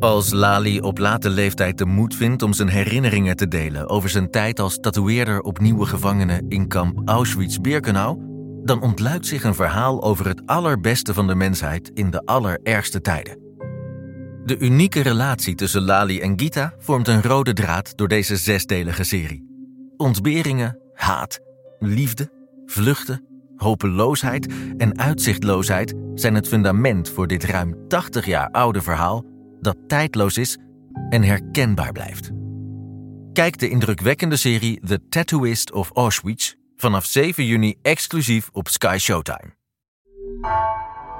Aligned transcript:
Als 0.00 0.32
Lali 0.32 0.80
op 0.80 0.98
late 0.98 1.30
leeftijd 1.30 1.78
de 1.78 1.86
moed 1.86 2.14
vindt 2.14 2.42
om 2.42 2.52
zijn 2.52 2.68
herinneringen 2.68 3.36
te 3.36 3.48
delen 3.48 3.88
over 3.88 4.08
zijn 4.08 4.30
tijd 4.30 4.60
als 4.60 4.78
tatoeëerder 4.80 5.40
op 5.40 5.58
nieuwe 5.58 5.86
gevangenen 5.86 6.44
in 6.48 6.68
kamp 6.68 7.00
Auschwitz-Birkenau, 7.04 8.18
dan 8.64 8.82
ontluikt 8.82 9.26
zich 9.26 9.44
een 9.44 9.54
verhaal 9.54 10.02
over 10.02 10.26
het 10.26 10.42
allerbeste 10.46 11.14
van 11.14 11.26
de 11.26 11.34
mensheid 11.34 11.90
in 11.94 12.10
de 12.10 12.24
allerergste 12.24 13.00
tijden. 13.00 13.38
De 14.44 14.58
unieke 14.58 15.00
relatie 15.00 15.54
tussen 15.54 15.82
Lali 15.82 16.20
en 16.20 16.40
Gita 16.40 16.74
vormt 16.78 17.08
een 17.08 17.22
rode 17.22 17.52
draad 17.52 17.96
door 17.96 18.08
deze 18.08 18.36
zesdelige 18.36 19.04
serie. 19.04 19.46
Ontberingen, 19.96 20.78
haat, 20.94 21.38
liefde, 21.78 22.30
vluchten, 22.66 23.24
hopeloosheid 23.56 24.52
en 24.76 24.98
uitzichtloosheid 24.98 25.94
zijn 26.14 26.34
het 26.34 26.48
fundament 26.48 27.10
voor 27.10 27.26
dit 27.26 27.44
ruim 27.44 27.88
80 27.88 28.26
jaar 28.26 28.50
oude 28.50 28.82
verhaal 28.82 29.36
dat 29.60 29.76
tijdloos 29.86 30.38
is 30.38 30.58
en 31.08 31.22
herkenbaar 31.22 31.92
blijft. 31.92 32.30
Kijk 33.32 33.58
de 33.58 33.68
indrukwekkende 33.68 34.36
serie 34.36 34.80
The 34.86 35.08
Tattooist 35.08 35.72
of 35.72 35.90
Auschwitz 35.94 36.54
vanaf 36.76 37.04
7 37.04 37.44
juni 37.44 37.74
exclusief 37.82 38.48
op 38.52 38.68
Sky 38.68 38.96
Showtime. 39.00 39.56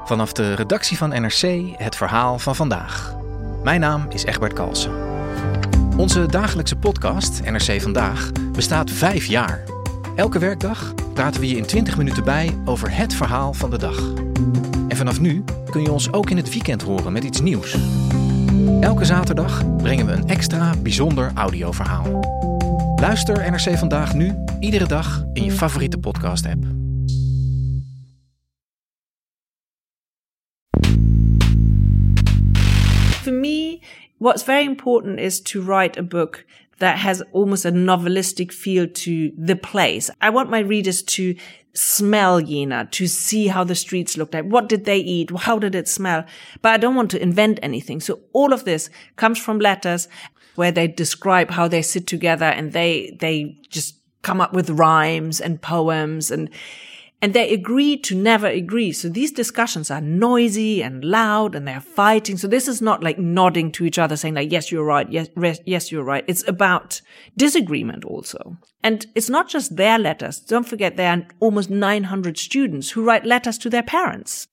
Vanaf 0.05 0.33
de 0.33 0.55
redactie 0.55 0.97
van 0.97 1.09
NRC 1.09 1.73
het 1.77 1.97
verhaal 1.97 2.39
van 2.39 2.57
vandaag. 2.57 3.17
Mijn 3.63 3.81
naam 3.81 4.07
is 4.11 4.25
Egbert 4.25 4.53
Kalsen. 4.53 4.93
Onze 5.97 6.27
dagelijkse 6.27 6.77
podcast, 6.77 7.43
NRC 7.43 7.81
Vandaag, 7.81 8.33
bestaat 8.53 8.91
vijf 8.91 9.27
jaar. 9.27 9.65
Elke 10.17 10.39
werkdag 10.39 10.95
praten 11.15 11.41
we 11.41 11.49
je 11.49 11.57
in 11.57 11.67
20 11.67 11.97
minuten 11.97 12.25
bij 12.25 12.59
over 12.65 12.97
het 12.97 13.15
verhaal 13.15 13.53
van 13.53 13.71
de 13.71 13.79
dag. 13.79 14.13
En 14.89 14.97
vanaf 14.97 15.21
nu 15.21 15.45
kun 15.71 15.83
je 15.83 15.93
ons 15.93 16.13
ook 16.13 16.31
in 16.31 16.37
het 16.37 16.53
weekend 16.53 16.83
horen 16.83 17.13
met 17.13 17.25
iets 17.25 17.41
nieuws. 17.41 17.77
Elke 18.69 19.05
zaterdag 19.05 19.77
brengen 19.77 20.07
we 20.07 20.13
een 20.13 20.29
extra 20.29 20.75
bijzonder 20.83 21.31
audioverhaal. 21.35 22.21
Luister 23.01 23.51
NRC 23.51 23.79
Vandaag 23.79 24.15
nu, 24.15 24.35
iedere 24.61 24.87
dag 24.87 25.25
in 25.33 25.45
je 25.45 25.53
favoriete 25.53 25.99
podcast-app. 25.99 26.65
For 33.23 33.33
me, 33.33 33.81
what's 34.19 34.43
very 34.43 34.65
important 34.65 35.19
is 35.19 35.43
to 35.43 35.61
write 35.63 35.99
a 35.99 36.03
book 36.03 36.45
that 36.77 36.97
has 36.97 37.23
almost 37.33 37.65
a 37.65 37.71
novelistic 37.71 38.53
feel 38.53 38.91
to 38.91 39.31
the 39.45 39.57
place. 39.57 40.11
I 40.27 40.31
want 40.31 40.51
my 40.51 40.61
readers 40.61 41.05
to 41.05 41.35
smell 41.79 42.41
Jena, 42.41 42.89
to 42.91 43.07
see 43.07 43.47
how 43.47 43.63
the 43.63 43.75
streets 43.75 44.17
looked 44.17 44.35
like. 44.35 44.45
What 44.45 44.69
did 44.69 44.85
they 44.85 44.99
eat? 44.99 45.31
How 45.37 45.59
did 45.59 45.75
it 45.75 45.89
smell? 45.89 46.25
But 46.61 46.71
I 46.71 46.77
don't 46.77 46.97
want 46.97 47.11
to 47.13 47.23
invent 47.23 47.61
anything. 47.63 48.01
So 48.01 48.21
all 48.33 48.53
of 48.53 48.65
this 48.65 48.91
comes 49.17 49.39
from 49.39 49.61
letters 49.61 50.09
where 50.57 50.73
they 50.73 50.89
describe 50.89 51.51
how 51.51 51.69
they 51.69 51.83
sit 51.83 52.07
together 52.07 52.47
and 52.47 52.73
they, 52.73 53.17
they 53.21 53.57
just 53.69 53.97
come 54.23 54.41
up 54.41 54.53
with 54.53 54.71
rhymes 54.71 55.41
and 55.41 55.63
poems 55.63 56.33
and 56.33 56.51
and 57.21 57.35
they 57.35 57.53
agree 57.53 57.97
to 57.97 58.15
never 58.15 58.47
agree. 58.47 58.93
So 58.93 59.09
these 59.09 59.33
discussions 59.33 59.91
are 59.91 60.01
noisy 60.01 60.83
and 60.83 61.05
loud 61.05 61.55
and 61.55 61.67
they're 61.67 61.81
fighting. 61.81 62.37
So 62.37 62.47
this 62.47 62.69
is 62.69 62.81
not 62.81 63.03
like 63.03 63.19
nodding 63.19 63.73
to 63.73 63.85
each 63.85 63.99
other 63.99 64.17
saying 64.17 64.35
like, 64.35 64.53
yes, 64.53 64.71
you're 64.71 64.85
right. 64.85 65.09
Yes, 65.11 65.29
yes, 65.67 65.91
you're 65.91 66.05
right. 66.05 66.25
It's 66.27 66.47
about 66.47 67.01
disagreement 67.37 68.05
also. 68.05 68.57
And 68.83 69.07
it's 69.15 69.29
not 69.29 69.49
just 69.49 69.77
their 69.77 69.99
letters. 69.99 70.39
Don't 70.39 70.69
forget 70.69 70.97
there 70.97 71.11
are 71.11 71.27
almost 71.41 71.71
900 71.71 72.39
students 72.39 72.91
who 72.91 73.05
write 73.05 73.27
letters 73.27 73.59
to 73.59 73.71
their 73.71 73.83
parents. 73.83 74.47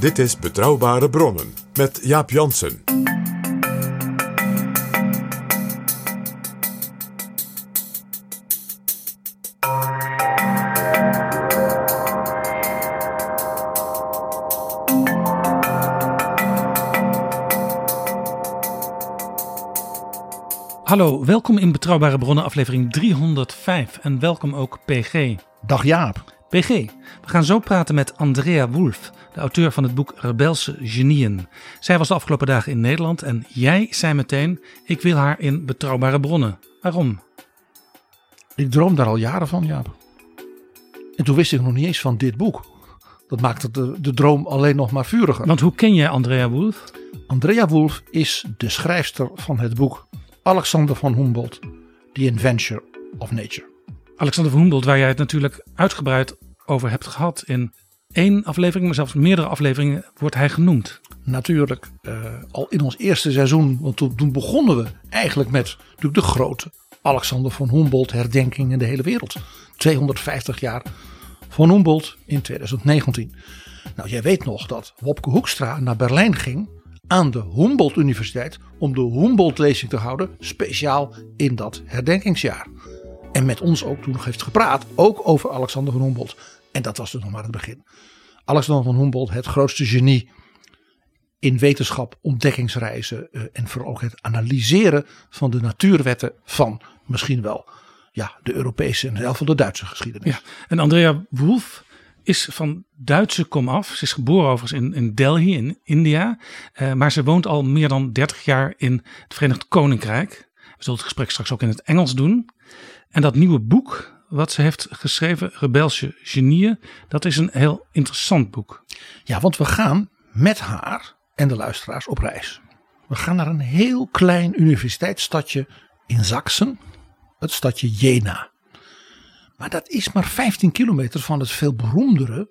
Dit 0.00 0.18
is 0.18 0.36
Betrouwbare 0.36 1.08
Bronnen 1.08 1.54
met 1.76 2.00
Jaap 2.02 2.30
Jansen. 2.30 2.91
Hallo, 20.92 21.24
welkom 21.24 21.58
in 21.58 21.72
Betrouwbare 21.72 22.18
Bronnen, 22.18 22.44
aflevering 22.44 22.92
305. 22.92 23.98
En 24.02 24.18
welkom 24.18 24.54
ook 24.54 24.78
PG. 24.84 25.34
Dag 25.66 25.84
Jaap. 25.84 26.34
PG, 26.48 26.68
we 26.68 27.28
gaan 27.28 27.44
zo 27.44 27.58
praten 27.58 27.94
met 27.94 28.16
Andrea 28.16 28.68
Wolf, 28.68 29.12
de 29.34 29.40
auteur 29.40 29.72
van 29.72 29.82
het 29.82 29.94
boek 29.94 30.14
Rebelse 30.16 30.76
Genieën. 30.80 31.46
Zij 31.80 31.98
was 31.98 32.08
de 32.08 32.14
afgelopen 32.14 32.46
dagen 32.46 32.72
in 32.72 32.80
Nederland 32.80 33.22
en 33.22 33.44
jij 33.48 33.86
zei 33.90 34.14
meteen: 34.14 34.60
Ik 34.84 35.02
wil 35.02 35.16
haar 35.16 35.40
in 35.40 35.66
Betrouwbare 35.66 36.20
Bronnen. 36.20 36.58
Waarom? 36.80 37.20
Ik 38.54 38.70
droom 38.70 38.94
daar 38.94 39.06
al 39.06 39.16
jaren 39.16 39.48
van, 39.48 39.66
Jaap. 39.66 39.96
En 41.16 41.24
toen 41.24 41.36
wist 41.36 41.52
ik 41.52 41.62
nog 41.62 41.72
niet 41.72 41.86
eens 41.86 42.00
van 42.00 42.16
dit 42.16 42.36
boek. 42.36 42.64
Dat 43.28 43.40
maakte 43.40 43.70
de, 43.70 43.94
de 44.00 44.14
droom 44.14 44.46
alleen 44.46 44.76
nog 44.76 44.90
maar 44.90 45.06
vuriger. 45.06 45.46
Want 45.46 45.60
hoe 45.60 45.74
ken 45.74 45.94
jij 45.94 46.08
Andrea 46.08 46.48
Wolf? 46.48 46.84
Andrea 47.26 47.66
Wolf 47.66 48.02
is 48.10 48.44
de 48.56 48.68
schrijfster 48.68 49.30
van 49.34 49.58
het 49.58 49.74
boek 49.74 50.06
Alexander 50.44 50.96
van 50.96 51.14
Humboldt, 51.14 51.58
The 52.12 52.24
Invention 52.24 52.80
of 53.18 53.30
Nature. 53.30 53.66
Alexander 54.16 54.52
van 54.52 54.60
Humboldt, 54.60 54.86
waar 54.86 54.98
jij 54.98 55.08
het 55.08 55.18
natuurlijk 55.18 55.66
uitgebreid 55.74 56.36
over 56.66 56.90
hebt 56.90 57.06
gehad 57.06 57.42
in 57.46 57.72
één 58.12 58.44
aflevering, 58.44 58.84
maar 58.86 58.94
zelfs 58.94 59.14
meerdere 59.14 59.48
afleveringen 59.48 60.04
wordt 60.16 60.34
hij 60.34 60.48
genoemd. 60.48 61.00
Natuurlijk, 61.24 61.90
uh, 62.02 62.24
al 62.50 62.66
in 62.68 62.80
ons 62.80 62.98
eerste 62.98 63.32
seizoen, 63.32 63.78
want 63.80 63.96
toen, 63.96 64.14
toen 64.14 64.32
begonnen 64.32 64.76
we 64.76 64.86
eigenlijk 65.08 65.50
met 65.50 65.76
natuurlijk 65.88 66.14
de 66.14 66.30
grote 66.30 66.72
Alexander 67.02 67.50
van 67.50 67.68
Humboldt 67.68 68.12
herdenking 68.12 68.72
in 68.72 68.78
de 68.78 68.84
hele 68.84 69.02
wereld. 69.02 69.36
250 69.76 70.60
jaar 70.60 70.82
van 71.48 71.70
Humboldt 71.70 72.16
in 72.24 72.40
2019. 72.40 73.34
Nou, 73.96 74.08
jij 74.08 74.22
weet 74.22 74.44
nog 74.44 74.66
dat 74.66 74.94
Wopke 74.98 75.30
Hoekstra 75.30 75.80
naar 75.80 75.96
Berlijn 75.96 76.36
ging 76.36 76.68
aan 77.06 77.30
de 77.30 77.42
Humboldt 77.54 77.96
Universiteit 77.96 78.58
om 78.78 78.94
de 78.94 79.00
Humboldt-lezing 79.00 79.90
te 79.90 79.96
houden, 79.96 80.36
speciaal 80.38 81.14
in 81.36 81.54
dat 81.54 81.82
herdenkingsjaar. 81.84 82.66
En 83.32 83.44
met 83.44 83.60
ons 83.60 83.84
ook 83.84 84.02
toen 84.02 84.16
heeft 84.20 84.42
gepraat, 84.42 84.86
ook 84.94 85.28
over 85.28 85.50
Alexander 85.50 85.92
van 85.92 86.02
Humboldt. 86.02 86.36
En 86.72 86.82
dat 86.82 86.96
was 86.96 87.10
dus 87.10 87.22
nog 87.22 87.30
maar 87.30 87.42
het 87.42 87.50
begin. 87.50 87.84
Alexander 88.44 88.84
van 88.84 88.96
Humboldt, 88.96 89.32
het 89.32 89.46
grootste 89.46 89.86
genie 89.86 90.30
in 91.38 91.58
wetenschap, 91.58 92.18
ontdekkingsreizen 92.20 93.32
eh, 93.32 93.42
en 93.52 93.68
vooral 93.68 93.90
ook 93.90 94.00
het 94.00 94.22
analyseren 94.22 95.06
van 95.30 95.50
de 95.50 95.60
natuurwetten 95.60 96.32
van 96.44 96.80
misschien 97.06 97.42
wel 97.42 97.68
ja, 98.12 98.38
de 98.42 98.54
Europese 98.54 99.08
en 99.08 99.16
zelfs 99.16 99.38
van 99.38 99.46
de 99.46 99.54
Duitse 99.54 99.86
geschiedenis. 99.86 100.34
Ja, 100.34 100.40
en 100.68 100.78
Andrea 100.78 101.24
Wolf 101.30 101.84
is 102.22 102.48
van 102.50 102.84
Duitse 102.96 103.44
komaf. 103.44 103.94
Ze 103.94 104.04
is 104.04 104.12
geboren 104.12 104.50
overigens 104.50 104.80
in, 104.82 104.94
in 104.94 105.14
Delhi 105.14 105.54
in 105.54 105.78
India. 105.82 106.38
Uh, 106.80 106.92
maar 106.92 107.12
ze 107.12 107.24
woont 107.24 107.46
al 107.46 107.62
meer 107.62 107.88
dan 107.88 108.12
30 108.12 108.44
jaar 108.44 108.74
in 108.76 109.04
het 109.22 109.34
Verenigd 109.34 109.68
Koninkrijk. 109.68 110.50
We 110.54 110.88
zullen 110.88 110.98
het 110.98 111.08
gesprek 111.08 111.30
straks 111.30 111.52
ook 111.52 111.62
in 111.62 111.68
het 111.68 111.82
Engels 111.82 112.14
doen. 112.14 112.48
En 113.10 113.22
dat 113.22 113.34
nieuwe 113.34 113.60
boek 113.60 114.20
wat 114.28 114.52
ze 114.52 114.62
heeft 114.62 114.88
geschreven, 114.90 115.50
Rebelse 115.54 116.14
Genieën, 116.22 116.78
dat 117.08 117.24
is 117.24 117.36
een 117.36 117.50
heel 117.52 117.86
interessant 117.90 118.50
boek. 118.50 118.84
Ja, 119.24 119.40
want 119.40 119.56
we 119.56 119.64
gaan 119.64 120.10
met 120.32 120.60
haar 120.60 121.14
en 121.34 121.48
de 121.48 121.56
luisteraars 121.56 122.08
op 122.08 122.18
reis. 122.18 122.60
We 123.08 123.14
gaan 123.14 123.36
naar 123.36 123.46
een 123.46 123.60
heel 123.60 124.06
klein 124.06 124.60
universiteitsstadje 124.60 125.66
in 126.06 126.24
Sachsen, 126.24 126.78
het 127.38 127.50
stadje 127.50 127.90
Jena. 127.90 128.51
Maar 129.62 129.70
dat 129.70 129.88
is 129.88 130.12
maar 130.12 130.24
15 130.24 130.72
kilometer 130.72 131.20
van 131.20 131.40
het 131.40 131.50
veel 131.50 131.74
beroemdere, 131.74 132.50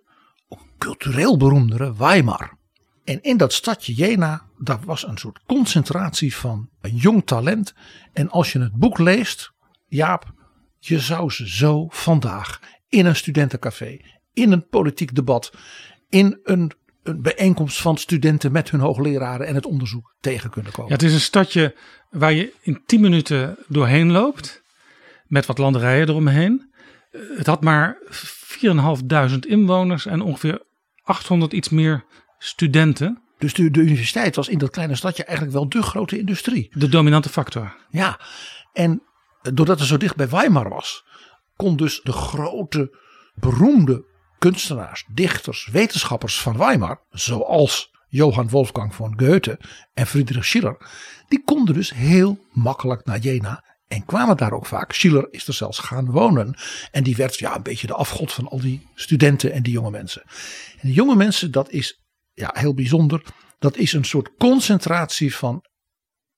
cultureel 0.77 1.38
beroemdere 1.38 1.95
Weimar. 1.95 2.57
En 3.03 3.22
in 3.22 3.38
dat 3.38 3.53
stadje 3.53 3.93
Jena, 3.93 4.46
daar 4.58 4.79
was 4.85 5.08
een 5.08 5.17
soort 5.17 5.40
concentratie 5.46 6.35
van 6.35 6.69
een 6.81 6.96
jong 6.96 7.25
talent. 7.25 7.73
En 8.13 8.29
als 8.29 8.52
je 8.52 8.59
het 8.59 8.73
boek 8.73 8.97
leest, 8.97 9.52
Jaap, 9.87 10.34
je 10.79 10.99
zou 10.99 11.29
ze 11.29 11.49
zo 11.49 11.87
vandaag 11.90 12.59
in 12.90 13.05
een 13.05 13.16
studentencafé, 13.16 13.99
in 14.34 14.52
een 14.52 14.67
politiek 14.67 15.16
debat, 15.16 15.53
in 16.09 16.40
een, 16.43 16.72
een 17.03 17.22
bijeenkomst 17.22 17.81
van 17.81 17.97
studenten 17.97 18.52
met 18.52 18.69
hun 18.72 18.79
hoogleraren 18.79 19.47
en 19.47 19.55
het 19.55 19.66
onderzoek 19.66 20.16
tegen 20.19 20.49
kunnen 20.49 20.72
komen. 20.72 20.90
Ja, 20.90 20.96
het 20.96 21.05
is 21.05 21.14
een 21.14 21.19
stadje 21.19 21.75
waar 22.09 22.34
je 22.34 22.53
in 22.61 22.81
10 22.85 23.02
minuten 23.02 23.57
doorheen 23.67 24.11
loopt, 24.11 24.61
met 25.28 25.46
wat 25.46 25.57
landerijen 25.57 26.09
eromheen. 26.09 26.71
Het 27.11 27.46
had 27.46 27.61
maar 27.61 27.97
4.500 29.31 29.40
inwoners 29.40 30.05
en 30.05 30.22
ongeveer 30.22 30.61
800 31.03 31.53
iets 31.53 31.69
meer 31.69 32.05
studenten. 32.37 33.22
Dus 33.37 33.53
de, 33.53 33.72
de, 33.72 33.79
universiteit 33.79 34.35
was 34.35 34.47
in 34.47 34.58
dat 34.58 34.69
kleine 34.69 34.96
stadje 34.96 35.23
eigenlijk 35.23 35.58
wel 35.58 35.69
de 35.69 35.81
grote 35.81 36.19
industrie. 36.19 36.69
De 36.73 36.90
dominante 36.90 37.29
factor. 37.29 37.75
Ja, 37.90 38.19
en 38.73 39.03
doordat 39.41 39.79
het 39.79 39.87
zo 39.87 39.97
dicht 39.97 40.16
bij 40.16 40.29
Weimar 40.29 40.69
was, 40.69 41.05
kon 41.55 41.75
dus 41.75 42.02
de 42.02 42.11
grote, 42.11 42.97
beroemde 43.34 44.05
kunstenaars, 44.40 45.05
dichters, 45.14 45.69
wetenschappers 45.72 46.41
van 46.41 46.57
Weimar, 46.57 47.02
zoals 47.09 47.91
Johann 48.07 48.49
Wolfgang 48.49 48.96
von 48.96 49.14
Goethe 49.19 49.59
en 49.93 50.07
Friedrich 50.07 50.46
Schiller, 50.46 50.78
die 51.28 51.43
konden 51.43 51.73
dus 51.75 51.93
heel 51.93 52.46
makkelijk 52.52 53.05
naar 53.05 53.19
Jena 53.19 53.64
en 53.91 54.05
kwamen 54.05 54.38
daar 54.38 54.52
ook 54.52 54.66
vaak. 54.66 54.91
Schiller 54.93 55.28
is 55.32 55.47
er 55.47 55.53
zelfs 55.53 55.79
gaan 55.79 56.11
wonen. 56.11 56.55
En 56.91 57.03
die 57.03 57.16
werd 57.16 57.40
ja, 57.40 57.55
een 57.55 57.64
beetje 57.64 57.88
de 57.88 57.93
afgod 57.93 58.34
van 58.34 58.47
al 58.47 58.59
die 58.59 58.88
studenten 58.96 59.52
en 59.52 59.64
die 59.64 59.73
jonge 59.73 59.90
mensen. 59.90 60.22
En 60.72 60.79
die 60.82 60.93
jonge 60.93 61.16
mensen, 61.16 61.52
dat 61.52 61.70
is 61.70 62.02
ja, 62.34 62.49
heel 62.53 62.73
bijzonder. 62.73 63.23
Dat 63.59 63.78
is 63.78 63.93
een 63.93 64.03
soort 64.03 64.29
concentratie 64.38 65.35
van 65.35 65.66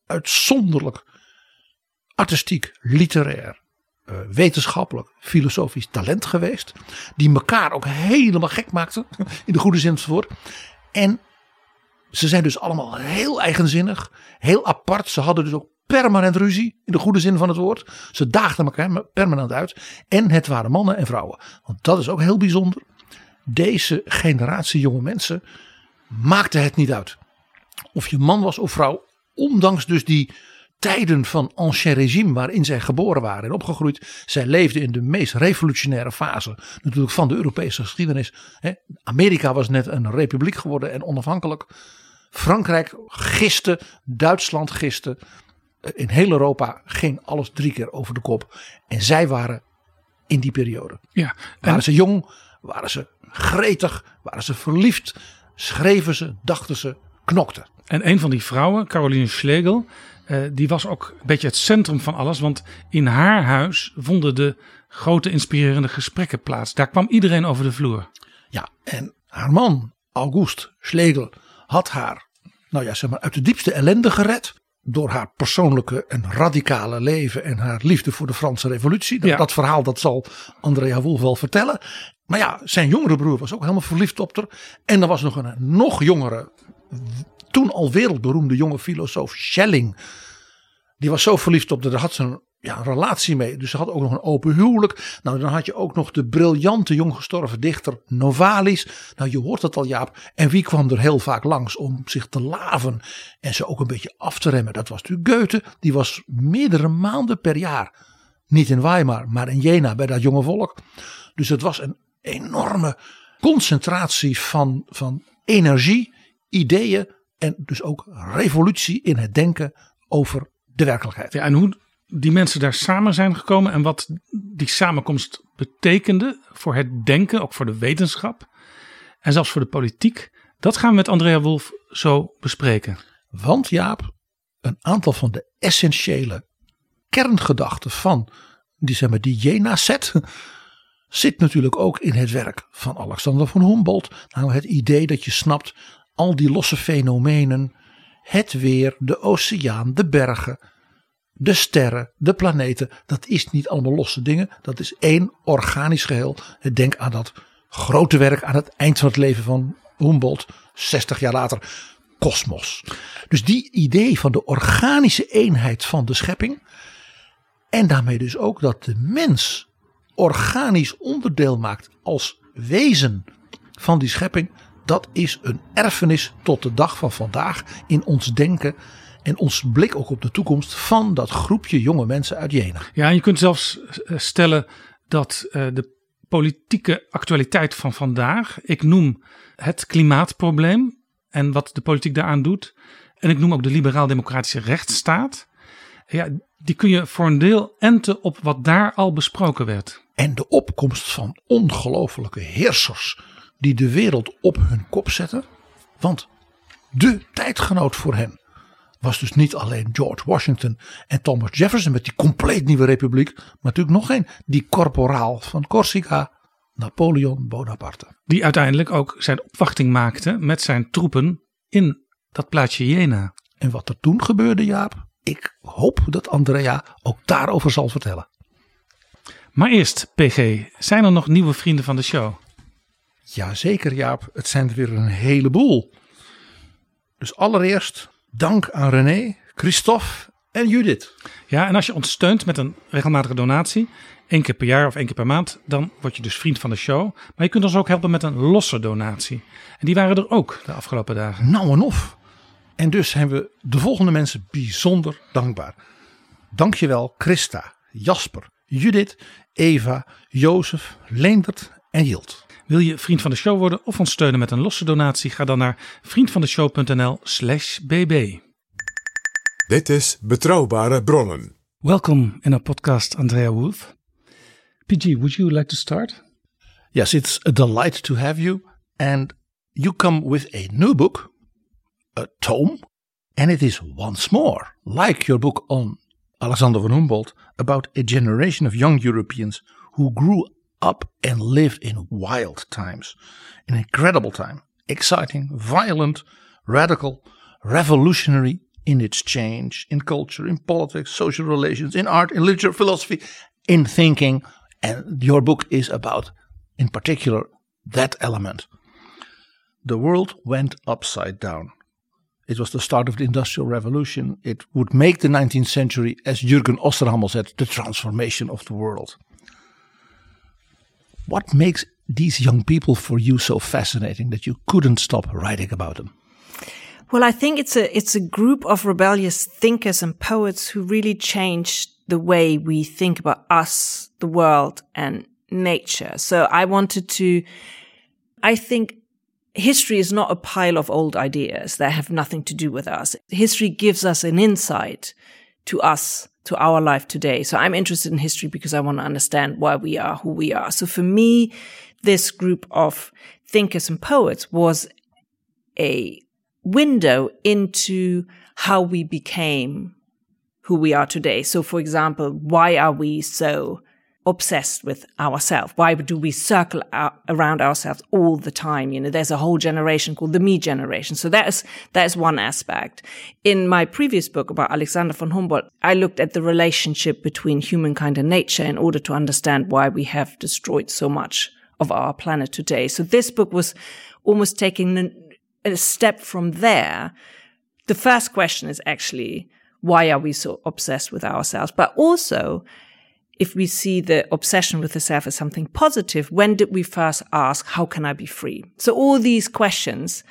uitzonderlijk 0.05 1.03
artistiek, 2.15 2.77
literair, 2.81 3.61
eh, 4.05 4.15
wetenschappelijk, 4.31 5.13
filosofisch 5.19 5.87
talent 5.91 6.25
geweest. 6.25 6.73
Die 7.15 7.33
elkaar 7.33 7.71
ook 7.71 7.85
helemaal 7.85 8.49
gek 8.49 8.71
maakten, 8.71 9.05
in 9.45 9.53
de 9.53 9.59
goede 9.59 9.79
zin 9.79 9.97
van 9.97 10.15
het 10.15 10.27
woord. 10.27 10.39
En 10.91 11.19
ze 12.11 12.27
zijn 12.27 12.43
dus 12.43 12.59
allemaal 12.59 12.95
heel 12.95 13.41
eigenzinnig, 13.41 14.11
heel 14.39 14.65
apart. 14.65 15.09
Ze 15.09 15.21
hadden 15.21 15.43
dus 15.43 15.53
ook 15.53 15.71
permanent 15.85 16.35
ruzie, 16.35 16.81
in 16.85 16.91
de 16.91 16.99
goede 16.99 17.19
zin 17.19 17.37
van 17.37 17.47
het 17.47 17.57
woord. 17.57 17.85
Ze 18.11 18.27
daagden 18.27 18.65
elkaar 18.65 19.03
permanent 19.03 19.51
uit. 19.51 19.75
En 20.07 20.31
het 20.31 20.47
waren 20.47 20.71
mannen 20.71 20.97
en 20.97 21.05
vrouwen. 21.05 21.39
Want 21.63 21.83
dat 21.83 21.99
is 21.99 22.09
ook 22.09 22.21
heel 22.21 22.37
bijzonder. 22.37 22.81
Deze 23.43 24.01
generatie 24.05 24.79
jonge 24.79 25.01
mensen 25.01 25.43
maakte 26.07 26.57
het 26.57 26.75
niet 26.75 26.91
uit. 26.91 27.17
Of 27.93 28.07
je 28.07 28.17
man 28.17 28.41
was 28.41 28.59
of 28.59 28.71
vrouw, 28.71 29.05
ondanks 29.33 29.85
dus 29.85 30.05
die 30.05 30.33
tijden 30.79 31.25
van 31.25 31.51
ancien 31.55 31.93
regime 31.93 32.33
waarin 32.33 32.65
zij 32.65 32.79
geboren 32.79 33.21
waren 33.21 33.43
en 33.43 33.51
opgegroeid. 33.51 34.23
Zij 34.25 34.45
leefden 34.45 34.81
in 34.81 34.91
de 34.91 35.01
meest 35.01 35.33
revolutionaire 35.33 36.11
fase 36.11 36.57
natuurlijk 36.81 37.13
van 37.13 37.27
de 37.27 37.35
Europese 37.35 37.81
geschiedenis. 37.81 38.33
Amerika 39.03 39.53
was 39.53 39.69
net 39.69 39.87
een 39.87 40.11
republiek 40.11 40.55
geworden 40.55 40.91
en 40.91 41.03
onafhankelijk. 41.03 41.65
Frankrijk 42.29 42.95
giste, 43.07 43.79
Duitsland 44.03 44.71
giste. 44.71 45.17
In 45.93 46.09
heel 46.09 46.31
Europa 46.31 46.81
ging 46.85 47.19
alles 47.23 47.49
drie 47.53 47.73
keer 47.73 47.91
over 47.91 48.13
de 48.13 48.21
kop. 48.21 48.57
En 48.87 49.01
zij 49.01 49.27
waren 49.27 49.61
in 50.27 50.39
die 50.39 50.51
periode. 50.51 50.99
Ja, 51.11 51.35
Waren 51.59 51.83
ze 51.83 51.93
jong, 51.93 52.25
waren 52.61 52.89
ze 52.89 53.07
gretig, 53.31 54.05
waren 54.23 54.43
ze 54.43 54.53
verliefd, 54.53 55.15
schreven 55.55 56.15
ze, 56.15 56.35
dachten 56.43 56.75
ze, 56.77 56.95
knokten. 57.25 57.67
En 57.85 58.09
een 58.09 58.19
van 58.19 58.29
die 58.29 58.43
vrouwen, 58.43 58.87
Caroline 58.87 59.27
Schlegel, 59.27 59.85
eh, 60.25 60.41
die 60.51 60.67
was 60.67 60.87
ook 60.87 61.15
een 61.19 61.25
beetje 61.25 61.47
het 61.47 61.55
centrum 61.55 61.99
van 61.99 62.15
alles. 62.15 62.39
Want 62.39 62.63
in 62.89 63.05
haar 63.05 63.43
huis 63.43 63.93
vonden 63.97 64.35
de 64.35 64.55
grote 64.87 65.29
inspirerende 65.29 65.87
gesprekken 65.87 66.41
plaats. 66.41 66.73
Daar 66.73 66.89
kwam 66.89 67.07
iedereen 67.09 67.45
over 67.45 67.63
de 67.63 67.71
vloer. 67.71 68.09
Ja, 68.49 68.67
en 68.83 69.13
haar 69.27 69.51
man, 69.51 69.93
August 70.11 70.73
Schlegel, 70.79 71.33
had 71.65 71.89
haar 71.89 72.31
nou 72.73 72.85
ja, 72.85 72.93
zeg 72.93 73.09
maar, 73.09 73.19
uit 73.19 73.33
de 73.33 73.41
diepste 73.41 73.71
ellende 73.71 74.11
gered. 74.11 74.53
Door 74.85 75.09
haar 75.09 75.31
persoonlijke 75.35 76.05
en 76.07 76.25
radicale 76.31 77.01
leven 77.01 77.43
en 77.43 77.57
haar 77.57 77.81
liefde 77.83 78.11
voor 78.11 78.27
de 78.27 78.33
Franse 78.33 78.67
revolutie. 78.67 79.19
Dat, 79.19 79.29
Ja. 79.29 79.35
dat 79.37 79.51
verhaal 79.53 79.83
dat 79.83 79.99
zal 79.99 80.25
Andrea 80.61 81.01
Wolf 81.01 81.21
wel 81.21 81.35
vertellen. 81.35 81.77
Maar 82.25 82.39
ja, 82.39 82.59
zijn 82.63 82.87
jongere 82.89 83.15
broer 83.15 83.37
was 83.37 83.53
ook 83.53 83.61
helemaal 83.61 83.81
verliefd 83.81 84.19
op 84.19 84.35
haar. 84.35 84.47
En 84.85 85.01
er 85.01 85.07
was 85.07 85.21
nog 85.21 85.35
een 85.35 85.55
nog 85.57 86.03
jongere, 86.03 86.51
toen 87.51 87.71
al 87.71 87.91
wereldberoemde 87.91 88.55
jonge 88.55 88.79
filosoof 88.79 89.31
Schelling. 89.31 89.97
Die 90.97 91.09
was 91.09 91.23
zo 91.23 91.35
verliefd 91.35 91.71
op 91.71 91.81
haar, 91.83 91.91
daar 91.91 91.99
had 92.01 92.13
ze 92.13 92.23
een, 92.23 92.41
ja, 92.63 92.77
een 92.77 92.83
relatie 92.83 93.35
mee. 93.35 93.57
Dus 93.57 93.69
ze 93.69 93.77
had 93.77 93.89
ook 93.89 94.01
nog 94.01 94.11
een 94.11 94.21
open 94.21 94.53
huwelijk. 94.53 95.19
Nou, 95.23 95.39
dan 95.39 95.49
had 95.49 95.65
je 95.65 95.73
ook 95.73 95.95
nog 95.95 96.11
de 96.11 96.25
briljante 96.25 96.95
jong 96.95 97.15
gestorven 97.15 97.59
dichter 97.59 98.01
Novalis. 98.07 98.87
Nou, 99.15 99.31
je 99.31 99.39
hoort 99.39 99.61
het 99.61 99.75
al 99.75 99.85
Jaap. 99.85 100.31
En 100.35 100.49
wie 100.49 100.63
kwam 100.63 100.89
er 100.89 100.99
heel 100.99 101.19
vaak 101.19 101.43
langs 101.43 101.77
om 101.77 102.01
zich 102.05 102.27
te 102.27 102.41
laven 102.41 102.99
en 103.39 103.53
ze 103.53 103.67
ook 103.67 103.79
een 103.79 103.87
beetje 103.87 104.13
af 104.17 104.39
te 104.39 104.49
remmen? 104.49 104.73
Dat 104.73 104.87
was 104.87 105.01
natuurlijk 105.01 105.29
Goethe. 105.29 105.63
Die 105.79 105.93
was 105.93 106.23
meerdere 106.25 106.87
maanden 106.87 107.39
per 107.39 107.57
jaar. 107.57 108.05
Niet 108.47 108.69
in 108.69 108.81
Weimar, 108.81 109.27
maar 109.27 109.49
in 109.49 109.59
Jena 109.59 109.95
bij 109.95 110.05
dat 110.05 110.21
jonge 110.21 110.43
volk. 110.43 110.77
Dus 111.35 111.49
het 111.49 111.61
was 111.61 111.81
een 111.81 111.97
enorme 112.21 112.97
concentratie 113.39 114.39
van, 114.39 114.83
van 114.85 115.23
energie, 115.45 116.13
ideeën 116.49 117.07
en 117.37 117.55
dus 117.57 117.81
ook 117.81 118.05
revolutie 118.35 119.01
in 119.01 119.17
het 119.17 119.33
denken 119.33 119.71
over 120.07 120.49
de 120.65 120.85
werkelijkheid. 120.85 121.33
Ja, 121.33 121.41
en 121.41 121.53
hoe 121.53 121.81
die 122.15 122.31
mensen 122.31 122.59
daar 122.59 122.73
samen 122.73 123.13
zijn 123.13 123.35
gekomen 123.35 123.71
en 123.71 123.81
wat 123.81 124.09
die 124.55 124.69
samenkomst 124.69 125.43
betekende 125.55 126.39
voor 126.51 126.75
het 126.75 127.05
denken, 127.05 127.41
ook 127.41 127.53
voor 127.53 127.65
de 127.65 127.77
wetenschap 127.77 128.47
en 129.19 129.33
zelfs 129.33 129.49
voor 129.49 129.61
de 129.61 129.67
politiek. 129.67 130.31
Dat 130.59 130.77
gaan 130.77 130.89
we 130.89 130.95
met 130.95 131.07
Andrea 131.07 131.41
Wolf 131.41 131.71
zo 131.89 132.35
bespreken. 132.39 132.97
Want 133.29 133.69
Jaap, 133.69 134.11
een 134.61 134.77
aantal 134.81 135.13
van 135.13 135.31
de 135.31 135.51
essentiële 135.59 136.45
kerngedachten 137.09 137.91
van 137.91 138.29
die, 138.77 138.95
zeg 138.95 139.09
maar, 139.09 139.21
die 139.21 139.35
Jena-set 139.35 140.13
zit 141.07 141.39
natuurlijk 141.39 141.77
ook 141.77 141.99
in 141.99 142.13
het 142.13 142.31
werk 142.31 142.67
van 142.69 142.97
Alexander 142.97 143.47
von 143.47 143.65
Humboldt. 143.65 144.27
Nou, 144.29 144.53
het 144.53 144.63
idee 144.63 145.07
dat 145.07 145.23
je 145.23 145.31
snapt 145.31 145.75
al 146.13 146.35
die 146.35 146.51
losse 146.51 146.77
fenomenen, 146.77 147.75
het 148.21 148.53
weer, 148.53 148.95
de 148.99 149.19
oceaan, 149.19 149.93
de 149.93 150.09
bergen, 150.09 150.72
de 151.33 151.53
sterren, 151.53 152.11
de 152.17 152.33
planeten, 152.33 152.89
dat 153.05 153.27
is 153.27 153.51
niet 153.51 153.67
allemaal 153.67 153.95
losse 153.95 154.21
dingen. 154.21 154.49
Dat 154.61 154.79
is 154.79 154.95
één 154.99 155.33
organisch 155.43 156.05
geheel. 156.05 156.35
Denk 156.73 156.95
aan 156.95 157.11
dat 157.11 157.33
grote 157.69 158.17
werk 158.17 158.43
aan 158.43 158.55
het 158.55 158.75
eind 158.75 158.99
van 158.99 159.07
het 159.07 159.17
leven 159.17 159.43
van 159.43 159.75
Humboldt, 159.97 160.45
60 160.73 161.19
jaar 161.19 161.33
later, 161.33 161.59
kosmos. 162.19 162.83
Dus 163.27 163.43
die 163.43 163.71
idee 163.71 164.19
van 164.19 164.31
de 164.31 164.45
organische 164.45 165.25
eenheid 165.25 165.85
van 165.85 166.05
de 166.05 166.13
schepping. 166.13 166.61
En 167.69 167.87
daarmee 167.87 168.17
dus 168.17 168.37
ook 168.37 168.59
dat 168.59 168.83
de 168.83 168.95
mens 168.97 169.69
organisch 170.15 170.97
onderdeel 170.97 171.57
maakt 171.57 171.89
als 172.03 172.39
wezen 172.53 173.25
van 173.79 173.99
die 173.99 174.09
schepping. 174.09 174.51
Dat 174.85 175.07
is 175.11 175.39
een 175.41 175.61
erfenis 175.73 176.33
tot 176.43 176.61
de 176.61 176.73
dag 176.73 176.97
van 176.97 177.11
vandaag 177.11 177.63
in 177.87 178.05
ons 178.05 178.33
denken 178.33 178.75
en 179.23 179.37
ons 179.37 179.63
blik 179.73 179.95
ook 179.95 180.09
op 180.09 180.21
de 180.21 180.31
toekomst 180.31 180.73
van 180.73 181.13
dat 181.13 181.29
groepje 181.29 181.81
jonge 181.81 182.05
mensen 182.05 182.37
uit 182.37 182.51
Jena. 182.51 182.81
Ja, 182.93 183.07
en 183.07 183.15
je 183.15 183.21
kunt 183.21 183.39
zelfs 183.39 183.79
eh, 183.81 184.17
stellen 184.17 184.65
dat 185.07 185.47
eh, 185.51 185.67
de 185.73 185.91
politieke 186.27 187.07
actualiteit 187.09 187.75
van 187.75 187.93
vandaag, 187.93 188.61
ik 188.61 188.83
noem 188.83 189.23
het 189.55 189.85
klimaatprobleem 189.85 190.97
en 191.29 191.51
wat 191.51 191.69
de 191.73 191.81
politiek 191.81 192.15
daaraan 192.15 192.41
doet, 192.41 192.75
en 193.17 193.29
ik 193.29 193.39
noem 193.39 193.53
ook 193.53 193.63
de 193.63 193.69
liberaal-democratische 193.69 194.59
rechtsstaat, 194.59 195.47
ja, 196.07 196.29
die 196.57 196.75
kun 196.75 196.89
je 196.89 197.05
voor 197.05 197.25
een 197.25 197.37
deel 197.37 197.75
enten 197.79 198.23
op 198.23 198.37
wat 198.41 198.63
daar 198.63 198.93
al 198.93 199.13
besproken 199.13 199.65
werd. 199.65 200.03
En 200.15 200.35
de 200.35 200.47
opkomst 200.47 201.11
van 201.11 201.37
ongelofelijke 201.47 202.39
heersers 202.39 203.19
die 203.57 203.73
de 203.73 203.89
wereld 203.89 204.35
op 204.41 204.57
hun 204.59 204.85
kop 204.89 205.09
zetten. 205.09 205.43
Want 205.99 206.27
de 206.89 207.19
tijdgenoot 207.33 207.95
voor 207.95 208.15
hen 208.15 208.41
was 209.03 209.19
dus 209.19 209.31
niet 209.31 209.55
alleen 209.55 209.89
George 209.91 210.23
Washington 210.25 210.79
en 211.07 211.21
Thomas 211.21 211.57
Jefferson 211.57 211.91
met 211.91 212.03
die 212.03 212.15
compleet 212.15 212.65
nieuwe 212.65 212.85
republiek. 212.85 213.35
Maar 213.35 213.55
natuurlijk 213.61 213.97
nog 213.97 214.09
één, 214.09 214.27
die 214.45 214.67
corporaal 214.69 215.39
van 215.39 215.67
Corsica, 215.67 216.31
Napoleon 216.73 217.47
Bonaparte. 217.47 218.21
Die 218.25 218.43
uiteindelijk 218.43 218.91
ook 218.91 219.15
zijn 219.17 219.43
opwachting 219.43 219.91
maakte 219.91 220.37
met 220.39 220.61
zijn 220.61 220.89
troepen 220.91 221.43
in 221.67 222.05
dat 222.29 222.49
plaatsje 222.49 222.87
Jena. 222.87 223.33
En 223.57 223.69
wat 223.69 223.89
er 223.89 223.99
toen 223.99 224.23
gebeurde 224.23 224.65
Jaap, 224.65 225.05
ik 225.23 225.57
hoop 225.61 225.99
dat 226.05 226.29
Andrea 226.29 226.85
ook 227.01 227.17
daarover 227.25 227.71
zal 227.71 227.89
vertellen. 227.89 228.27
Maar 229.51 229.69
eerst, 229.69 230.11
PG, 230.15 230.63
zijn 230.77 231.03
er 231.03 231.11
nog 231.11 231.27
nieuwe 231.27 231.53
vrienden 231.53 231.85
van 231.85 231.95
de 231.95 232.01
show? 232.01 232.33
Jazeker 233.23 233.93
Jaap, 233.93 234.29
het 234.33 234.47
zijn 234.47 234.69
er 234.69 234.75
weer 234.75 234.93
een 234.93 235.07
heleboel. 235.07 235.93
Dus 237.17 237.35
allereerst 237.35 238.12
dank 238.35 238.69
aan 238.69 238.89
René, 238.89 239.35
Christophe 239.55 240.31
en 240.51 240.67
Judith. 240.67 241.13
Ja, 241.47 241.67
en 241.67 241.75
als 241.75 241.85
je 241.85 241.93
ons 241.93 242.11
steunt 242.11 242.45
met 242.45 242.57
een 242.57 242.75
regelmatige 242.89 243.33
donatie, 243.33 243.89
één 244.27 244.41
keer 244.41 244.55
per 244.55 244.67
jaar 244.67 244.87
of 244.87 244.95
één 244.95 245.05
keer 245.05 245.15
per 245.15 245.25
maand, 245.25 245.59
dan 245.65 245.91
word 246.01 246.15
je 246.15 246.21
dus 246.21 246.35
vriend 246.35 246.59
van 246.59 246.69
de 246.69 246.75
show. 246.75 247.15
Maar 247.15 247.45
je 247.45 247.49
kunt 247.49 247.63
ons 247.63 247.75
ook 247.75 247.87
helpen 247.87 248.09
met 248.09 248.23
een 248.23 248.35
losse 248.35 248.79
donatie. 248.79 249.43
En 249.79 249.85
die 249.85 249.95
waren 249.95 250.15
er 250.15 250.29
ook 250.29 250.61
de 250.65 250.71
afgelopen 250.71 251.15
dagen. 251.15 251.51
Nou 251.51 251.71
en 251.71 251.81
of. 251.81 252.17
En 252.75 252.89
dus 252.89 253.09
zijn 253.09 253.29
we 253.29 253.51
de 253.61 253.79
volgende 253.79 254.11
mensen 254.11 254.47
bijzonder 254.51 255.19
dankbaar. 255.31 255.75
Dankjewel 256.49 257.15
Christa, 257.17 257.73
Jasper, 257.91 258.49
Judith, 258.65 259.17
Eva, 259.53 260.07
Jozef, 260.27 260.97
Leendert 261.07 261.71
en 261.91 262.03
Jilt. 262.03 262.42
Wil 262.73 262.81
je 262.81 262.97
vriend 262.97 263.21
van 263.21 263.31
de 263.31 263.37
show 263.37 263.57
worden 263.57 263.85
of 263.85 263.99
ons 263.99 264.11
steunen 264.11 264.39
met 264.39 264.51
een 264.51 264.59
losse 264.59 264.85
donatie? 264.85 265.31
Ga 265.31 265.45
dan 265.45 265.57
naar 265.57 265.99
vriendvandeshow.nl 266.01 267.19
slash 267.23 267.79
bb. 267.79 268.39
Dit 269.67 269.89
is 269.89 270.17
Betrouwbare 270.21 271.03
Bronnen. 271.03 271.55
Welcome 271.77 272.37
in 272.39 272.53
our 272.53 272.61
podcast, 272.61 273.15
Andrea 273.15 273.51
Wolf. 273.51 273.95
PG, 274.85 275.03
would 275.03 275.33
you 275.33 275.51
like 275.51 275.65
to 275.65 275.75
start? 275.75 276.23
Yes, 276.91 277.13
it's 277.13 277.39
a 277.47 277.51
delight 277.51 278.03
to 278.03 278.15
have 278.15 278.41
you. 278.41 278.61
And 278.95 279.33
you 279.71 279.95
come 279.95 280.21
with 280.29 280.55
a 280.55 280.67
new 280.71 280.95
book. 280.95 281.31
a 282.13 282.27
tome, 282.39 282.79
and 283.33 283.51
it 283.51 283.61
is 283.61 283.81
once 283.95 284.31
more, 284.31 284.67
like 284.83 285.27
your 285.27 285.39
book 285.39 285.63
on 285.67 285.97
Alexander 286.37 286.81
von 286.81 286.91
Humboldt, 286.91 287.33
about 287.55 287.87
a 287.95 288.01
generation 288.03 288.67
of 288.67 288.73
young 288.73 288.99
Europeans 289.03 289.61
who 289.91 290.11
grew 290.11 290.45
up 290.83 291.09
and 291.23 291.39
lived 291.39 291.81
in 291.81 292.07
wild 292.09 292.65
times, 292.69 293.15
an 293.67 293.75
incredible 293.75 294.31
time, 294.31 294.61
exciting, 294.87 295.49
violent, 295.53 296.23
radical, 296.67 297.23
revolutionary 297.63 298.59
in 298.85 298.99
its 298.99 299.21
change, 299.21 299.87
in 299.89 300.01
culture, 300.01 300.45
in 300.47 300.57
politics, 300.57 301.11
social 301.11 301.45
relations, 301.45 301.95
in 301.95 302.05
art, 302.05 302.31
in 302.31 302.43
literature, 302.43 302.73
philosophy, 302.73 303.21
in 303.67 303.85
thinking. 303.85 304.43
And 304.81 305.23
your 305.23 305.41
book 305.41 305.65
is 305.69 305.89
about, 305.89 306.31
in 306.77 306.89
particular, 306.89 307.47
that 307.85 308.15
element. 308.19 308.67
The 309.85 309.97
world 309.97 310.35
went 310.43 310.75
upside 310.85 311.39
down. 311.39 311.71
It 312.47 312.59
was 312.59 312.71
the 312.71 312.81
start 312.81 313.07
of 313.07 313.15
the 313.15 313.23
Industrial 313.23 313.65
Revolution. 313.65 314.37
It 314.43 314.65
would 314.73 314.93
make 314.93 315.19
the 315.19 315.29
19th 315.29 315.67
century, 315.67 316.17
as 316.25 316.41
Jürgen 316.41 316.77
Osterhammel 316.79 317.29
said, 317.29 317.53
the 317.57 317.65
transformation 317.65 318.49
of 318.49 318.65
the 318.65 318.73
world. 318.73 319.15
What 321.27 321.53
makes 321.53 321.85
these 322.07 322.41
young 322.41 322.63
people 322.63 322.95
for 322.95 323.17
you 323.17 323.37
so 323.37 323.59
fascinating 323.59 324.29
that 324.31 324.45
you 324.45 324.57
couldn't 324.67 324.99
stop 324.99 325.33
writing 325.33 325.71
about 325.71 325.95
them? 325.95 326.13
Well, 327.11 327.23
I 327.23 327.31
think 327.31 327.59
it's 327.59 327.75
a 327.75 327.95
it's 327.95 328.15
a 328.15 328.19
group 328.19 328.65
of 328.65 328.85
rebellious 328.85 329.45
thinkers 329.45 330.01
and 330.03 330.19
poets 330.19 330.67
who 330.67 330.81
really 330.81 331.15
changed 331.15 331.91
the 332.07 332.19
way 332.19 332.57
we 332.57 332.83
think 332.83 333.19
about 333.19 333.45
us, 333.49 334.09
the 334.19 334.27
world, 334.27 334.81
and 334.95 335.25
nature. 335.51 336.17
So 336.17 336.45
I 336.45 336.65
wanted 336.65 337.07
to 337.09 337.43
I 338.41 338.55
think 338.55 338.95
history 339.53 339.99
is 339.99 340.11
not 340.11 340.31
a 340.31 340.35
pile 340.35 340.77
of 340.77 340.89
old 340.89 341.15
ideas 341.15 341.77
that 341.77 341.91
have 341.91 342.09
nothing 342.09 342.43
to 342.43 342.53
do 342.53 342.71
with 342.71 342.87
us. 342.87 343.15
History 343.29 343.69
gives 343.69 344.03
us 344.03 344.23
an 344.23 344.39
insight 344.39 345.13
to 345.65 345.79
us, 345.81 346.27
to 346.45 346.57
our 346.57 346.81
life 346.81 347.07
today. 347.07 347.43
So 347.43 347.57
I'm 347.57 347.73
interested 347.73 348.11
in 348.11 348.17
history 348.17 348.49
because 348.49 348.73
I 348.73 348.79
want 348.79 348.97
to 348.97 349.03
understand 349.03 349.59
why 349.59 349.75
we 349.75 349.97
are 349.97 350.17
who 350.17 350.31
we 350.31 350.53
are. 350.53 350.71
So 350.71 350.85
for 350.85 351.03
me, 351.03 351.53
this 352.03 352.31
group 352.31 352.65
of 352.71 353.11
thinkers 353.47 353.89
and 353.89 354.01
poets 354.01 354.51
was 354.51 354.87
a 355.79 356.21
window 356.63 357.29
into 357.43 358.25
how 358.55 358.81
we 358.81 359.03
became 359.03 359.95
who 360.61 360.75
we 360.75 360.93
are 360.93 361.05
today. 361.05 361.43
So 361.43 361.63
for 361.63 361.79
example, 361.79 362.31
why 362.31 362.77
are 362.77 362.91
we 362.91 363.21
so 363.21 363.81
obsessed 364.25 364.83
with 364.83 365.05
ourselves? 365.19 365.73
Why 365.75 365.93
do 365.93 366.17
we 366.17 366.31
circle 366.31 366.81
around 367.27 367.61
ourselves 367.61 368.01
all 368.11 368.37
the 368.37 368.51
time? 368.51 368.91
You 368.91 369.01
know, 369.01 369.09
there's 369.09 369.31
a 369.31 369.37
whole 369.37 369.57
generation 369.57 370.15
called 370.15 370.33
the 370.33 370.39
me 370.39 370.57
generation. 370.57 371.15
So 371.15 371.29
that 371.29 371.47
is, 371.47 371.63
that 371.93 372.05
is 372.05 372.15
one 372.15 372.39
aspect. 372.39 373.03
In 373.43 373.67
my 373.67 373.85
previous 373.85 374.29
book 374.29 374.49
about 374.49 374.71
Alexander 374.71 375.13
von 375.13 375.31
Humboldt, 375.31 375.65
I 375.81 375.93
looked 375.93 376.19
at 376.19 376.33
the 376.33 376.41
relationship 376.41 377.23
between 377.23 377.61
humankind 377.61 378.17
and 378.17 378.29
nature 378.29 378.63
in 378.63 378.77
order 378.77 378.99
to 378.99 379.13
understand 379.13 379.71
why 379.71 379.89
we 379.89 380.05
have 380.05 380.39
destroyed 380.39 380.89
so 380.89 381.09
much 381.09 381.51
of 381.79 381.91
our 381.91 382.13
planet 382.13 382.51
today. 382.51 382.87
So 382.87 383.03
this 383.03 383.29
book 383.31 383.51
was 383.51 383.75
almost 384.23 384.57
taking 384.57 385.11
a 385.65 385.75
step 385.75 386.19
from 386.19 386.51
there. 386.51 387.11
The 387.87 387.95
first 387.95 388.31
question 388.33 388.69
is 388.69 388.81
actually, 388.85 389.49
why 389.81 390.09
are 390.11 390.19
we 390.19 390.31
so 390.31 390.61
obsessed 390.65 391.11
with 391.11 391.25
ourselves? 391.25 391.73
But 391.75 391.93
also, 391.97 392.63
if 393.39 393.55
we 393.55 393.65
see 393.65 394.01
the 394.01 394.27
obsession 394.31 394.79
with 394.79 394.93
the 394.93 394.99
self 394.99 395.25
as 395.27 395.35
something 395.35 395.67
positive, 395.67 396.31
when 396.31 396.55
did 396.55 396.71
we 396.71 396.83
first 396.83 397.23
ask, 397.31 397.65
how 397.65 397.85
can 397.85 398.05
I 398.05 398.13
be 398.13 398.25
free? 398.25 398.63
So 398.77 398.93
all 398.93 399.19
these 399.19 399.47
questions, 399.47 400.23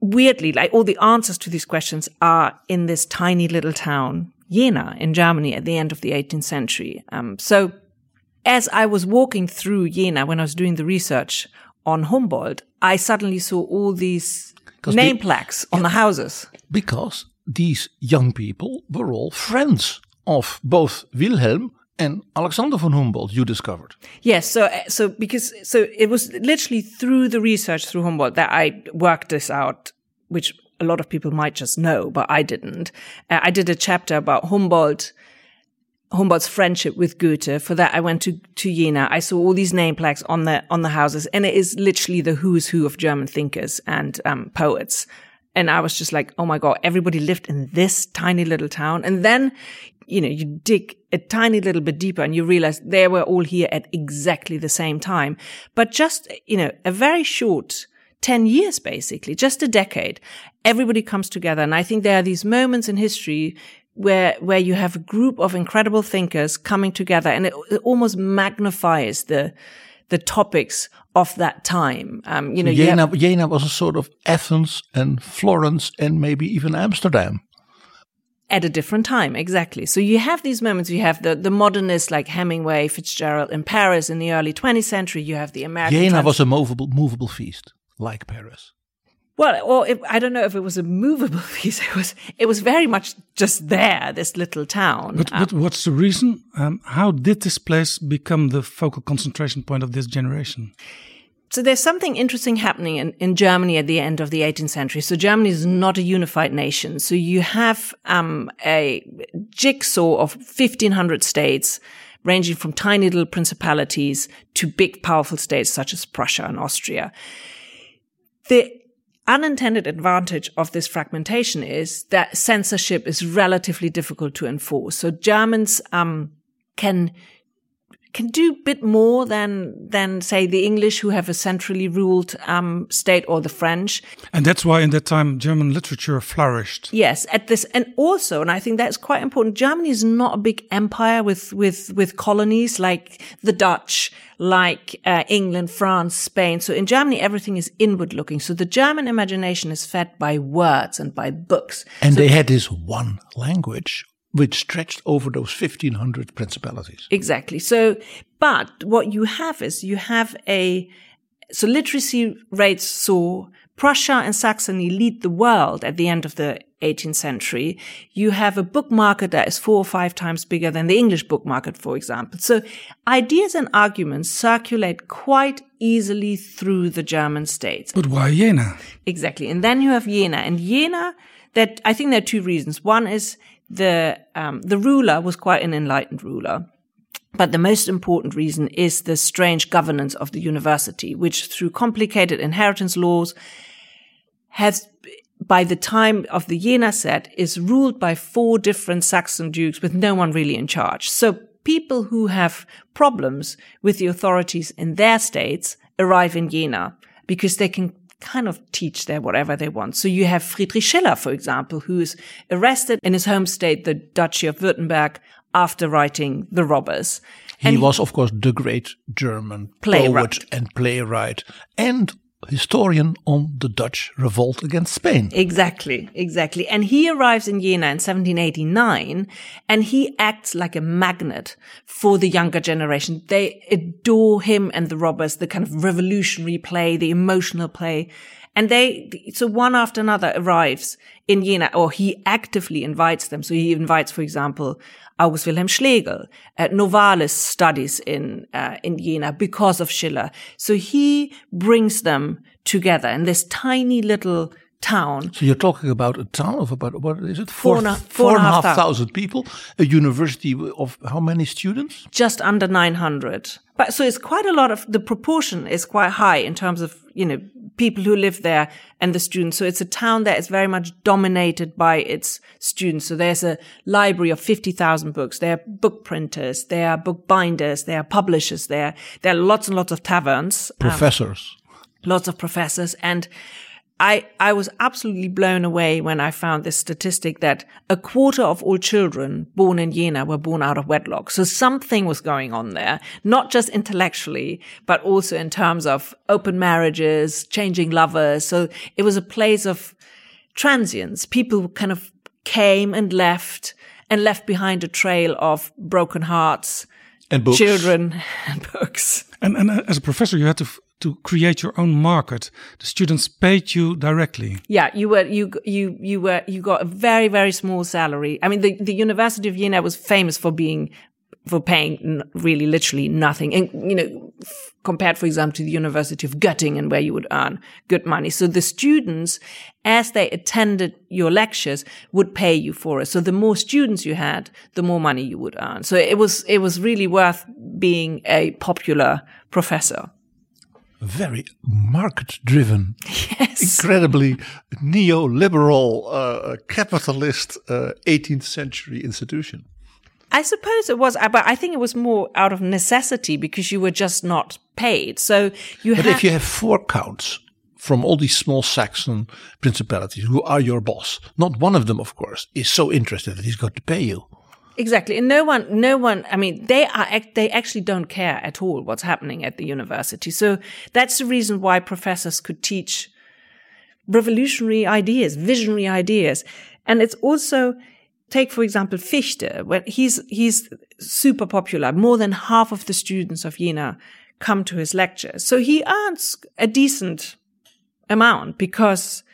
weirdly, 0.00 0.52
like 0.52 0.72
all 0.72 0.84
the 0.84 0.98
answers 1.02 1.38
to 1.38 1.50
these 1.50 1.64
questions 1.66 2.08
are 2.22 2.58
in 2.68 2.86
this 2.86 3.04
tiny 3.04 3.46
little 3.46 3.72
town, 3.72 4.32
Jena 4.50 4.96
in 4.98 5.12
Germany 5.14 5.54
at 5.54 5.64
the 5.64 5.76
end 5.76 5.92
of 5.92 6.00
the 6.00 6.12
18th 6.12 6.44
century. 6.44 7.04
Um, 7.12 7.38
so 7.38 7.72
as 8.46 8.68
I 8.72 8.86
was 8.86 9.04
walking 9.04 9.46
through 9.46 9.90
Jena 9.90 10.24
when 10.24 10.40
I 10.40 10.44
was 10.44 10.54
doing 10.54 10.76
the 10.76 10.84
research 10.84 11.46
on 11.84 12.04
Humboldt, 12.04 12.62
I 12.80 12.96
suddenly 12.96 13.38
saw 13.38 13.62
all 13.62 13.92
these 13.92 14.54
name 14.86 15.16
be- 15.16 15.22
plaques 15.22 15.66
on 15.72 15.80
yeah, 15.80 15.82
the 15.84 15.88
houses. 15.90 16.46
Because 16.70 17.26
these 17.46 17.90
young 18.00 18.32
people 18.32 18.82
were 18.88 19.12
all 19.12 19.30
friends 19.30 20.00
of 20.30 20.60
both 20.62 21.04
Wilhelm 21.12 21.72
and 21.98 22.22
Alexander 22.36 22.78
von 22.78 22.92
Humboldt 22.92 23.32
you 23.32 23.44
discovered. 23.44 23.96
Yes, 24.22 24.50
so 24.50 24.70
so 24.88 25.08
because 25.08 25.52
so 25.68 25.88
it 25.94 26.08
was 26.08 26.32
literally 26.32 26.80
through 26.80 27.28
the 27.28 27.40
research 27.40 27.84
through 27.84 28.04
Humboldt 28.04 28.36
that 28.36 28.50
I 28.50 28.82
worked 28.94 29.28
this 29.28 29.50
out, 29.50 29.92
which 30.28 30.54
a 30.78 30.84
lot 30.84 31.00
of 31.00 31.08
people 31.08 31.32
might 31.32 31.54
just 31.54 31.76
know, 31.76 32.10
but 32.10 32.26
I 32.30 32.42
didn't. 32.42 32.92
Uh, 33.28 33.40
I 33.42 33.50
did 33.50 33.68
a 33.68 33.74
chapter 33.74 34.16
about 34.16 34.46
Humboldt, 34.46 35.12
Humboldt's 36.12 36.48
friendship 36.48 36.96
with 36.96 37.18
Goethe. 37.18 37.60
For 37.60 37.74
that, 37.74 37.92
I 37.92 38.00
went 38.00 38.22
to 38.22 38.40
to 38.54 38.72
Jena. 38.72 39.08
I 39.10 39.18
saw 39.18 39.36
all 39.36 39.52
these 39.52 39.74
name 39.74 39.96
plaques 39.96 40.22
on 40.22 40.44
the 40.44 40.64
on 40.70 40.82
the 40.82 40.90
houses, 40.90 41.26
and 41.34 41.44
it 41.44 41.54
is 41.54 41.74
literally 41.78 42.20
the 42.20 42.36
who's 42.36 42.68
who 42.68 42.86
of 42.86 42.96
German 42.96 43.26
thinkers 43.26 43.80
and 43.86 44.20
um, 44.24 44.50
poets. 44.54 45.08
And 45.54 45.70
I 45.70 45.80
was 45.80 45.98
just 45.98 46.12
like, 46.12 46.32
oh 46.38 46.46
my 46.46 46.58
God, 46.58 46.78
everybody 46.82 47.18
lived 47.18 47.48
in 47.48 47.68
this 47.72 48.06
tiny 48.06 48.44
little 48.44 48.68
town. 48.68 49.04
And 49.04 49.24
then 49.24 49.52
you 50.10 50.20
know, 50.20 50.28
you 50.28 50.44
dig 50.44 50.96
a 51.12 51.18
tiny 51.18 51.60
little 51.60 51.80
bit 51.80 51.98
deeper 51.98 52.22
and 52.22 52.34
you 52.34 52.44
realize 52.44 52.80
they 52.80 53.06
were 53.08 53.22
all 53.22 53.44
here 53.44 53.68
at 53.70 53.86
exactly 53.92 54.58
the 54.58 54.68
same 54.68 54.98
time. 54.98 55.36
But 55.74 55.92
just, 55.92 56.30
you 56.46 56.56
know, 56.56 56.72
a 56.84 56.90
very 56.90 57.22
short 57.22 57.86
10 58.20 58.46
years, 58.46 58.78
basically, 58.78 59.34
just 59.34 59.62
a 59.62 59.68
decade, 59.68 60.20
everybody 60.64 61.00
comes 61.00 61.30
together. 61.30 61.62
And 61.62 61.74
I 61.74 61.82
think 61.82 62.02
there 62.02 62.18
are 62.18 62.22
these 62.22 62.44
moments 62.44 62.88
in 62.88 62.96
history 62.96 63.56
where, 63.94 64.36
where 64.40 64.58
you 64.58 64.74
have 64.74 64.96
a 64.96 65.00
group 65.00 65.38
of 65.38 65.54
incredible 65.54 66.02
thinkers 66.02 66.56
coming 66.56 66.92
together 66.92 67.30
and 67.30 67.46
it, 67.46 67.54
it 67.70 67.80
almost 67.84 68.16
magnifies 68.16 69.24
the, 69.24 69.54
the 70.10 70.18
topics 70.18 70.88
of 71.14 71.34
that 71.36 71.64
time. 71.64 72.22
Um, 72.26 72.54
you 72.54 72.62
know, 72.62 72.72
Jena, 72.72 73.06
have, 73.06 73.12
Jena 73.12 73.48
was 73.48 73.64
a 73.64 73.68
sort 73.68 73.96
of 73.96 74.10
Athens 74.26 74.82
and 74.94 75.22
Florence 75.22 75.90
and 75.98 76.20
maybe 76.20 76.46
even 76.46 76.74
Amsterdam 76.74 77.40
at 78.50 78.64
a 78.64 78.68
different 78.68 79.06
time. 79.06 79.36
Exactly. 79.36 79.86
So 79.86 80.00
you 80.00 80.18
have 80.18 80.42
these 80.42 80.60
moments. 80.60 80.90
You 80.90 81.00
have 81.00 81.22
the, 81.22 81.34
the 81.34 81.50
modernists 81.50 82.10
like 82.10 82.28
Hemingway, 82.28 82.88
Fitzgerald 82.88 83.50
in 83.50 83.62
Paris 83.62 84.10
in 84.10 84.18
the 84.18 84.32
early 84.32 84.52
20th 84.52 84.84
century. 84.84 85.22
You 85.22 85.36
have 85.36 85.52
the 85.52 85.64
American. 85.64 85.98
Jena 85.98 86.22
was 86.22 86.40
a 86.40 86.46
movable, 86.46 86.88
movable 86.88 87.28
feast 87.28 87.72
like 87.98 88.26
Paris. 88.26 88.72
Well, 89.40 89.58
or 89.64 89.86
I 90.06 90.18
don't 90.18 90.34
know 90.34 90.44
if 90.44 90.54
it 90.54 90.60
was 90.60 90.76
a 90.76 90.82
movable 90.82 91.38
feast. 91.54 91.80
It 91.80 91.96
was, 91.96 92.14
it 92.36 92.44
was 92.44 92.60
very 92.60 92.86
much 92.86 93.14
just 93.36 93.68
there, 93.68 94.12
this 94.14 94.36
little 94.36 94.66
town. 94.66 95.16
But, 95.16 95.32
um, 95.32 95.40
but 95.40 95.52
what's 95.54 95.84
the 95.84 95.92
reason? 95.92 96.44
Um, 96.58 96.82
how 96.84 97.10
did 97.10 97.40
this 97.40 97.56
place 97.56 97.98
become 97.98 98.48
the 98.48 98.62
focal 98.62 99.00
concentration 99.00 99.62
point 99.62 99.82
of 99.82 99.92
this 99.92 100.06
generation? 100.06 100.74
So 101.48 101.62
there's 101.62 101.80
something 101.80 102.16
interesting 102.16 102.56
happening 102.56 102.96
in, 102.96 103.12
in 103.12 103.34
Germany 103.34 103.78
at 103.78 103.86
the 103.86 103.98
end 103.98 104.20
of 104.20 104.28
the 104.28 104.42
18th 104.42 104.68
century. 104.68 105.00
So 105.00 105.16
Germany 105.16 105.48
is 105.48 105.64
not 105.64 105.96
a 105.96 106.02
unified 106.02 106.52
nation. 106.52 106.98
So 106.98 107.14
you 107.14 107.40
have 107.40 107.94
um, 108.04 108.50
a 108.66 109.02
jigsaw 109.48 110.16
of 110.18 110.36
1500 110.36 111.24
states 111.24 111.80
ranging 112.24 112.56
from 112.56 112.74
tiny 112.74 113.08
little 113.08 113.24
principalities 113.24 114.28
to 114.52 114.66
big 114.66 115.02
powerful 115.02 115.38
states 115.38 115.70
such 115.70 115.94
as 115.94 116.04
Prussia 116.04 116.44
and 116.44 116.58
Austria. 116.58 117.10
The 118.48 118.79
unintended 119.30 119.86
advantage 119.86 120.50
of 120.56 120.72
this 120.72 120.86
fragmentation 120.86 121.62
is 121.62 122.04
that 122.10 122.36
censorship 122.36 123.06
is 123.06 123.24
relatively 123.24 123.88
difficult 123.88 124.34
to 124.34 124.46
enforce. 124.46 124.96
So 124.96 125.10
Germans 125.10 125.80
um, 125.92 126.32
can 126.76 127.12
can 128.12 128.28
do 128.28 128.52
a 128.52 128.64
bit 128.64 128.82
more 128.82 129.26
than 129.26 129.88
than 129.90 130.20
say 130.20 130.46
the 130.46 130.64
English 130.64 131.00
who 131.00 131.10
have 131.10 131.28
a 131.28 131.34
centrally 131.34 131.88
ruled 131.88 132.36
um, 132.46 132.86
state 132.90 133.24
or 133.28 133.40
the 133.40 133.48
French. 133.48 134.02
And 134.32 134.44
that's 134.44 134.64
why 134.64 134.80
in 134.80 134.90
that 134.90 135.04
time 135.06 135.38
German 135.38 135.72
literature 135.72 136.20
flourished. 136.20 136.92
Yes, 136.92 137.26
at 137.32 137.46
this 137.46 137.64
and 137.74 137.86
also, 137.96 138.40
and 138.40 138.50
I 138.50 138.60
think 138.60 138.78
that's 138.78 138.96
quite 138.96 139.22
important. 139.22 139.56
Germany 139.56 139.90
is 139.90 140.04
not 140.04 140.34
a 140.34 140.38
big 140.38 140.66
empire 140.70 141.22
with 141.22 141.52
with 141.52 141.92
with 141.94 142.16
colonies 142.16 142.78
like 142.78 143.22
the 143.42 143.52
Dutch, 143.52 144.12
like 144.38 145.00
uh, 145.04 145.24
England, 145.28 145.70
France, 145.70 146.14
Spain. 146.14 146.60
So 146.60 146.72
in 146.72 146.86
Germany, 146.86 147.20
everything 147.20 147.56
is 147.56 147.70
inward 147.78 148.12
looking. 148.12 148.40
So 148.40 148.54
the 148.54 148.64
German 148.64 149.06
imagination 149.06 149.70
is 149.70 149.86
fed 149.86 150.18
by 150.18 150.38
words 150.38 150.98
and 150.98 151.14
by 151.14 151.30
books. 151.30 151.84
And 152.00 152.14
so 152.14 152.20
they 152.20 152.28
had 152.28 152.46
this 152.46 152.70
one 152.70 153.18
language 153.36 154.04
which 154.32 154.60
stretched 154.60 155.02
over 155.06 155.30
those 155.30 155.60
1500 155.60 156.34
principalities. 156.34 157.08
Exactly. 157.10 157.58
So, 157.58 157.96
but 158.38 158.84
what 158.84 159.12
you 159.12 159.24
have 159.24 159.60
is 159.60 159.82
you 159.82 159.96
have 159.96 160.36
a, 160.48 160.88
so 161.50 161.66
literacy 161.66 162.36
rates 162.50 162.84
saw 162.84 163.48
Prussia 163.76 164.12
and 164.24 164.36
Saxony 164.36 164.90
lead 164.90 165.22
the 165.22 165.30
world 165.30 165.84
at 165.84 165.96
the 165.96 166.06
end 166.06 166.24
of 166.24 166.34
the 166.34 166.60
18th 166.82 167.16
century. 167.16 167.78
You 168.12 168.30
have 168.30 168.58
a 168.58 168.62
book 168.62 168.90
market 168.90 169.30
that 169.30 169.48
is 169.48 169.58
four 169.58 169.78
or 169.78 169.84
five 169.84 170.14
times 170.14 170.44
bigger 170.44 170.70
than 170.70 170.86
the 170.86 170.98
English 170.98 171.24
book 171.28 171.44
market, 171.44 171.76
for 171.76 171.96
example. 171.96 172.38
So 172.40 172.62
ideas 173.08 173.54
and 173.54 173.68
arguments 173.72 174.30
circulate 174.30 175.08
quite 175.08 175.62
easily 175.78 176.36
through 176.36 176.90
the 176.90 177.02
German 177.02 177.46
states. 177.46 177.92
But 177.92 178.06
why 178.06 178.34
Jena? 178.34 178.76
Exactly. 179.06 179.48
And 179.48 179.64
then 179.64 179.80
you 179.80 179.90
have 179.90 180.04
Jena. 180.06 180.38
And 180.38 180.58
Jena, 180.58 181.14
that 181.54 181.80
I 181.84 181.92
think 181.92 182.10
there 182.10 182.18
are 182.18 182.32
two 182.34 182.42
reasons. 182.42 182.84
One 182.84 183.06
is 183.06 183.36
the 183.70 184.18
um, 184.34 184.60
the 184.62 184.76
ruler 184.78 185.20
was 185.20 185.36
quite 185.36 185.62
an 185.62 185.72
enlightened 185.72 186.22
ruler. 186.22 186.66
But 187.34 187.52
the 187.52 187.58
most 187.58 187.88
important 187.88 188.34
reason 188.34 188.66
is 188.68 189.02
the 189.02 189.16
strange 189.16 189.70
governance 189.70 190.16
of 190.16 190.32
the 190.32 190.40
university, 190.40 191.14
which 191.14 191.46
through 191.46 191.70
complicated 191.70 192.40
inheritance 192.40 192.96
laws 192.96 193.34
has 194.48 194.88
by 195.40 195.64
the 195.64 195.76
time 195.76 196.26
of 196.30 196.46
the 196.46 196.58
Jena 196.58 196.92
set 196.92 197.32
is 197.36 197.58
ruled 197.58 197.98
by 197.98 198.14
four 198.14 198.58
different 198.58 199.04
Saxon 199.04 199.50
dukes 199.50 199.80
with 199.80 199.94
no 199.94 200.14
one 200.14 200.32
really 200.32 200.56
in 200.56 200.66
charge. 200.66 201.08
So 201.08 201.38
people 201.64 202.04
who 202.04 202.26
have 202.26 202.66
problems 202.94 203.56
with 203.80 203.98
the 203.98 204.06
authorities 204.06 204.72
in 204.72 204.96
their 204.96 205.18
states 205.18 205.76
arrive 205.98 206.36
in 206.36 206.48
Jena 206.48 206.96
because 207.26 207.56
they 207.56 207.68
can 207.68 207.92
kind 208.20 208.48
of 208.48 208.60
teach 208.72 209.06
there 209.06 209.20
whatever 209.20 209.56
they 209.56 209.68
want. 209.68 209.96
So 209.96 210.08
you 210.08 210.26
have 210.26 210.42
Friedrich 210.42 210.84
Schiller, 210.84 211.16
for 211.16 211.32
example, 211.32 211.80
who 211.80 212.00
is 212.00 212.16
arrested 212.50 212.98
in 213.02 213.12
his 213.12 213.24
home 213.24 213.46
state, 213.46 213.84
the 213.84 213.94
Duchy 213.94 214.46
of 214.46 214.58
Württemberg, 214.58 215.16
after 215.54 215.88
writing 215.88 216.46
The 216.50 216.64
Robbers. 216.64 217.20
He 217.58 217.76
was, 217.76 218.00
of 218.00 218.12
course, 218.12 218.30
the 218.32 218.52
great 218.52 218.90
German 219.14 219.70
Playwright. 219.82 220.40
poet 220.40 220.44
and 220.52 220.74
playwright 220.74 221.44
and 221.76 222.12
historian 222.48 223.14
on 223.26 223.54
the 223.58 223.68
Dutch 223.68 224.10
revolt 224.16 224.62
against 224.62 224.94
Spain. 224.94 225.28
Exactly, 225.32 226.08
exactly. 226.14 226.66
And 226.68 226.84
he 226.84 227.10
arrives 227.10 227.46
in 227.46 227.60
Jena 227.60 227.86
in 227.86 227.98
1789 227.98 229.26
and 229.68 229.84
he 229.84 230.14
acts 230.18 230.54
like 230.54 230.74
a 230.74 230.80
magnet 230.80 231.56
for 231.84 232.16
the 232.16 232.28
younger 232.28 232.60
generation. 232.60 233.22
They 233.26 233.62
adore 233.70 234.40
him 234.40 234.70
and 234.72 234.88
the 234.88 234.96
robbers, 234.96 235.36
the 235.36 235.46
kind 235.46 235.64
of 235.64 235.84
revolutionary 235.84 236.58
play, 236.58 236.96
the 236.96 237.10
emotional 237.10 237.68
play. 237.68 238.08
And 238.56 238.68
they, 238.68 239.10
so 239.32 239.46
one 239.46 239.74
after 239.74 240.00
another 240.00 240.32
arrives 240.34 240.96
in 241.28 241.44
Jena, 241.44 241.70
or 241.72 241.90
he 241.90 242.20
actively 242.26 242.82
invites 242.82 243.28
them. 243.28 243.42
So 243.42 243.54
he 243.54 243.72
invites, 243.72 244.10
for 244.10 244.22
example, 244.22 244.80
August 245.20 245.46
Wilhelm 245.46 245.68
Schlegel. 245.68 246.24
Uh, 246.58 246.68
Novalis 246.72 247.30
studies 247.30 248.00
in 248.00 248.46
uh, 248.54 248.76
in 248.82 248.96
Jena 248.98 249.32
because 249.32 249.80
of 249.82 249.90
Schiller. 249.90 250.30
So 250.56 250.74
he 250.74 251.32
brings 251.52 252.02
them 252.02 252.38
together 252.64 253.08
in 253.08 253.24
this 253.24 253.44
tiny 253.44 254.02
little 254.02 254.52
town. 254.80 255.30
So 255.34 255.44
you're 255.44 255.54
talking 255.54 255.90
about 255.90 256.18
a 256.18 256.24
town 256.24 256.54
of 256.58 256.72
about 256.72 257.00
what 257.02 257.18
is 257.18 257.38
it? 257.38 257.50
Four 257.50 257.78
and 257.78 257.86
a- 257.86 257.94
four 257.96 258.30
four 258.30 258.36
and 258.36 258.38
a 258.38 258.40
and 258.40 258.48
a 258.48 258.52
half 258.52 258.64
half 258.64 258.76
thousand 258.76 259.12
people. 259.12 259.44
A 259.78 259.84
university 259.84 260.54
of 260.78 260.98
how 261.08 261.20
many 261.20 261.44
students? 261.44 262.06
just 262.10 262.40
under 262.40 262.66
900. 262.66 263.58
But 263.80 263.94
so 263.94 264.04
it's 264.04 264.18
quite 264.18 264.44
a 264.44 264.52
lot 264.52 264.70
of, 264.70 264.84
the 264.92 265.00
proportion 265.00 265.66
is 265.66 265.86
quite 265.86 266.10
high 266.10 266.36
in 266.36 266.54
terms 266.54 266.82
of, 266.82 267.02
you 267.14 267.24
know, 267.24 267.40
people 267.78 268.04
who 268.04 268.14
live 268.14 268.42
there 268.42 268.68
and 269.00 269.14
the 269.14 269.18
students. 269.18 269.56
So 269.56 269.64
it's 269.64 269.80
a 269.80 269.86
town 269.86 270.24
that 270.24 270.38
is 270.38 270.48
very 270.48 270.66
much 270.66 270.92
dominated 271.02 271.78
by 271.78 271.96
its 271.96 272.40
students. 272.58 273.06
So 273.06 273.16
there's 273.16 273.42
a 273.42 273.56
library 273.86 274.28
of 274.28 274.38
50,000 274.38 275.12
books. 275.12 275.38
There 275.38 275.54
are 275.54 275.60
book 275.66 276.04
printers. 276.04 276.66
There 276.66 276.90
are 276.90 276.98
book 276.98 277.26
binders. 277.26 277.84
There 277.84 277.98
are 277.98 278.04
publishers 278.04 278.66
there. 278.66 278.92
There 279.22 279.32
are 279.32 279.38
lots 279.38 279.66
and 279.66 279.74
lots 279.74 279.92
of 279.92 280.02
taverns. 280.02 280.70
um, 280.72 280.90
Professors. 280.90 281.56
lots 282.04 282.28
of 282.28 282.36
professors 282.36 282.92
and 283.00 283.28
I, 284.00 284.26
I 284.40 284.54
was 284.54 284.70
absolutely 284.80 285.28
blown 285.28 285.62
away 285.62 286.00
when 286.00 286.20
I 286.20 286.30
found 286.30 286.64
this 286.64 286.78
statistic 286.78 287.40
that 287.40 287.66
a 287.90 287.98
quarter 287.98 288.42
of 288.42 288.62
all 288.62 288.78
children 288.78 289.46
born 289.54 289.78
in 289.78 289.92
Jena 289.92 290.24
were 290.24 290.38
born 290.38 290.62
out 290.62 290.78
of 290.78 290.86
wedlock. 290.86 291.30
So 291.30 291.44
something 291.44 292.06
was 292.06 292.22
going 292.22 292.54
on 292.54 292.70
there, 292.70 292.98
not 293.24 293.50
just 293.50 293.68
intellectually, 293.68 294.62
but 294.86 295.02
also 295.02 295.36
in 295.36 295.50
terms 295.50 295.84
of 295.84 296.14
open 296.30 296.58
marriages, 296.58 297.46
changing 297.46 297.90
lovers. 297.90 298.46
So 298.46 298.68
it 298.96 299.02
was 299.02 299.18
a 299.18 299.22
place 299.22 299.66
of 299.66 299.94
transients. 300.54 301.26
People 301.26 301.68
kind 301.68 301.92
of 301.92 302.10
came 302.44 302.94
and 302.94 303.12
left 303.12 303.74
and 304.08 304.24
left 304.24 304.46
behind 304.46 304.82
a 304.82 304.88
trail 304.88 305.36
of 305.38 305.70
broken 305.76 306.22
hearts, 306.22 306.86
and 307.30 307.44
books. 307.44 307.58
children 307.58 308.14
and 308.46 308.66
books. 308.72 309.24
And, 309.42 309.58
and 309.58 309.70
uh, 309.70 309.82
as 309.86 309.98
a 309.98 310.00
professor, 310.00 310.38
you 310.38 310.46
had 310.46 310.56
to 310.56 310.68
to 311.00 311.16
create 311.22 311.62
your 311.62 311.72
own 311.78 311.90
market. 311.90 312.50
The 312.78 312.86
students 312.86 313.28
paid 313.28 313.74
you 313.74 313.96
directly. 313.96 314.58
Yeah, 314.68 314.90
you 314.94 315.08
were 315.08 315.22
you 315.22 315.50
you 315.64 315.96
you 316.00 316.20
were 316.20 316.42
you 316.46 316.62
got 316.62 316.82
a 316.82 316.84
very 316.84 317.28
very 317.28 317.52
small 317.52 317.84
salary. 317.84 318.38
I 318.42 318.48
mean, 318.48 318.60
the 318.60 318.76
the 318.80 318.94
University 318.94 319.48
of 319.48 319.56
Jena 319.56 319.82
was 319.82 319.96
famous 319.96 320.38
for 320.38 320.52
being 320.52 320.90
for 321.46 321.60
paying 321.60 322.22
really 322.34 322.66
literally 322.66 323.08
nothing, 323.08 323.54
and 323.54 323.90
you 323.90 323.96
know, 323.96 324.32
compared, 324.84 325.16
for 325.16 325.26
example, 325.26 325.56
to 325.56 325.64
the 325.64 325.70
University 325.70 326.26
of 326.26 326.38
Göttingen, 326.38 326.90
where 326.90 327.00
you 327.00 327.14
would 327.14 327.26
earn 327.30 327.58
good 327.88 328.04
money. 328.04 328.30
So 328.30 328.46
the 328.46 328.60
students, 328.60 329.40
as 329.84 330.12
they 330.12 330.30
attended 330.30 330.94
your 331.08 331.30
lectures, 331.30 331.84
would 332.12 332.34
pay 332.34 332.54
you 332.54 332.72
for 332.72 333.00
it. 333.00 333.06
So 333.06 333.20
the 333.20 333.32
more 333.32 333.56
students 333.56 334.04
you 334.04 334.14
had, 334.14 334.50
the 334.74 334.82
more 334.82 335.00
money 335.00 335.22
you 335.22 335.38
would 335.38 335.56
earn. 335.60 335.82
So 335.82 335.96
it 335.96 336.18
was 336.18 336.44
it 336.44 336.58
was 336.58 336.78
really 336.78 337.06
worth 337.06 337.46
being 337.78 338.20
a 338.26 338.50
popular 338.52 339.22
professor. 339.50 340.10
Very 341.00 341.44
market 341.62 342.38
driven. 342.44 342.94
Yes. 343.40 343.78
Incredibly 343.82 344.36
neoliberal, 344.82 346.04
uh, 346.10 346.56
capitalist 346.68 347.56
uh, 347.68 347.92
18th 348.06 348.42
century 348.42 349.02
institution. 349.02 349.64
I 350.32 350.42
suppose 350.42 350.88
it 350.88 350.98
was, 350.98 351.16
uh, 351.16 351.28
but 351.28 351.46
I 351.46 351.56
think 351.56 351.74
it 351.74 351.80
was 351.80 351.94
more 351.94 352.30
out 352.34 352.52
of 352.52 352.60
necessity 352.60 353.36
because 353.36 353.72
you 353.72 353.80
were 353.80 353.90
just 353.90 354.22
not 354.22 354.58
paid. 354.76 355.18
So 355.18 355.50
you 355.82 355.96
But 355.96 356.06
if 356.06 356.22
you 356.22 356.30
have 356.30 356.42
four 356.42 356.84
counts 356.84 357.40
from 357.76 358.04
all 358.04 358.16
these 358.16 358.36
small 358.36 358.62
Saxon 358.62 359.26
principalities 359.60 360.24
who 360.24 360.42
are 360.42 360.60
your 360.60 360.80
boss, 360.80 361.18
not 361.36 361.58
one 361.58 361.74
of 361.74 361.86
them, 361.86 361.98
of 361.98 362.14
course, 362.14 362.46
is 362.54 362.68
so 362.68 362.92
interested 362.92 363.36
that 363.36 363.44
he's 363.44 363.56
got 363.56 363.74
to 363.74 363.82
pay 363.82 364.02
you. 364.02 364.26
Exactly, 364.80 365.16
and 365.18 365.28
no 365.28 365.44
one, 365.44 365.66
no 365.80 365.96
one. 365.96 366.24
I 366.30 366.36
mean, 366.36 366.66
they 366.66 366.86
are, 366.86 367.06
they 367.34 367.50
actually 367.50 367.82
don't 367.82 368.06
care 368.06 368.40
at 368.42 368.60
all 368.62 368.82
what's 368.82 369.02
happening 369.02 369.44
at 369.44 369.56
the 369.56 369.66
university. 369.66 370.30
So 370.30 370.58
that's 370.92 371.18
the 371.18 371.26
reason 371.26 371.60
why 371.60 371.80
professors 371.80 372.40
could 372.40 372.62
teach 372.62 373.10
revolutionary 374.08 374.86
ideas, 374.86 375.36
visionary 375.36 375.86
ideas, 375.88 376.44
and 376.86 377.02
it's 377.02 377.14
also. 377.22 377.74
Take, 378.30 378.52
for 378.52 378.62
example, 378.62 378.96
Fichte. 378.96 379.64
When 379.64 379.82
he's, 379.88 380.20
he's 380.28 380.68
super 381.00 381.46
popular. 381.46 381.90
More 381.92 382.16
than 382.16 382.30
half 382.30 382.70
of 382.70 382.86
the 382.86 382.92
students 382.92 383.44
of 383.44 383.56
Jena 383.56 383.98
come 384.38 384.62
to 384.64 384.76
his 384.76 384.94
lectures. 384.94 385.44
So 385.44 385.58
he 385.58 385.82
earns 385.84 386.36
a 386.56 386.68
decent 386.68 387.34
amount 388.08 388.56
because 388.56 389.24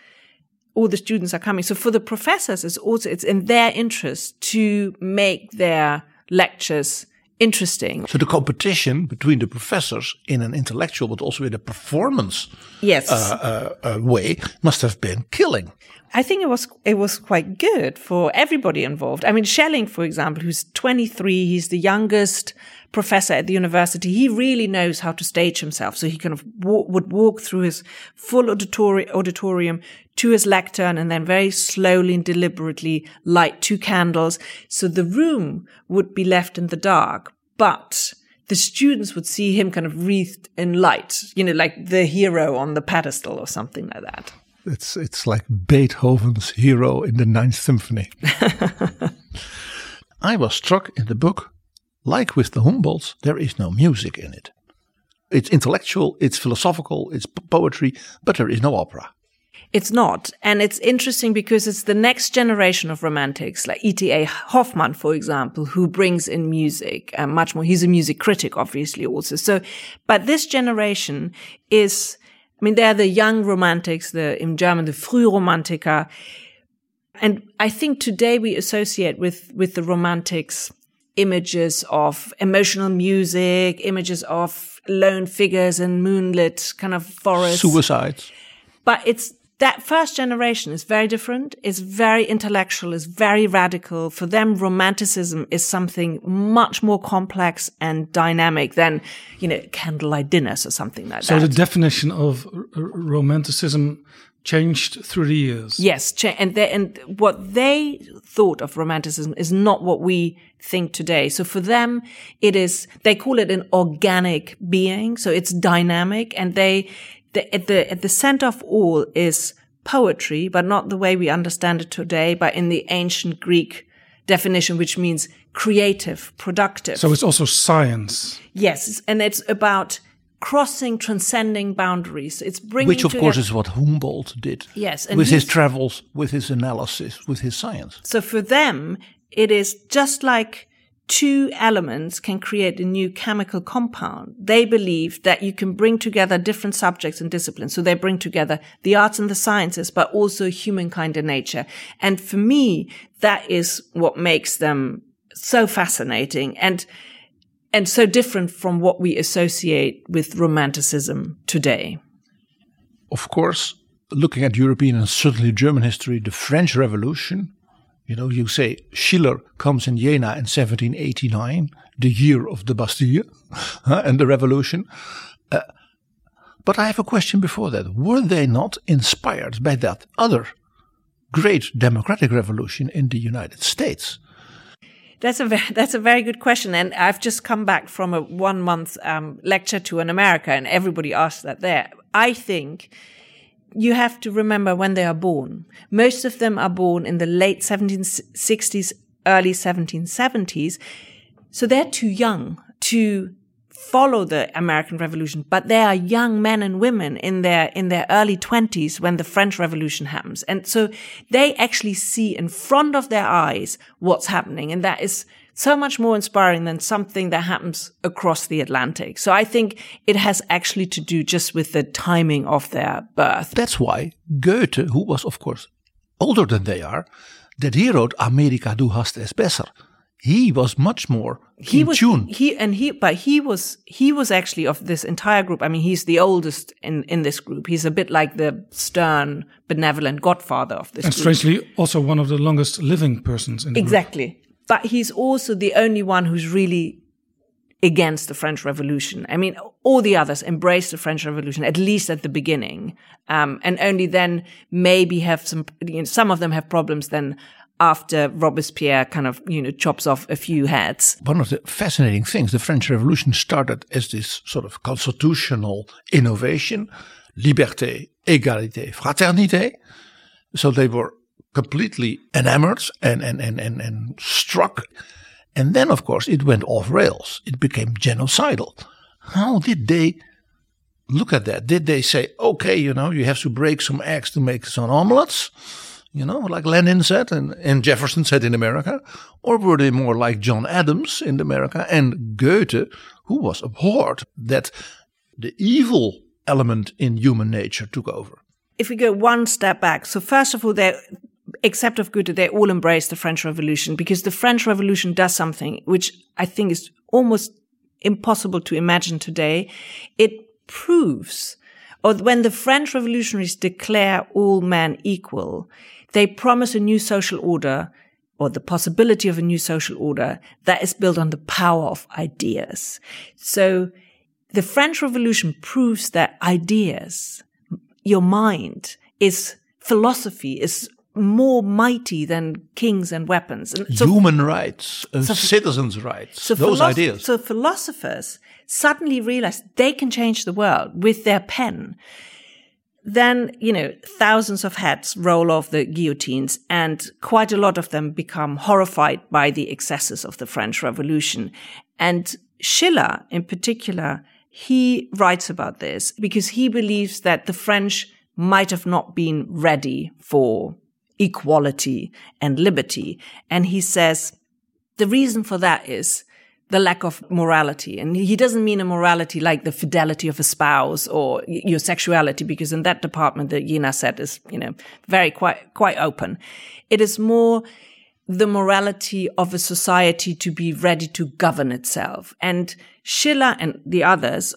all 0.77 0.89
the 0.89 0.97
students 0.97 1.33
are 1.35 1.41
coming. 1.41 1.65
So 1.65 1.75
for 1.75 1.91
the 1.91 2.01
professors, 2.01 2.65
it's 2.65 2.77
also, 2.79 3.11
it's 3.11 3.25
in 3.25 3.47
their 3.47 3.73
interest 3.75 4.41
to 4.53 4.95
make 5.01 5.51
their 5.53 6.03
lectures 6.31 7.07
interesting. 7.39 8.07
So 8.07 8.19
the 8.19 8.27
competition 8.27 9.07
between 9.07 9.39
the 9.41 9.47
professors 9.47 10.15
in 10.27 10.43
an 10.43 10.55
intellectual 10.55 11.09
but 11.09 11.21
also 11.21 11.45
in 11.45 11.55
a 11.55 11.59
performance 11.59 12.49
Yes. 12.81 13.11
uh, 13.11 13.75
uh, 13.83 13.99
way 14.01 14.37
must 14.63 14.83
have 14.83 15.01
been 15.01 15.25
killing. 15.31 15.73
I 16.15 16.23
think 16.23 16.43
it 16.43 16.49
was 16.49 16.69
it 16.85 16.95
was 16.95 17.19
quite 17.19 17.59
good 17.59 17.99
for 17.99 18.31
everybody 18.35 18.85
involved. 18.85 19.25
I 19.25 19.33
mean, 19.33 19.45
Schelling, 19.45 19.87
for 19.89 20.05
example, 20.05 20.43
who's 20.45 20.65
23, 20.73 21.47
he's 21.47 21.69
the 21.69 21.79
youngest 21.79 22.55
professor 22.97 23.35
at 23.35 23.47
the 23.47 23.53
university. 23.53 24.11
He 24.11 24.27
really 24.27 24.67
knows 24.67 25.01
how 25.01 25.13
to 25.13 25.23
stage 25.23 25.61
himself. 25.61 25.99
So 25.99 26.09
he 26.09 26.17
kind 26.17 26.33
of 26.33 26.43
would 26.65 27.13
walk 27.13 27.43
through 27.43 27.61
his 27.61 27.85
full 28.15 28.45
auditori- 28.45 29.11
auditorium 29.11 29.83
to 30.17 30.31
his 30.31 30.47
lectern 30.47 30.97
and 30.97 31.11
then 31.11 31.23
very 31.27 31.51
slowly 31.51 32.15
and 32.15 32.25
deliberately 32.25 33.07
light 33.27 33.61
two 33.61 33.77
candles. 33.77 34.39
So 34.69 34.89
the 34.89 35.05
room 35.05 35.67
would 35.89 36.15
be 36.15 36.25
left 36.25 36.57
in 36.57 36.69
the 36.69 36.77
dark, 36.77 37.35
but 37.59 38.15
the 38.49 38.57
students 38.57 39.15
would 39.15 39.27
see 39.27 39.53
him 39.53 39.71
kind 39.71 39.85
of 39.85 40.07
wreathed 40.07 40.49
in 40.57 40.81
light, 40.81 41.23
you 41.35 41.45
know, 41.45 41.53
like 41.53 41.75
the 41.91 42.07
hero 42.07 42.57
on 42.57 42.73
the 42.73 42.81
pedestal 42.81 43.39
or 43.39 43.47
something 43.47 43.91
like 43.95 44.05
that. 44.05 44.33
It's 44.65 44.97
it's 44.97 45.27
like 45.27 45.45
Beethoven's 45.67 46.53
hero 46.53 47.03
in 47.03 47.19
the 47.19 47.27
Ninth 47.27 47.57
Symphony. 47.57 48.09
I 50.23 50.37
was 50.37 50.55
struck 50.55 50.91
in 50.97 51.05
the 51.05 51.15
book, 51.15 51.53
like 52.07 52.37
with 52.37 52.53
the 52.53 52.63
Humboldts, 52.63 53.15
there 53.23 53.37
is 53.37 53.59
no 53.59 53.71
music 53.71 54.17
in 54.17 54.33
it. 54.33 54.51
It's 55.31 55.51
intellectual, 55.51 56.17
it's 56.21 56.39
philosophical, 56.39 57.11
it's 57.11 57.27
poetry, 57.27 57.93
but 58.23 58.37
there 58.37 58.49
is 58.49 58.63
no 58.63 58.77
opera. 58.77 59.11
It's 59.73 59.91
not. 59.91 60.31
And 60.43 60.63
it's 60.63 60.79
interesting 60.79 61.33
because 61.33 61.67
it's 61.67 61.83
the 61.83 61.95
next 61.95 62.31
generation 62.31 62.91
of 62.91 63.03
romantics, 63.03 63.67
like 63.67 63.85
E.T.A. 63.85 64.25
Hoffmann, 64.25 64.95
for 64.95 65.15
example, 65.15 65.65
who 65.65 65.89
brings 65.89 66.29
in 66.29 66.49
music 66.49 67.13
uh, 67.19 67.27
much 67.27 67.55
more. 67.55 67.65
He's 67.65 67.83
a 67.83 67.89
music 67.89 68.21
critic, 68.21 68.57
obviously, 68.57 69.05
also. 69.05 69.35
So, 69.35 69.61
but 70.07 70.27
this 70.27 70.47
generation 70.47 71.33
is 71.71 72.17
I 72.61 72.65
mean, 72.65 72.75
they're 72.75 72.95
the 72.95 73.07
young 73.07 73.45
romantics, 73.45 74.13
the, 74.13 74.41
in 74.41 74.57
German, 74.57 74.87
the 74.87 74.93
Frühromantiker. 74.93 76.09
And 77.21 77.43
I 77.61 77.69
think 77.69 78.01
today 78.01 78.39
we 78.39 78.57
associate 78.57 79.19
with, 79.19 79.53
with 79.55 79.75
the 79.75 79.83
romantics 79.83 80.73
images 81.17 81.85
of 81.91 82.33
emotional 82.39 82.89
music, 82.89 83.81
images 83.85 84.23
of 84.25 84.81
lone 84.89 85.27
figures 85.27 85.81
in 85.81 86.03
moonlit 86.03 86.75
kind 86.79 86.95
of 86.95 87.05
forests. 87.05 87.61
Suicides. 87.61 88.31
But 88.85 89.01
it's 89.05 89.35
that 89.59 89.83
first 89.83 90.17
generation 90.17 90.73
is 90.73 90.85
very 90.85 91.07
different, 91.07 91.55
is 91.63 91.79
very 91.79 92.25
intellectual, 92.25 92.93
is 92.93 93.07
very 93.07 93.47
radical. 93.47 94.11
For 94.11 94.27
them, 94.27 94.55
romanticism 94.55 95.47
is 95.51 95.65
something 95.65 96.21
much 96.23 96.83
more 96.83 97.01
complex 97.01 97.71
and 97.81 98.13
dynamic 98.13 98.75
than, 98.75 99.01
you 99.39 99.49
know, 99.49 99.61
candlelight 99.73 100.29
dinners 100.29 100.67
or 100.67 100.71
something 100.71 101.09
like 101.09 101.23
So 101.23 101.35
that. 101.35 101.41
So 101.41 101.47
the 101.47 101.55
definition 101.55 102.11
of 102.11 102.47
romanticism 102.75 104.05
changed 104.47 105.05
through 105.05 105.27
the 105.27 105.37
years. 105.37 105.79
Yes, 105.79 106.13
cha- 106.13 106.37
and 106.39 106.55
they, 106.55 106.71
and 106.71 106.99
what 107.19 107.55
they 107.55 108.01
thought 108.25 108.63
of 108.63 108.77
romanticism 108.77 109.35
is 109.37 109.53
not 109.53 109.83
what 109.83 110.01
we 110.01 110.39
think 110.61 110.93
today. 110.93 111.29
So 111.29 111.45
for 111.45 111.61
them, 111.61 112.01
it 112.41 112.57
is 112.57 112.87
they 113.03 113.15
call 113.15 113.39
it 113.39 113.51
an 113.51 113.69
organic 113.73 114.57
being. 114.71 115.19
So 115.19 115.31
it's 115.31 115.53
dynamic, 115.53 116.33
and 116.39 116.55
they 116.55 116.89
the, 117.35 117.43
at 117.55 117.67
the 117.67 117.91
at 117.91 118.01
the 118.01 118.09
center 118.09 118.47
of 118.47 118.63
all 118.63 119.05
is 119.15 119.53
poetry, 119.85 120.49
but 120.49 120.65
not 120.65 120.89
the 120.89 120.97
way 120.97 121.17
we 121.17 121.29
understand 121.29 121.81
it 121.83 121.91
today, 121.91 122.35
but 122.35 122.55
in 122.55 122.69
the 122.69 122.87
ancient 122.89 123.41
Greek 123.41 123.87
definition, 124.27 124.79
which 124.79 124.97
means 124.99 125.29
creative, 125.53 126.33
productive. 126.37 126.99
So 126.99 127.13
it's 127.13 127.23
also 127.23 127.45
science. 127.45 128.41
yes, 128.53 129.03
and 129.09 129.21
it's 129.23 129.43
about 129.49 130.01
crossing, 130.41 130.99
transcending 130.99 131.75
boundaries. 131.75 132.43
It's 132.43 132.61
bringing 132.61 132.89
Which, 132.89 133.05
of 133.05 133.17
course, 133.17 133.37
is 133.37 133.53
what 133.53 133.69
Humboldt 133.69 134.35
did. 134.41 134.67
Yes, 134.75 135.07
and 135.07 135.19
with 135.19 135.29
his 135.29 135.45
travels, 135.45 136.03
with 136.15 136.31
his 136.31 136.51
analysis, 136.51 137.27
with 137.27 137.41
his 137.41 137.57
science. 137.57 138.01
So 138.05 138.21
for 138.21 138.43
them, 138.43 138.99
it 139.31 139.51
is 139.51 139.75
just 139.89 140.23
like 140.23 140.69
two 141.09 141.51
elements 141.53 142.19
can 142.19 142.41
create 142.41 142.81
a 142.81 142.85
new 142.85 143.11
chemical 143.11 143.61
compound. 143.61 144.35
They 144.39 144.65
believe 144.65 145.23
that 145.23 145.43
you 145.43 145.53
can 145.53 145.73
bring 145.73 145.99
together 145.99 146.37
different 146.37 146.75
subjects 146.75 147.21
and 147.21 147.31
disciplines. 147.31 147.75
So 147.75 147.83
they 147.83 147.95
bring 147.95 148.19
together 148.19 148.59
the 148.83 148.97
arts 148.97 149.19
and 149.19 149.31
the 149.31 149.35
sciences, 149.35 149.91
but 149.91 150.13
also 150.13 150.51
humankind 150.51 151.17
and 151.17 151.27
nature. 151.27 151.65
And 152.01 152.21
for 152.21 152.39
me, 152.39 152.91
that 153.21 153.49
is 153.49 153.83
what 153.93 154.17
makes 154.17 154.57
them 154.57 155.03
so 155.35 155.67
fascinating 155.67 156.59
and 156.59 156.87
and 157.77 157.87
so 157.87 158.07
different 158.07 158.51
from 158.51 158.81
what 158.81 159.03
we 159.03 159.19
associate 159.19 160.03
with 160.09 160.37
romanticism 160.37 161.39
today. 161.47 161.99
Of 163.13 163.29
course, 163.29 163.75
looking 164.11 164.45
at 164.45 164.57
European 164.57 164.97
and 164.97 165.07
certainly 165.07 165.53
German 165.53 165.83
history, 165.83 166.19
the 166.19 166.31
French 166.31 166.75
Revolution, 166.75 167.53
you 168.07 168.17
know, 168.17 168.31
you 168.31 168.49
say 168.49 168.79
Schiller 168.95 169.43
comes 169.59 169.87
in 169.87 169.99
Jena 169.99 170.29
in 170.29 170.47
1789, 170.47 171.69
the 171.99 172.11
year 172.11 172.49
of 172.49 172.65
the 172.65 172.75
Bastille 172.75 173.25
and 173.85 174.19
the 174.19 174.27
revolution. 174.27 174.87
Uh, 175.53 175.61
but 176.65 176.79
I 176.79 176.87
have 176.87 176.99
a 176.99 177.05
question 177.05 177.41
before 177.41 177.71
that. 177.73 177.95
Were 177.95 178.23
they 178.23 178.47
not 178.47 178.79
inspired 178.87 179.63
by 179.63 179.77
that 179.77 180.07
other 180.17 180.47
great 181.31 181.79
democratic 181.79 182.33
revolution 182.33 182.89
in 182.89 183.09
the 183.09 183.19
United 183.19 183.63
States? 183.63 184.19
That's 185.21 185.41
a 185.41 185.47
very, 185.47 185.63
that's 185.73 185.95
a 185.95 185.99
very 185.99 186.23
good 186.23 186.41
question, 186.41 186.75
and 186.75 186.93
I've 186.95 187.21
just 187.21 187.45
come 187.45 187.65
back 187.65 187.89
from 187.89 188.15
a 188.15 188.21
one 188.21 188.61
month 188.61 188.97
um, 189.03 189.39
lecture 189.43 189.81
to 189.81 189.99
in 190.01 190.11
America, 190.11 190.53
and 190.53 190.67
everybody 190.67 191.13
asked 191.15 191.43
that 191.43 191.61
there. 191.61 191.91
I 192.15 192.33
think 192.33 192.91
you 193.75 193.95
have 193.95 194.21
to 194.21 194.31
remember 194.31 194.75
when 194.75 194.95
they 194.95 195.05
are 195.05 195.15
born. 195.15 195.67
Most 195.91 196.25
of 196.25 196.39
them 196.39 196.59
are 196.59 196.71
born 196.71 197.05
in 197.05 197.19
the 197.19 197.27
late 197.27 197.61
1760s, 197.61 198.93
early 199.27 199.53
1770s, 199.53 200.79
so 201.51 201.67
they're 201.67 201.91
too 201.91 202.09
young 202.09 202.63
to 202.81 203.35
follow 203.77 204.25
the 204.25 204.51
American 204.57 204.99
Revolution, 204.99 205.45
but 205.49 205.69
they 205.69 205.81
are 205.81 205.95
young 205.95 206.43
men 206.43 206.63
and 206.63 206.81
women 206.81 207.17
in 207.19 207.43
their 207.43 207.71
in 207.75 207.89
their 207.89 208.07
early 208.11 208.37
20s 208.37 209.01
when 209.01 209.17
the 209.17 209.25
French 209.25 209.59
Revolution 209.59 210.07
happens. 210.07 210.43
And 210.45 210.67
so 210.67 210.89
they 211.31 211.55
actually 211.55 211.95
see 211.95 212.37
in 212.37 212.49
front 212.49 212.97
of 212.97 213.09
their 213.09 213.27
eyes 213.27 213.79
what's 213.99 214.27
happening 214.27 214.73
and 214.73 214.83
that 214.83 215.01
is 215.01 215.27
so 215.55 215.75
much 215.75 215.99
more 215.99 216.15
inspiring 216.15 216.65
than 216.65 216.79
something 216.81 217.31
that 217.31 217.45
happens 217.45 217.91
across 218.05 218.47
the 218.47 218.61
Atlantic. 218.61 219.19
So 219.19 219.33
I 219.33 219.45
think 219.45 219.83
it 220.07 220.17
has 220.17 220.43
actually 220.51 220.87
to 220.87 221.01
do 221.01 221.25
just 221.25 221.55
with 221.55 221.73
the 221.73 221.83
timing 221.83 222.47
of 222.47 222.71
their 222.71 223.09
birth. 223.17 223.53
That's 223.53 223.81
why 223.81 224.13
Goethe, 224.41 224.91
who 224.93 225.05
was 225.05 225.25
of 225.25 225.39
course 225.39 225.69
older 226.21 226.47
than 226.47 226.65
they 226.65 226.83
are, 226.83 227.07
that 227.59 227.75
he 227.75 227.91
wrote 227.91 228.15
America 228.19 228.75
du 228.77 228.91
hast 228.91 229.17
es 229.17 229.33
besser. 229.33 229.65
He 230.23 230.51
was 230.53 230.79
much 230.79 231.09
more 231.09 231.41
he 231.59 231.81
in 231.81 231.87
was 231.87 231.99
tune. 231.99 232.27
he 232.29 232.57
and 232.57 232.75
he 232.75 232.91
but 232.91 233.15
he 233.15 233.41
was 233.41 233.79
he 233.87 234.13
was 234.13 234.31
actually 234.31 234.67
of 234.67 234.85
this 234.87 235.05
entire 235.05 235.43
group. 235.43 235.63
I 235.63 235.69
mean 235.69 235.83
he's 235.83 236.05
the 236.05 236.19
oldest 236.19 236.73
in 236.83 237.05
in 237.05 237.23
this 237.23 237.41
group. 237.41 237.67
He's 237.67 237.85
a 237.87 237.91
bit 237.91 238.11
like 238.11 238.37
the 238.37 238.65
stern 238.71 239.45
benevolent 239.69 240.21
godfather 240.21 240.75
of 240.77 240.91
this 240.93 241.05
And 241.05 241.15
group. 241.15 241.21
strangely, 241.37 241.69
also 241.77 242.01
one 242.01 242.19
of 242.21 242.29
the 242.29 242.39
longest 242.39 242.83
living 242.83 243.23
persons 243.23 243.65
in 243.65 243.73
the 243.73 243.81
group. 243.81 243.87
exactly. 243.87 244.41
But 244.69 244.87
he's 244.87 245.11
also 245.13 245.55
the 245.55 245.75
only 245.75 246.03
one 246.03 246.25
who's 246.27 246.49
really 246.49 247.03
against 247.83 248.29
the 248.29 248.35
french 248.35 248.65
revolution. 248.65 249.27
I 249.29 249.37
mean 249.37 249.57
all 249.83 250.03
the 250.03 250.17
others 250.17 250.43
embraced 250.43 250.91
the 250.91 250.97
french 250.99 251.25
revolution 251.27 251.65
at 251.65 251.77
least 251.77 252.11
at 252.11 252.23
the 252.23 252.29
beginning. 252.29 252.97
Um, 253.29 253.61
and 253.63 253.79
only 253.81 254.07
then 254.07 254.45
maybe 254.71 255.21
have 255.21 255.47
some 255.47 255.65
you 255.87 255.99
know, 255.99 256.05
some 256.05 256.31
of 256.33 256.39
them 256.39 256.53
have 256.53 256.69
problems 256.69 257.09
then 257.09 257.37
after 257.79 258.29
robespierre 258.31 259.05
kind 259.05 259.27
of 259.27 259.41
you 259.47 259.61
know 259.61 259.71
chops 259.71 260.07
off 260.07 260.29
a 260.31 260.37
few 260.37 260.67
heads 260.67 261.17
One 261.23 261.41
of 261.41 261.51
the 261.51 261.61
fascinating 261.65 262.25
things, 262.25 262.53
the 262.53 262.59
French 262.59 262.91
Revolution 262.91 263.33
started 263.33 263.85
as 263.91 264.09
this 264.09 264.43
sort 264.45 264.65
of 264.65 264.83
constitutional 264.83 265.89
innovation, 266.13 266.89
liberté, 267.37 268.11
égalité, 268.27 268.95
fraternité. 268.95 269.73
So 270.55 270.71
they 270.71 270.89
were 270.89 271.13
completely 271.55 272.21
enamored 272.35 272.83
and, 273.03 273.23
and, 273.23 273.41
and, 273.41 273.61
and, 273.61 273.81
and 273.81 274.19
struck. 274.21 274.85
And 275.55 275.73
then, 275.75 275.91
of 275.91 276.05
course, 276.05 276.29
it 276.29 276.45
went 276.45 276.65
off 276.65 276.91
rails. 276.91 277.41
It 277.47 277.59
became 277.59 277.95
genocidal. 277.95 278.75
How 279.21 279.59
did 279.59 279.89
they 279.89 280.17
look 281.09 281.33
at 281.33 281.45
that? 281.47 281.67
Did 281.67 281.87
they 281.87 282.03
say, 282.03 282.29
okay, 282.39 282.77
you 282.77 282.93
know, 282.93 283.11
you 283.11 283.25
have 283.25 283.41
to 283.41 283.51
break 283.51 283.81
some 283.81 284.03
eggs 284.05 284.31
to 284.33 284.41
make 284.41 284.67
some 284.67 284.91
omelets? 284.91 285.51
You 286.17 286.25
know, 286.25 286.39
like 286.39 286.65
Lenin 286.65 287.03
said 287.03 287.31
and, 287.33 287.53
and 287.63 287.85
Jefferson 287.85 288.25
said 288.25 288.43
in 288.43 288.55
America? 288.55 289.01
Or 289.43 289.59
were 289.59 289.77
they 289.77 289.91
more 289.91 290.15
like 290.15 290.41
John 290.41 290.67
Adams 290.67 291.21
in 291.21 291.41
America 291.41 291.87
and 291.91 292.37
Goethe, 292.37 292.89
who 293.25 293.41
was 293.41 293.63
abhorred 293.63 294.23
that 294.37 294.71
the 295.37 295.55
evil 295.59 296.23
element 296.47 296.93
in 296.99 297.19
human 297.19 297.51
nature 297.51 297.87
took 297.87 298.09
over? 298.09 298.39
if 298.79 298.89
we 298.89 298.97
go 298.97 299.13
one 299.13 299.47
step 299.47 299.81
back, 299.81 300.07
so 300.07 300.21
first 300.21 300.55
of 300.55 300.65
all, 300.65 300.75
they, 300.75 300.95
except 301.63 301.99
of 301.99 302.13
Goethe, 302.13 302.35
they 302.37 302.49
all 302.49 302.71
embrace 302.71 303.09
the 303.09 303.17
French 303.17 303.45
Revolution 303.45 303.97
because 303.97 304.23
the 304.23 304.31
French 304.31 304.67
Revolution 304.67 305.13
does 305.13 305.35
something 305.35 305.83
which 305.85 306.13
I 306.37 306.47
think 306.47 306.73
is 306.73 306.91
almost 307.09 307.53
impossible 308.01 308.61
to 308.61 308.75
imagine 308.75 309.19
today. 309.19 309.71
It 310.19 310.33
proves, 310.67 311.57
or 312.05 312.15
when 312.15 312.43
the 312.43 312.51
French 312.51 312.95
revolutionaries 312.95 313.57
declare 313.57 314.27
all 314.35 314.61
men 314.61 314.99
equal, 315.03 315.71
they 316.17 316.27
promise 316.27 316.75
a 316.75 316.81
new 316.81 316.99
social 316.99 317.39
order 317.41 317.91
or 318.39 318.49
the 318.49 318.59
possibility 318.59 319.29
of 319.29 319.37
a 319.37 319.43
new 319.43 319.59
social 319.59 319.99
order 319.99 320.41
that 320.65 320.83
is 320.83 320.95
built 320.95 321.19
on 321.19 321.29
the 321.29 321.37
power 321.37 321.89
of 321.89 322.07
ideas. 322.17 323.01
So 323.37 323.91
the 324.55 324.63
French 324.63 325.03
Revolution 325.03 325.55
proves 325.61 326.09
that 326.11 326.39
ideas, 326.41 327.45
your 328.03 328.23
mind 328.23 328.97
is 329.21 329.57
philosophy 329.79 330.55
is 330.55 330.89
more 331.15 331.63
mighty 331.63 332.25
than 332.25 332.67
kings 332.77 333.13
and 333.13 333.29
weapons. 333.29 333.75
And 333.75 333.95
so, 333.95 334.07
human 334.07 334.41
rights, 334.41 335.05
uh, 335.13 335.21
citizens' 335.21 336.03
rights, 336.03 336.43
so 336.43 336.55
those 336.55 336.81
ideas. 336.81 337.27
So 337.27 337.37
philosophers 337.37 338.39
suddenly 338.67 339.21
realize 339.21 339.63
they 339.77 339.93
can 339.93 340.11
change 340.11 340.47
the 340.47 340.55
world 340.55 341.03
with 341.03 341.25
their 341.25 341.41
pen. 341.41 341.97
Then, 343.09 343.53
you 343.61 343.73
know, 343.73 343.95
thousands 344.05 344.65
of 344.65 344.77
heads 344.77 345.17
roll 345.17 345.53
off 345.53 345.71
the 345.71 345.87
guillotines 345.87 346.59
and 346.69 347.09
quite 347.21 347.53
a 347.53 347.57
lot 347.57 347.79
of 347.79 347.91
them 347.91 348.11
become 348.11 348.57
horrified 348.57 349.21
by 349.31 349.53
the 349.53 349.71
excesses 349.71 350.25
of 350.25 350.39
the 350.39 350.47
French 350.47 350.83
Revolution. 350.83 351.53
And 352.01 352.35
Schiller 352.61 353.25
in 353.31 353.45
particular, 353.45 354.25
he 354.51 355.09
writes 355.17 355.49
about 355.49 355.79
this 355.79 356.11
because 356.11 356.49
he 356.49 356.69
believes 356.69 357.21
that 357.21 357.47
the 357.47 357.53
French 357.53 358.09
might 358.35 358.71
have 358.71 358.87
not 358.87 359.15
been 359.15 359.47
ready 359.49 360.11
for 360.19 360.77
equality 361.21 362.13
and 362.41 362.59
liberty. 362.59 363.21
And 363.49 363.67
he 363.67 363.81
says 363.81 364.37
the 364.97 365.07
reason 365.07 365.45
for 365.45 365.59
that 365.59 365.89
is 365.89 366.25
the 366.69 366.79
lack 366.81 367.05
of 367.05 367.23
morality. 367.31 367.99
And 367.99 368.17
he 368.17 368.35
doesn't 368.35 368.65
mean 368.65 368.81
a 368.81 368.85
morality 368.85 369.39
like 369.39 369.65
the 369.65 369.73
fidelity 369.73 370.27
of 370.29 370.41
a 370.41 370.43
spouse 370.43 371.07
or 371.07 371.43
your 371.47 371.79
sexuality, 371.79 372.45
because 372.45 372.73
in 372.73 372.83
that 372.83 373.03
department, 373.03 373.51
the 373.51 373.61
Jena 373.61 373.93
set 373.93 374.19
is, 374.19 374.41
you 374.51 374.59
know, 374.59 374.75
very 375.07 375.31
quite, 375.31 375.75
quite 375.75 375.97
open. 375.99 376.39
It 376.91 377.01
is 377.01 377.19
more 377.19 377.63
the 378.27 378.49
morality 378.49 379.29
of 379.39 379.55
a 379.55 379.59
society 379.59 380.35
to 380.35 380.51
be 380.51 380.73
ready 380.73 381.07
to 381.07 381.27
govern 381.27 381.71
itself. 381.71 382.35
And 382.41 382.75
Schiller 383.05 383.57
and 383.61 383.81
the 383.87 384.03
others 384.03 384.55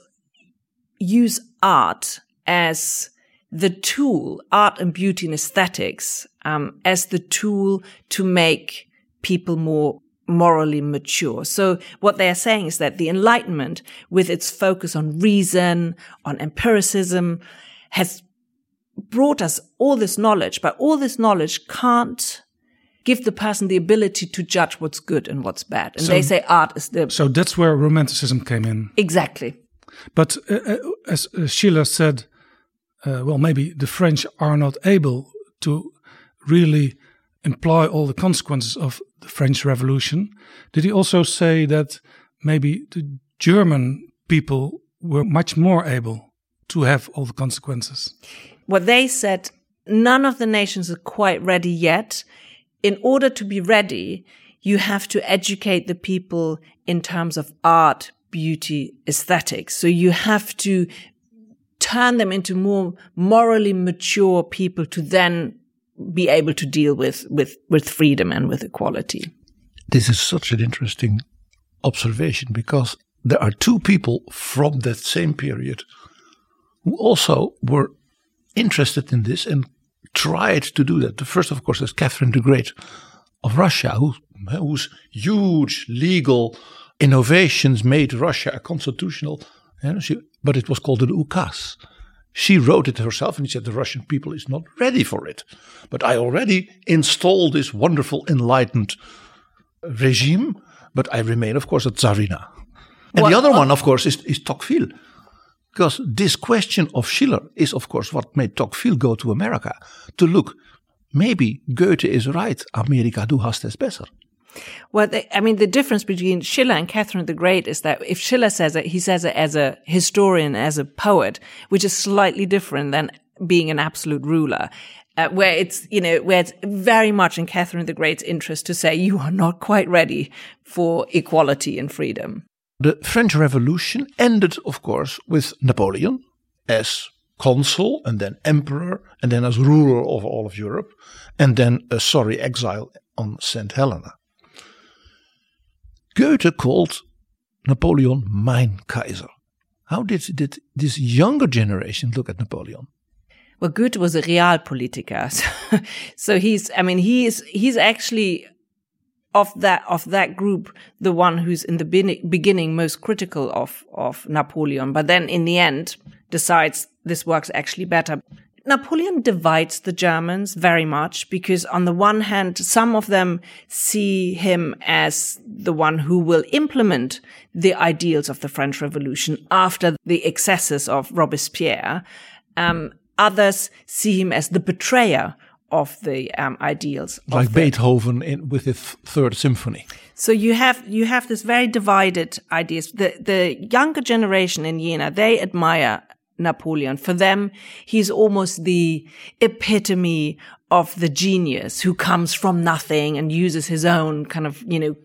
use 0.98 1.40
art 1.62 2.20
as 2.48 3.12
the 3.52 3.70
tool, 3.70 4.42
art 4.52 4.80
and 4.80 4.92
beauty 4.92 5.28
and 5.28 5.34
aesthetics, 5.36 6.26
um, 6.46 6.82
as 6.86 7.08
the 7.08 7.20
tool 7.20 7.84
to 8.10 8.24
make 8.24 8.88
people 9.22 9.56
more 9.56 10.02
morally 10.30 10.82
mature. 10.82 11.44
So 11.46 11.78
what 12.00 12.18
they 12.18 12.30
are 12.30 12.36
saying 12.36 12.68
is 12.68 12.78
that 12.78 12.98
the 12.98 13.10
Enlightenment, 13.10 13.82
with 14.10 14.30
its 14.30 14.50
focus 14.52 14.96
on 14.96 15.20
reason, 15.20 15.96
on 16.26 16.40
empiricism, 16.40 17.40
has 17.92 18.24
brought 18.98 19.42
us 19.42 19.60
all 19.78 19.96
this 19.96 20.18
knowledge, 20.18 20.62
but 20.62 20.76
all 20.80 20.98
this 20.98 21.18
knowledge 21.18 21.68
can't 21.68 22.42
give 23.06 23.24
the 23.24 23.32
person 23.32 23.68
the 23.70 23.78
ability 23.78 24.26
to 24.28 24.44
judge 24.44 24.76
what's 24.76 25.00
good 25.00 25.28
and 25.28 25.44
what's 25.44 25.64
bad. 25.64 25.94
And 25.98 26.06
So- 26.06 26.12
they 26.14 26.22
say 26.22 26.44
art 26.48 26.74
is 26.76 26.90
the 26.90 27.10
So 27.10 27.28
that's 27.28 27.58
where 27.58 27.76
romanticism 27.76 28.42
came 28.46 28.66
in. 28.66 28.90
exactly. 28.98 29.54
But 30.16 30.38
uh, 30.50 30.56
uh, 30.56 30.78
as 31.08 31.28
uh, 31.38 31.48
Schiller 31.48 31.86
said, 31.86 32.26
uh, 33.06 33.24
well, 33.26 33.38
maybe 33.38 33.74
the 33.76 33.88
French 33.88 34.26
are 34.38 34.58
not 34.58 34.78
able 34.86 35.32
to 35.62 35.92
really 36.48 36.96
employ 37.44 37.88
all 37.88 38.06
the 38.08 38.14
consequences 38.22 38.76
of 38.78 39.02
the 39.22 39.28
French 39.28 39.66
Revolution. 39.66 40.30
Did 40.72 40.84
he 40.84 40.92
also 40.92 41.24
say 41.24 41.66
that 41.66 42.00
maybe 42.44 42.86
the 42.92 43.20
German 43.40 44.08
people 44.28 44.82
were 45.02 45.24
much 45.24 45.58
more 45.58 45.86
able 45.86 46.34
to 46.70 46.84
have 46.84 47.10
all 47.10 47.26
the 47.26 47.34
consequences? 47.34 48.14
what 48.70 48.86
they 48.86 49.08
said, 49.08 49.50
none 49.88 50.26
of 50.26 50.38
the 50.38 50.46
nations 50.46 50.92
are 50.92 50.96
quite 50.98 51.42
ready 51.42 51.72
yet. 51.72 52.24
In 52.84 53.00
order 53.02 53.28
to 53.28 53.44
be 53.44 53.60
ready, 53.60 54.28
you 54.62 54.78
have 54.78 55.08
to 55.08 55.28
educate 55.28 55.88
the 55.88 55.96
people 55.96 56.60
in 56.86 57.02
terms 57.02 57.36
of 57.36 57.52
art, 57.64 58.12
beauty, 58.30 58.94
aesthetics. 59.08 59.76
So 59.76 59.88
you 59.88 60.12
have 60.12 60.56
to 60.58 60.86
turn 61.80 62.18
them 62.18 62.32
into 62.32 62.54
more 62.54 62.94
morally 63.16 63.74
mature 63.74 64.44
people 64.44 64.86
to 64.86 65.02
then 65.02 65.59
be 66.14 66.30
able 66.30 66.54
to 66.54 66.66
deal 66.66 66.96
with, 66.96 67.26
with, 67.30 67.58
with 67.70 67.90
freedom 67.90 68.32
and 68.32 68.48
with 68.48 68.64
equality. 68.64 69.32
This 69.88 70.10
is 70.10 70.20
such 70.20 70.52
an 70.52 70.60
interesting 70.60 71.22
observation 71.84 72.50
because 72.52 72.98
there 73.24 73.42
are 73.42 73.52
two 73.52 73.80
people 73.80 74.24
from 74.32 74.80
that 74.80 74.98
same 74.98 75.34
period 75.34 75.84
who 76.84 76.96
also 76.98 77.54
were 77.62 77.92
interested 78.56 79.12
in 79.12 79.24
this 79.24 79.46
and 79.46 79.66
tried 80.14 80.64
to 80.64 80.84
do 80.84 81.00
that. 81.00 81.18
The 81.18 81.26
first, 81.26 81.52
of 81.52 81.64
course, 81.64 81.82
is 81.82 81.94
Catherine 81.94 82.32
the 82.32 82.40
Great 82.40 82.74
of 83.44 83.58
Russia, 83.58 83.92
who, 83.92 84.14
whose 84.50 84.90
huge 85.12 85.86
legal 85.90 86.56
innovations 87.00 87.84
made 87.84 88.14
Russia 88.14 88.52
a 88.54 88.60
constitutional, 88.60 89.42
you 89.84 89.94
know, 89.94 90.00
she, 90.00 90.20
but 90.44 90.58
it 90.58 90.70
was 90.70 90.80
called 90.80 91.02
an 91.02 91.10
ukaz. 91.10 91.78
She 92.34 92.58
wrote 92.58 92.88
it 92.88 93.00
herself 93.00 93.38
and 93.38 93.48
she 93.48 93.54
said 93.54 93.66
the 93.66 93.72
Russian 93.72 94.04
people 94.04 94.34
is 94.34 94.48
not 94.48 94.64
ready 94.80 95.04
for 95.04 95.28
it. 95.28 95.44
But 95.90 96.04
I 96.04 96.18
already 96.18 96.70
installed 96.88 97.54
this 97.54 97.74
wonderful 97.74 98.26
enlightened 98.30 98.96
regime, 99.84 100.56
but 100.94 101.14
I 101.14 101.20
remain, 101.20 101.56
of 101.56 101.68
course, 101.68 101.86
a 101.86 101.92
Tsarina. 101.92 102.48
And 103.14 103.24
Well, 103.24 103.32
the 103.32 103.38
other 103.38 103.50
uh, 103.50 103.58
one, 103.58 103.72
of 103.72 103.84
course, 103.84 104.06
is, 104.06 104.24
is 104.26 104.40
Tocqueville. 104.40 104.90
Because 105.74 106.02
this 106.06 106.36
question 106.36 106.90
of 106.94 107.08
Schiller 107.08 107.42
is, 107.56 107.74
of 107.74 107.90
course, 107.90 108.14
what 108.14 108.36
made 108.36 108.56
Tocqueville 108.56 108.96
go 108.96 109.16
to 109.16 109.32
America 109.32 109.74
to 110.18 110.28
look. 110.28 110.56
Maybe 111.14 111.62
Goethe 111.74 112.06
is 112.06 112.28
right. 112.28 112.64
Amerika, 112.74 113.28
du 113.28 113.40
hast 113.40 113.66
es 113.66 113.76
besser. 113.76 114.06
Well, 114.92 115.08
they, 115.08 115.28
I 115.32 115.40
mean, 115.40 115.58
the 115.58 115.68
difference 115.68 116.04
between 116.04 116.42
Schiller 116.42 116.74
and 116.74 116.88
Catherine 116.88 117.26
the 117.26 117.34
Great 117.34 117.68
is 117.68 117.82
that 117.82 118.02
if 118.06 118.18
Schiller 118.18 118.50
says 118.50 118.76
it, 118.76 118.88
he 118.88 119.00
says 119.00 119.26
it 119.26 119.36
as 119.36 119.56
a 119.56 119.78
historian, 119.84 120.56
as 120.56 120.78
a 120.78 120.86
poet, 120.86 121.40
which 121.70 121.84
is 121.84 121.96
slightly 121.96 122.46
different 122.46 122.92
than 122.92 123.12
being 123.46 123.70
an 123.70 123.80
absolute 123.80 124.26
ruler. 124.26 124.70
Uh, 125.18 125.28
where 125.30 125.54
it's, 125.54 125.86
you 125.92 126.00
know, 126.00 126.22
where 126.22 126.40
it's 126.40 126.54
very 126.64 127.12
much 127.12 127.38
in 127.38 127.46
Catherine 127.46 127.86
the 127.86 127.94
Great's 127.94 128.24
interest 128.24 128.66
to 128.66 128.74
say 128.74 128.96
you 128.96 129.20
are 129.20 129.32
not 129.32 129.60
quite 129.60 129.90
ready 129.90 130.32
for 130.64 131.06
equality 131.12 131.78
and 131.78 131.92
freedom. 131.92 132.46
The 132.80 132.98
French 133.04 133.36
Revolution 133.36 134.08
ended, 134.18 134.58
of 134.66 134.82
course, 134.82 135.20
with 135.28 135.54
Napoleon 135.62 136.24
as 136.70 137.10
consul 137.38 138.02
and 138.06 138.20
then 138.20 138.38
emperor 138.46 139.02
and 139.22 139.32
then 139.32 139.44
as 139.44 139.58
ruler 139.58 140.00
of 140.00 140.24
all 140.24 140.46
of 140.46 140.58
Europe 140.58 140.94
and 141.38 141.58
then 141.58 141.82
a 141.92 142.00
sorry 142.00 142.40
exile 142.40 142.92
on 143.18 143.38
St. 143.42 143.72
Helena. 143.74 144.14
Goethe 146.20 146.58
called 146.58 147.02
Napoleon 147.66 148.26
mein 148.30 148.82
Kaiser. 148.88 149.30
How 149.86 150.04
did, 150.04 150.36
did 150.36 150.60
this 150.76 151.00
younger 151.00 151.48
generation 151.48 152.12
look 152.14 152.28
at 152.28 152.40
Napoleon? 152.40 152.88
Well, 153.62 153.72
Goethe 153.72 153.96
was 153.96 154.16
a 154.16 154.22
realpolitiker. 154.22 155.32
So, 155.70 155.80
so 156.18 156.40
he's, 156.40 156.70
I 156.76 156.82
mean, 156.82 156.98
he 156.98 157.26
is, 157.26 157.42
he's 157.48 157.78
actually 157.78 158.48
of 159.34 159.54
that, 159.62 159.84
of 159.88 160.04
that 160.10 160.36
group, 160.36 160.76
the 161.00 161.14
one 161.14 161.38
who's 161.38 161.64
in 161.64 161.78
the 161.78 161.86
beginning 162.28 162.76
most 162.76 163.00
critical 163.00 163.50
of, 163.54 163.86
of 163.94 164.28
Napoleon, 164.28 164.92
but 164.92 165.08
then 165.08 165.30
in 165.30 165.46
the 165.46 165.58
end 165.58 165.96
decides 166.32 166.88
this 167.06 167.26
works 167.26 167.50
actually 167.54 167.86
better. 167.86 168.22
Napoleon 168.70 169.22
divides 169.22 169.80
the 169.80 169.92
Germans 169.92 170.54
very 170.54 170.86
much 170.86 171.30
because 171.32 171.66
on 171.66 171.86
the 171.86 171.92
one 171.92 172.22
hand, 172.22 172.58
some 172.60 172.96
of 172.96 173.08
them 173.08 173.42
see 173.68 174.36
him 174.36 174.76
as 174.86 175.40
the 175.46 175.74
one 175.74 175.98
who 175.98 176.20
will 176.20 176.44
implement 176.54 177.20
the 177.54 177.74
ideals 177.74 178.30
of 178.30 178.40
the 178.42 178.48
French 178.48 178.80
Revolution 178.80 179.38
after 179.50 179.98
the 180.06 180.24
excesses 180.24 180.88
of 180.88 181.12
Robespierre. 181.12 182.04
Um, 182.58 182.94
others 183.18 183.72
see 183.88 184.22
him 184.22 184.32
as 184.32 184.50
the 184.50 184.60
betrayer 184.60 185.36
of 185.72 186.00
the 186.02 186.32
um, 186.36 186.56
ideals. 186.62 187.18
of 187.18 187.34
Like 187.34 187.52
Beethoven 187.52 188.22
in, 188.22 188.50
with 188.50 188.66
his 188.66 188.80
third 189.04 189.36
symphony. 189.36 189.88
so 190.14 190.32
you 190.32 190.54
have 190.54 190.88
you 190.88 191.06
have 191.06 191.28
this 191.28 191.42
very 191.42 191.68
divided 191.68 192.38
ideas. 192.52 192.92
The 192.92 193.14
the 193.20 193.68
younger 193.72 194.02
generation 194.02 194.66
in 194.66 194.80
Jena 194.80 195.12
they 195.12 195.40
admire 195.42 196.02
Napoleon. 196.40 196.98
For 196.98 197.14
them, 197.14 197.52
he's 197.86 198.10
almost 198.10 198.64
the 198.64 199.08
epitome 199.42 200.38
of 200.72 200.96
the 201.00 201.10
genius 201.10 201.82
who 201.82 201.94
comes 201.94 202.34
from 202.34 202.64
nothing 202.64 203.18
and 203.18 203.32
uses 203.32 203.68
his 203.68 203.86
own 203.86 204.26
kind 204.26 204.46
of 204.48 204.64
you 204.68 204.80
know 204.80 204.96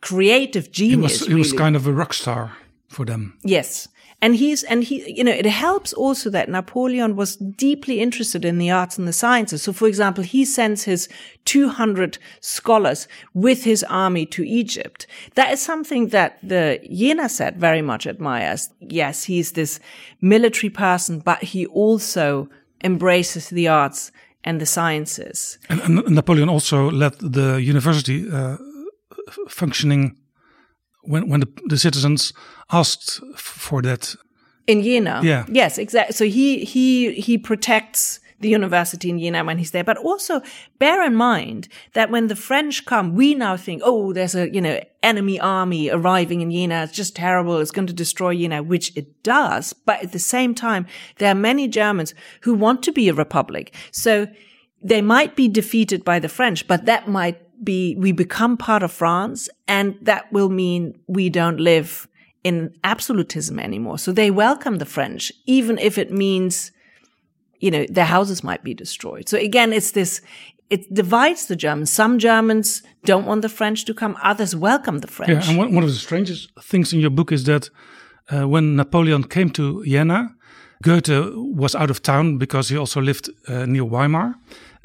creative 0.00 0.66
He 0.66 0.72
genius. 0.72 1.20
was, 1.20 1.28
he 1.28 1.34
was 1.34 1.52
kind 1.52 1.76
of 1.76 1.86
a 1.86 1.92
rock 1.92 2.12
star 2.14 2.56
for 2.88 3.04
them. 3.04 3.38
Yes. 3.44 3.88
And 4.22 4.36
he's, 4.36 4.62
and 4.62 4.84
he, 4.84 5.12
you 5.12 5.24
know, 5.24 5.32
it 5.32 5.46
helps 5.46 5.92
also 5.92 6.30
that 6.30 6.48
Napoleon 6.48 7.16
was 7.16 7.34
deeply 7.36 8.00
interested 8.00 8.44
in 8.44 8.58
the 8.58 8.70
arts 8.70 8.96
and 8.96 9.08
the 9.08 9.12
sciences. 9.12 9.62
So, 9.62 9.72
for 9.72 9.88
example, 9.88 10.22
he 10.22 10.44
sends 10.44 10.84
his 10.84 11.08
200 11.44 12.18
scholars 12.40 13.08
with 13.34 13.64
his 13.64 13.82
army 13.84 14.24
to 14.26 14.46
Egypt. 14.46 15.08
That 15.34 15.52
is 15.52 15.60
something 15.60 16.08
that 16.08 16.38
the 16.40 16.78
Jena 16.88 17.28
set 17.28 17.56
very 17.56 17.82
much 17.82 18.06
admires. 18.06 18.70
Yes, 18.78 19.24
he's 19.24 19.52
this 19.52 19.80
military 20.20 20.70
person, 20.70 21.18
but 21.18 21.42
he 21.42 21.66
also 21.66 22.48
embraces 22.84 23.50
the 23.50 23.66
arts 23.66 24.12
and 24.44 24.60
the 24.60 24.66
sciences. 24.66 25.58
And, 25.68 25.80
and 25.80 26.14
Napoleon 26.14 26.48
also 26.48 26.90
let 26.92 27.18
the 27.18 27.60
university 27.60 28.30
uh, 28.30 28.56
functioning 29.48 30.16
when 31.02 31.28
when 31.28 31.40
the, 31.40 31.48
the 31.66 31.78
citizens 31.78 32.32
asked 32.70 33.20
for 33.36 33.82
that. 33.82 34.14
In 34.66 34.82
Jena. 34.82 35.20
Yeah. 35.22 35.44
Yes, 35.48 35.78
exactly. 35.78 36.14
So 36.14 36.24
he 36.24 36.64
he 36.64 37.12
he 37.12 37.38
protects 37.38 38.20
the 38.42 38.48
university 38.48 39.08
in 39.08 39.18
Jena 39.18 39.44
when 39.44 39.58
he's 39.58 39.70
there. 39.70 39.84
But 39.84 39.96
also 39.96 40.42
bear 40.78 41.02
in 41.04 41.14
mind 41.14 41.68
that 41.94 42.10
when 42.10 42.26
the 42.26 42.36
French 42.36 42.84
come, 42.84 43.14
we 43.14 43.34
now 43.34 43.56
think, 43.56 43.82
oh, 43.84 44.12
there's 44.12 44.34
a, 44.34 44.52
you 44.52 44.60
know, 44.60 44.80
enemy 45.02 45.40
army 45.40 45.88
arriving 45.88 46.40
in 46.40 46.50
Jena. 46.50 46.82
It's 46.82 46.92
just 46.92 47.16
terrible. 47.16 47.58
It's 47.58 47.70
going 47.70 47.86
to 47.86 47.92
destroy 47.92 48.34
Jena, 48.34 48.62
which 48.62 48.94
it 48.96 49.22
does. 49.22 49.72
But 49.72 50.02
at 50.02 50.12
the 50.12 50.18
same 50.18 50.54
time, 50.54 50.86
there 51.18 51.30
are 51.30 51.36
many 51.36 51.68
Germans 51.68 52.14
who 52.42 52.54
want 52.54 52.82
to 52.82 52.92
be 52.92 53.08
a 53.08 53.14
republic. 53.14 53.74
So 53.92 54.26
they 54.82 55.00
might 55.00 55.36
be 55.36 55.48
defeated 55.48 56.04
by 56.04 56.18
the 56.18 56.28
French, 56.28 56.66
but 56.66 56.84
that 56.86 57.08
might 57.08 57.41
be, 57.64 57.96
we 57.96 58.12
become 58.12 58.56
part 58.56 58.82
of 58.82 58.92
France 58.92 59.48
and 59.68 59.96
that 60.02 60.32
will 60.32 60.48
mean 60.48 60.98
we 61.06 61.30
don't 61.30 61.60
live 61.60 62.08
in 62.44 62.74
absolutism 62.82 63.58
anymore. 63.58 63.98
So 63.98 64.12
they 64.12 64.30
welcome 64.30 64.78
the 64.78 64.84
French, 64.84 65.32
even 65.46 65.78
if 65.78 65.98
it 65.98 66.10
means, 66.10 66.72
you 67.60 67.70
know, 67.70 67.86
their 67.88 68.04
houses 68.06 68.42
might 68.42 68.64
be 68.64 68.74
destroyed. 68.74 69.28
So 69.28 69.38
again, 69.38 69.72
it's 69.72 69.92
this, 69.92 70.20
it 70.70 70.92
divides 70.92 71.46
the 71.46 71.56
Germans. 71.56 71.90
Some 71.90 72.18
Germans 72.18 72.82
don't 73.04 73.26
want 73.26 73.42
the 73.42 73.48
French 73.48 73.84
to 73.84 73.94
come. 73.94 74.16
Others 74.22 74.56
welcome 74.56 74.98
the 74.98 75.06
French. 75.06 75.44
Yeah, 75.44 75.50
and 75.50 75.58
one, 75.58 75.74
one 75.74 75.84
of 75.84 75.90
the 75.90 75.96
strangest 75.96 76.50
things 76.60 76.92
in 76.92 77.00
your 77.00 77.10
book 77.10 77.30
is 77.30 77.44
that 77.44 77.70
uh, 78.32 78.48
when 78.48 78.76
Napoleon 78.76 79.24
came 79.24 79.50
to 79.50 79.82
Vienna, 79.84 80.34
Goethe 80.82 81.34
was 81.34 81.74
out 81.74 81.90
of 81.90 82.02
town 82.02 82.38
because 82.38 82.68
he 82.68 82.76
also 82.76 83.00
lived 83.00 83.30
uh, 83.48 83.66
near 83.66 83.84
Weimar, 83.84 84.34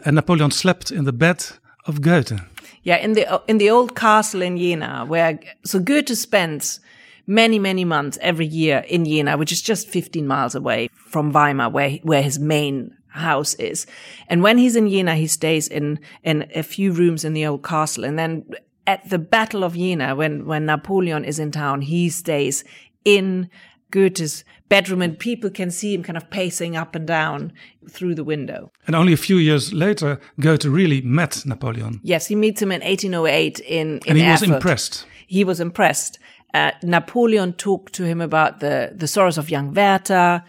and 0.06 0.16
Napoleon 0.16 0.52
slept 0.52 0.92
in 0.92 1.06
the 1.06 1.14
bed 1.14 1.44
of 1.86 2.02
Goethe. 2.02 2.40
Yeah, 2.88 3.00
in 3.00 3.14
the 3.16 3.42
in 3.48 3.58
the 3.58 3.70
old 3.70 3.98
castle 3.98 4.42
in 4.42 4.56
Jena, 4.58 5.04
where 5.06 5.42
so 5.66 5.78
Goethe 5.78 6.16
spends 6.18 6.80
many 7.26 7.60
many 7.60 7.84
months 7.84 8.18
every 8.22 8.46
year 8.46 8.86
in 8.88 9.04
Jena, 9.04 9.36
which 9.36 9.52
is 9.52 9.62
just 9.62 9.90
15 9.90 10.26
miles 10.26 10.56
away 10.56 10.88
from 10.96 11.34
Weimar, 11.34 11.70
where 11.70 12.00
where 12.04 12.22
his 12.24 12.40
main 12.40 12.96
house 13.10 13.56
is. 13.56 13.88
And 14.30 14.42
when 14.42 14.58
he's 14.58 14.78
in 14.78 14.88
Jena, 14.88 15.16
he 15.16 15.28
stays 15.28 15.68
in 15.68 16.00
in 16.24 16.50
a 16.56 16.64
few 16.64 16.94
rooms 16.94 17.26
in 17.26 17.34
the 17.34 17.46
old 17.46 17.62
castle, 17.62 18.06
and 18.06 18.18
then 18.18 18.46
at 18.86 19.10
the 19.10 19.20
Battle 19.20 19.66
of 19.66 19.74
Jena, 19.74 20.16
when 20.16 20.46
when 20.46 20.66
Napoleon 20.66 21.26
is 21.26 21.40
in 21.40 21.52
town, 21.52 21.82
he 21.82 22.10
stays 22.10 22.64
in 23.04 23.50
Goethe's 23.92 24.44
bedroom 24.70 25.02
and 25.02 25.18
people 25.18 25.50
can 25.50 25.72
see 25.72 25.94
him 25.94 26.04
kind 26.04 26.18
of 26.18 26.30
pacing 26.30 26.76
up 26.76 26.96
and 26.96 27.08
down 27.08 27.54
through 27.90 28.16
the 28.16 28.24
window. 28.24 28.72
And 28.86 28.96
only 28.96 29.14
a 29.14 29.18
few 29.18 29.38
years 29.38 29.74
later, 29.74 30.20
Goethe 30.40 30.66
really 30.66 31.02
met 31.02 31.46
Napoleon. 31.46 32.00
Yes, 32.04 32.28
he 32.28 32.36
meets 32.36 32.62
him 32.62 32.72
in 32.72 32.82
1808 32.82 33.60
in, 33.60 33.88
in 33.88 34.02
and 34.08 34.18
he 34.18 34.28
was 34.28 34.44
impressed. 34.44 35.06
He 35.26 35.44
was 35.44 35.60
impressed. 35.60 36.20
Uh, 36.54 36.72
Napoleon 36.84 37.54
talked 37.54 37.94
to 37.94 38.04
him 38.04 38.22
about 38.22 38.60
the, 38.60 38.92
the 38.96 39.08
sorrows 39.08 39.38
of 39.38 39.50
young 39.50 39.74
Werther. 39.74 40.44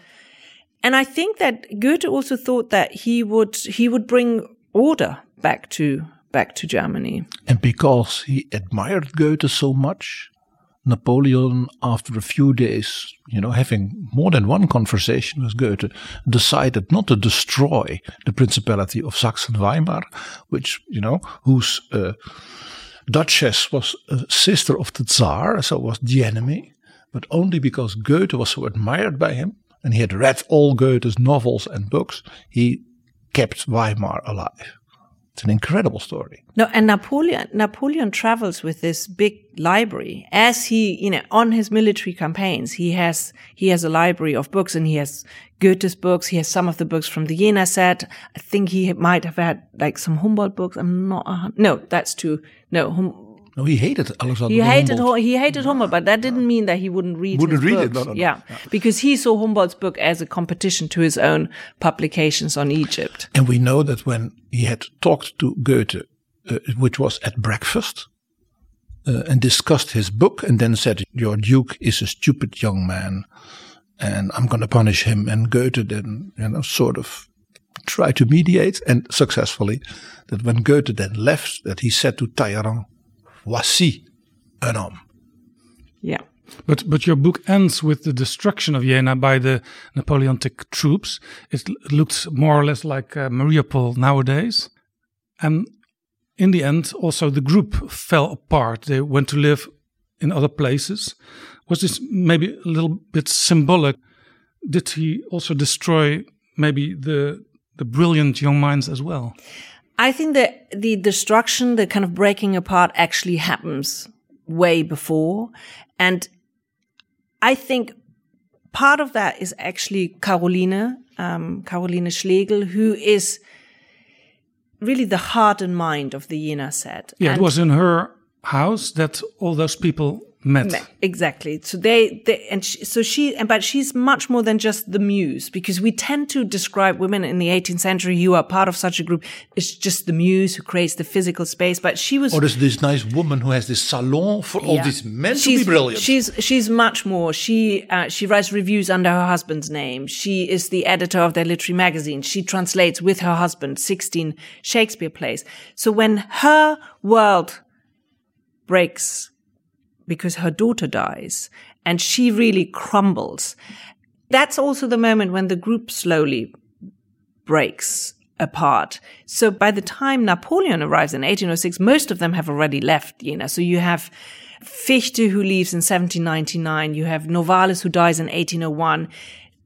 And 0.81 0.95
I 0.95 1.03
think 1.03 1.37
that 1.37 1.79
Goethe 1.79 2.05
also 2.05 2.37
thought 2.37 2.69
that 2.69 2.91
he 2.91 3.23
would, 3.23 3.55
he 3.55 3.89
would 3.89 4.07
bring 4.07 4.55
order 4.73 5.19
back 5.41 5.69
to, 5.71 6.05
back 6.31 6.55
to 6.55 6.67
Germany. 6.67 7.25
And 7.47 7.61
because 7.61 8.23
he 8.23 8.47
admired 8.51 9.13
Goethe 9.13 9.49
so 9.49 9.73
much, 9.73 10.31
Napoleon, 10.85 11.67
after 11.83 12.17
a 12.17 12.21
few 12.21 12.53
days, 12.53 13.13
you 13.27 13.41
know, 13.41 13.51
having 13.51 14.07
more 14.13 14.31
than 14.31 14.47
one 14.47 14.67
conversation 14.67 15.43
with 15.43 15.57
Goethe, 15.57 15.91
decided 16.27 16.91
not 16.91 17.07
to 17.07 17.15
destroy 17.15 17.99
the 18.25 18.33
Principality 18.33 19.01
of 19.03 19.15
Saxon-Weimar, 19.15 20.03
which, 20.47 20.81
you 20.87 21.01
know, 21.01 21.19
whose 21.43 21.81
uh, 21.91 22.13
Duchess 23.11 23.71
was 23.71 23.95
a 24.09 24.25
sister 24.29 24.79
of 24.79 24.93
the 24.93 25.03
Tsar, 25.03 25.61
so 25.61 25.77
was 25.79 25.99
the 25.99 26.23
enemy, 26.23 26.73
but 27.11 27.25
only 27.29 27.59
because 27.59 27.95
Goethe 27.95 28.33
was 28.33 28.51
so 28.51 28.65
admired 28.65 29.19
by 29.19 29.33
him, 29.33 29.57
and 29.83 29.93
he 29.93 30.01
had 30.01 30.13
read 30.13 30.43
all 30.47 30.75
Goethe's 30.75 31.19
novels 31.19 31.67
and 31.67 31.89
books, 31.89 32.23
he 32.49 32.83
kept 33.33 33.67
Weimar 33.67 34.21
alive. 34.25 34.78
It's 35.39 35.45
an 35.45 35.51
incredible 35.51 36.01
story. 36.01 36.43
No, 36.57 36.65
and 36.73 36.85
Napoleon 36.85 37.47
Napoleon 37.53 38.11
travels 38.11 38.61
with 38.61 38.81
this 38.81 39.07
big 39.07 39.39
library 39.57 40.27
as 40.33 40.65
he, 40.65 41.01
you 41.01 41.09
know, 41.09 41.21
on 41.31 41.53
his 41.53 41.71
military 41.71 42.13
campaigns. 42.13 42.73
He 42.73 42.91
has 42.91 43.31
he 43.55 43.69
has 43.69 43.85
a 43.85 43.89
library 43.89 44.35
of 44.35 44.51
books, 44.51 44.75
and 44.75 44.85
he 44.85 44.95
has 44.95 45.23
Goethe's 45.59 45.95
books. 45.95 46.27
He 46.27 46.35
has 46.35 46.49
some 46.49 46.67
of 46.67 46.75
the 46.75 46.83
books 46.83 47.07
from 47.07 47.27
the 47.27 47.37
Jena 47.37 47.65
set. 47.65 48.03
I 48.35 48.39
think 48.39 48.67
he 48.67 48.91
might 48.91 49.23
have 49.23 49.37
had 49.37 49.65
like 49.79 49.97
some 49.97 50.17
Humboldt 50.17 50.57
books. 50.57 50.75
I'm 50.75 51.07
not. 51.07 51.23
Uh, 51.25 51.51
no, 51.55 51.77
that's 51.87 52.13
too. 52.13 52.41
No, 52.71 52.91
hum, 52.91 53.28
No, 53.59 53.65
he 53.65 53.75
hated 53.75 54.09
Alexander 54.21 54.53
he 54.53 54.61
hated 54.61 54.99
Humboldt. 54.99 55.19
Hu- 55.19 55.25
he 55.25 55.35
hated 55.35 55.65
Humboldt, 55.65 55.91
but 55.91 56.05
that 56.05 56.21
didn't 56.21 56.47
mean 56.47 56.65
that 56.67 56.79
he 56.79 56.87
wouldn't 56.87 57.17
read 57.17 57.41
Wouldn't 57.41 57.61
read 57.61 57.79
it, 57.79 57.91
books. 57.91 58.05
no, 58.05 58.13
no, 58.13 58.13
no. 58.13 58.17
Yeah, 58.17 58.39
because 58.69 58.99
he 58.99 59.17
saw 59.17 59.37
Humboldt's 59.37 59.75
book 59.75 59.97
as 59.97 60.21
a 60.21 60.25
competition 60.25 60.87
to 60.89 61.01
his 61.01 61.17
own 61.17 61.49
publications 61.81 62.55
on 62.55 62.71
Egypt. 62.71 63.27
And 63.35 63.49
we 63.49 63.59
know 63.59 63.83
that 63.83 64.05
when 64.05 64.31
he 64.49 64.63
had 64.63 64.85
talked 65.01 65.37
to 65.39 65.55
Goethe, 65.61 66.03
uh, 66.49 66.59
which 66.77 66.99
was 66.99 67.19
at 67.21 67.35
breakfast, 67.35 68.07
uh, 69.05 69.23
and 69.27 69.41
discussed 69.41 69.91
his 69.91 70.09
book, 70.09 70.41
and 70.41 70.57
then 70.57 70.77
said, 70.77 71.03
Your 71.11 71.35
Duke 71.35 71.77
is 71.81 72.01
a 72.01 72.07
stupid 72.07 72.61
young 72.61 72.87
man, 72.87 73.25
and 73.99 74.31
I'm 74.35 74.45
going 74.45 74.61
to 74.61 74.69
punish 74.69 75.03
him. 75.03 75.27
And 75.27 75.49
Goethe 75.49 75.89
then, 75.89 76.31
you 76.37 76.47
know, 76.47 76.61
sort 76.61 76.97
of 76.97 77.27
tried 77.85 78.15
to 78.15 78.25
mediate, 78.25 78.81
and 78.87 79.05
successfully, 79.11 79.81
that 80.27 80.43
when 80.43 80.63
Goethe 80.63 80.95
then 80.95 81.13
left, 81.15 81.65
that 81.65 81.81
he 81.81 81.89
said 81.89 82.17
to 82.19 82.27
Talleyrand, 82.27 82.85
Voici 83.45 84.05
un 84.61 84.75
homme. 84.75 84.99
Yeah. 86.01 86.21
But 86.65 86.89
but 86.89 87.05
your 87.05 87.15
book 87.15 87.41
ends 87.47 87.83
with 87.83 88.03
the 88.03 88.13
destruction 88.13 88.75
of 88.75 88.83
Jena 88.83 89.15
by 89.15 89.39
the 89.39 89.61
Napoleonic 89.95 90.69
troops. 90.71 91.19
It 91.51 91.69
looks 91.91 92.27
more 92.31 92.59
or 92.59 92.65
less 92.65 92.83
like 92.83 93.15
uh, 93.15 93.29
Mariupol 93.29 93.97
nowadays. 93.97 94.69
And 95.41 95.67
in 96.37 96.51
the 96.51 96.63
end, 96.63 96.93
also 96.99 97.29
the 97.29 97.41
group 97.41 97.91
fell 97.91 98.31
apart. 98.31 98.83
They 98.83 99.01
went 99.01 99.27
to 99.29 99.37
live 99.37 99.67
in 100.19 100.31
other 100.31 100.47
places. 100.47 101.15
Was 101.67 101.81
this 101.81 101.99
maybe 102.09 102.57
a 102.65 102.67
little 102.67 102.99
bit 103.11 103.27
symbolic? 103.27 103.95
Did 104.69 104.89
he 104.89 105.23
also 105.31 105.53
destroy 105.53 106.23
maybe 106.57 106.93
the 106.93 107.45
the 107.77 107.85
brilliant 107.85 108.41
young 108.41 108.59
minds 108.59 108.89
as 108.89 109.01
well? 109.01 109.33
I 109.99 110.13
think 110.13 110.33
that 110.35 110.71
the 110.71 110.95
destruction, 110.95 111.75
the 111.75 111.85
kind 111.85 112.05
of 112.05 112.15
breaking 112.15 112.55
apart 112.55 112.91
actually 112.95 113.35
happens 113.35 114.07
way 114.47 114.81
before. 114.81 115.49
And 115.99 116.27
I 117.41 117.53
think 117.53 117.91
part 118.71 119.01
of 119.01 119.11
that 119.11 119.41
is 119.41 119.53
actually 119.59 120.15
Caroline, 120.21 121.03
um, 121.17 121.63
Caroline 121.63 122.09
Schlegel, 122.09 122.63
who 122.63 122.93
is 122.93 123.39
really 124.79 125.03
the 125.05 125.17
heart 125.17 125.61
and 125.61 125.75
mind 125.75 126.13
of 126.13 126.29
the 126.29 126.37
Jena 126.47 126.71
set. 126.71 127.13
Yeah, 127.19 127.31
And- 127.31 127.41
it 127.41 127.43
was 127.43 127.57
in 127.57 127.69
her 127.69 128.11
house 128.43 128.91
that 128.91 129.21
all 129.39 129.53
those 129.53 129.75
people 129.75 130.21
met. 130.43 130.71
Me- 130.71 130.79
Exactly. 131.01 131.59
So 131.63 131.77
they, 131.77 132.21
they 132.25 132.47
and 132.49 132.63
she, 132.63 132.83
so 132.85 133.01
she, 133.01 133.35
and 133.35 133.47
but 133.47 133.63
she's 133.63 133.93
much 133.95 134.29
more 134.29 134.43
than 134.43 134.57
just 134.57 134.91
the 134.91 134.99
muse 134.99 135.49
because 135.49 135.79
we 135.81 135.91
tend 135.91 136.29
to 136.31 136.43
describe 136.43 136.97
women 136.99 137.23
in 137.23 137.39
the 137.39 137.47
18th 137.47 137.79
century 137.79 138.21
who 138.21 138.33
are 138.33 138.43
part 138.43 138.67
of 138.67 138.75
such 138.75 138.99
a 138.99 139.03
group. 139.03 139.23
It's 139.55 139.73
just 139.75 140.05
the 140.05 140.13
muse 140.13 140.55
who 140.55 140.63
creates 140.63 140.95
the 140.95 141.03
physical 141.03 141.45
space, 141.45 141.79
but 141.79 141.97
she 141.97 142.19
was. 142.19 142.33
Or 142.33 142.39
there's 142.41 142.57
this 142.57 142.81
nice 142.81 143.03
woman 143.05 143.41
who 143.41 143.51
has 143.51 143.67
this 143.67 143.81
salon 143.81 144.41
for 144.41 144.61
all 144.61 144.75
Yeah. 144.75 144.83
these 144.83 145.03
men 145.03 145.33
to 145.35 145.39
she's, 145.39 145.59
be 145.61 145.65
brilliant. 145.65 146.01
She's 146.01 146.31
she's 146.39 146.69
much 146.69 147.05
more. 147.05 147.31
She 147.33 147.85
uh, 147.89 148.09
she 148.09 148.25
writes 148.25 148.51
reviews 148.51 148.89
under 148.89 149.09
her 149.09 149.25
husband's 149.27 149.69
name. 149.69 150.07
She 150.07 150.49
is 150.49 150.69
the 150.69 150.85
editor 150.85 151.19
of 151.19 151.33
their 151.33 151.45
literary 151.45 151.77
magazine. 151.77 152.21
She 152.21 152.43
translates 152.43 153.01
with 153.01 153.19
her 153.21 153.35
husband 153.35 153.79
16 153.79 154.35
Shakespeare 154.61 155.09
plays. 155.09 155.43
So 155.75 155.91
when 155.91 156.17
her 156.17 156.77
world 157.01 157.61
breaks 158.67 159.28
because 160.09 160.35
her 160.35 160.51
daughter 160.51 160.87
dies 160.87 161.49
and 161.85 162.01
she 162.01 162.31
really 162.31 162.65
crumbles, 162.65 163.55
that's 164.29 164.59
also 164.59 164.87
the 164.87 164.97
moment 164.97 165.31
when 165.31 165.47
the 165.47 165.55
group 165.55 165.89
slowly 165.89 166.53
breaks 167.45 168.13
apart. 168.39 168.99
So 169.25 169.51
by 169.51 169.71
the 169.71 169.81
time 169.81 170.25
Napoleon 170.25 170.83
arrives 170.83 171.13
in 171.13 171.21
1806, 171.21 171.79
most 171.79 172.11
of 172.11 172.19
them 172.19 172.33
have 172.33 172.49
already 172.49 172.81
left 172.81 173.21
Jena. 173.21 173.47
So 173.47 173.61
you 173.61 173.79
have 173.79 174.11
Fichte 174.61 175.29
who 175.29 175.41
leaves 175.41 175.73
in 175.73 175.77
1799. 175.77 176.93
You 176.93 177.05
have 177.05 177.23
Novalis 177.23 177.81
who 177.81 177.89
dies 177.89 178.19
in 178.19 178.25
1801. 178.25 179.07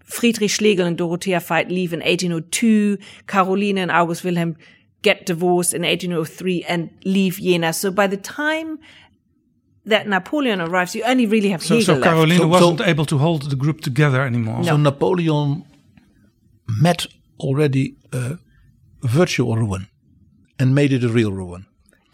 Friedrich 0.04 0.52
Schlegel 0.52 0.86
and 0.86 0.98
Dorothea 0.98 1.40
Veit 1.40 1.70
leave 1.70 1.94
in 1.94 2.00
1802. 2.00 2.98
Caroline 3.28 3.78
and 3.78 3.92
August 3.92 4.24
Wilhelm 4.24 4.56
get 5.02 5.26
divorced 5.26 5.74
in 5.74 5.82
1803 5.82 6.64
and 6.68 6.90
leave 7.04 7.38
Jena. 7.38 7.74
So 7.74 7.92
by 7.92 8.08
the 8.08 8.18
time 8.18 8.80
that 9.86 10.08
Napoleon 10.08 10.62
arrives, 10.62 10.96
you 10.96 11.04
only 11.04 11.26
really 11.26 11.50
have 11.50 11.62
So, 11.62 11.76
Hegel 11.76 11.86
so 11.86 11.94
left. 11.94 12.04
Caroline 12.04 12.38
So- 12.38 12.48
wasn't 12.48 12.80
so- 12.80 12.86
able 12.86 13.06
to 13.06 13.18
hold 13.18 13.50
the 13.50 13.56
group 13.56 13.82
together 13.82 14.22
anymore. 14.22 14.64
So 14.64 14.78
Napoleon 14.78 15.64
met 16.82 17.06
already 17.40 17.96
a 18.14 18.38
virtual 19.02 19.56
ruin 19.58 19.88
and 20.60 20.74
made 20.74 20.94
it 20.94 21.04
a 21.04 21.10
real 21.10 21.32
ruin. 21.32 21.66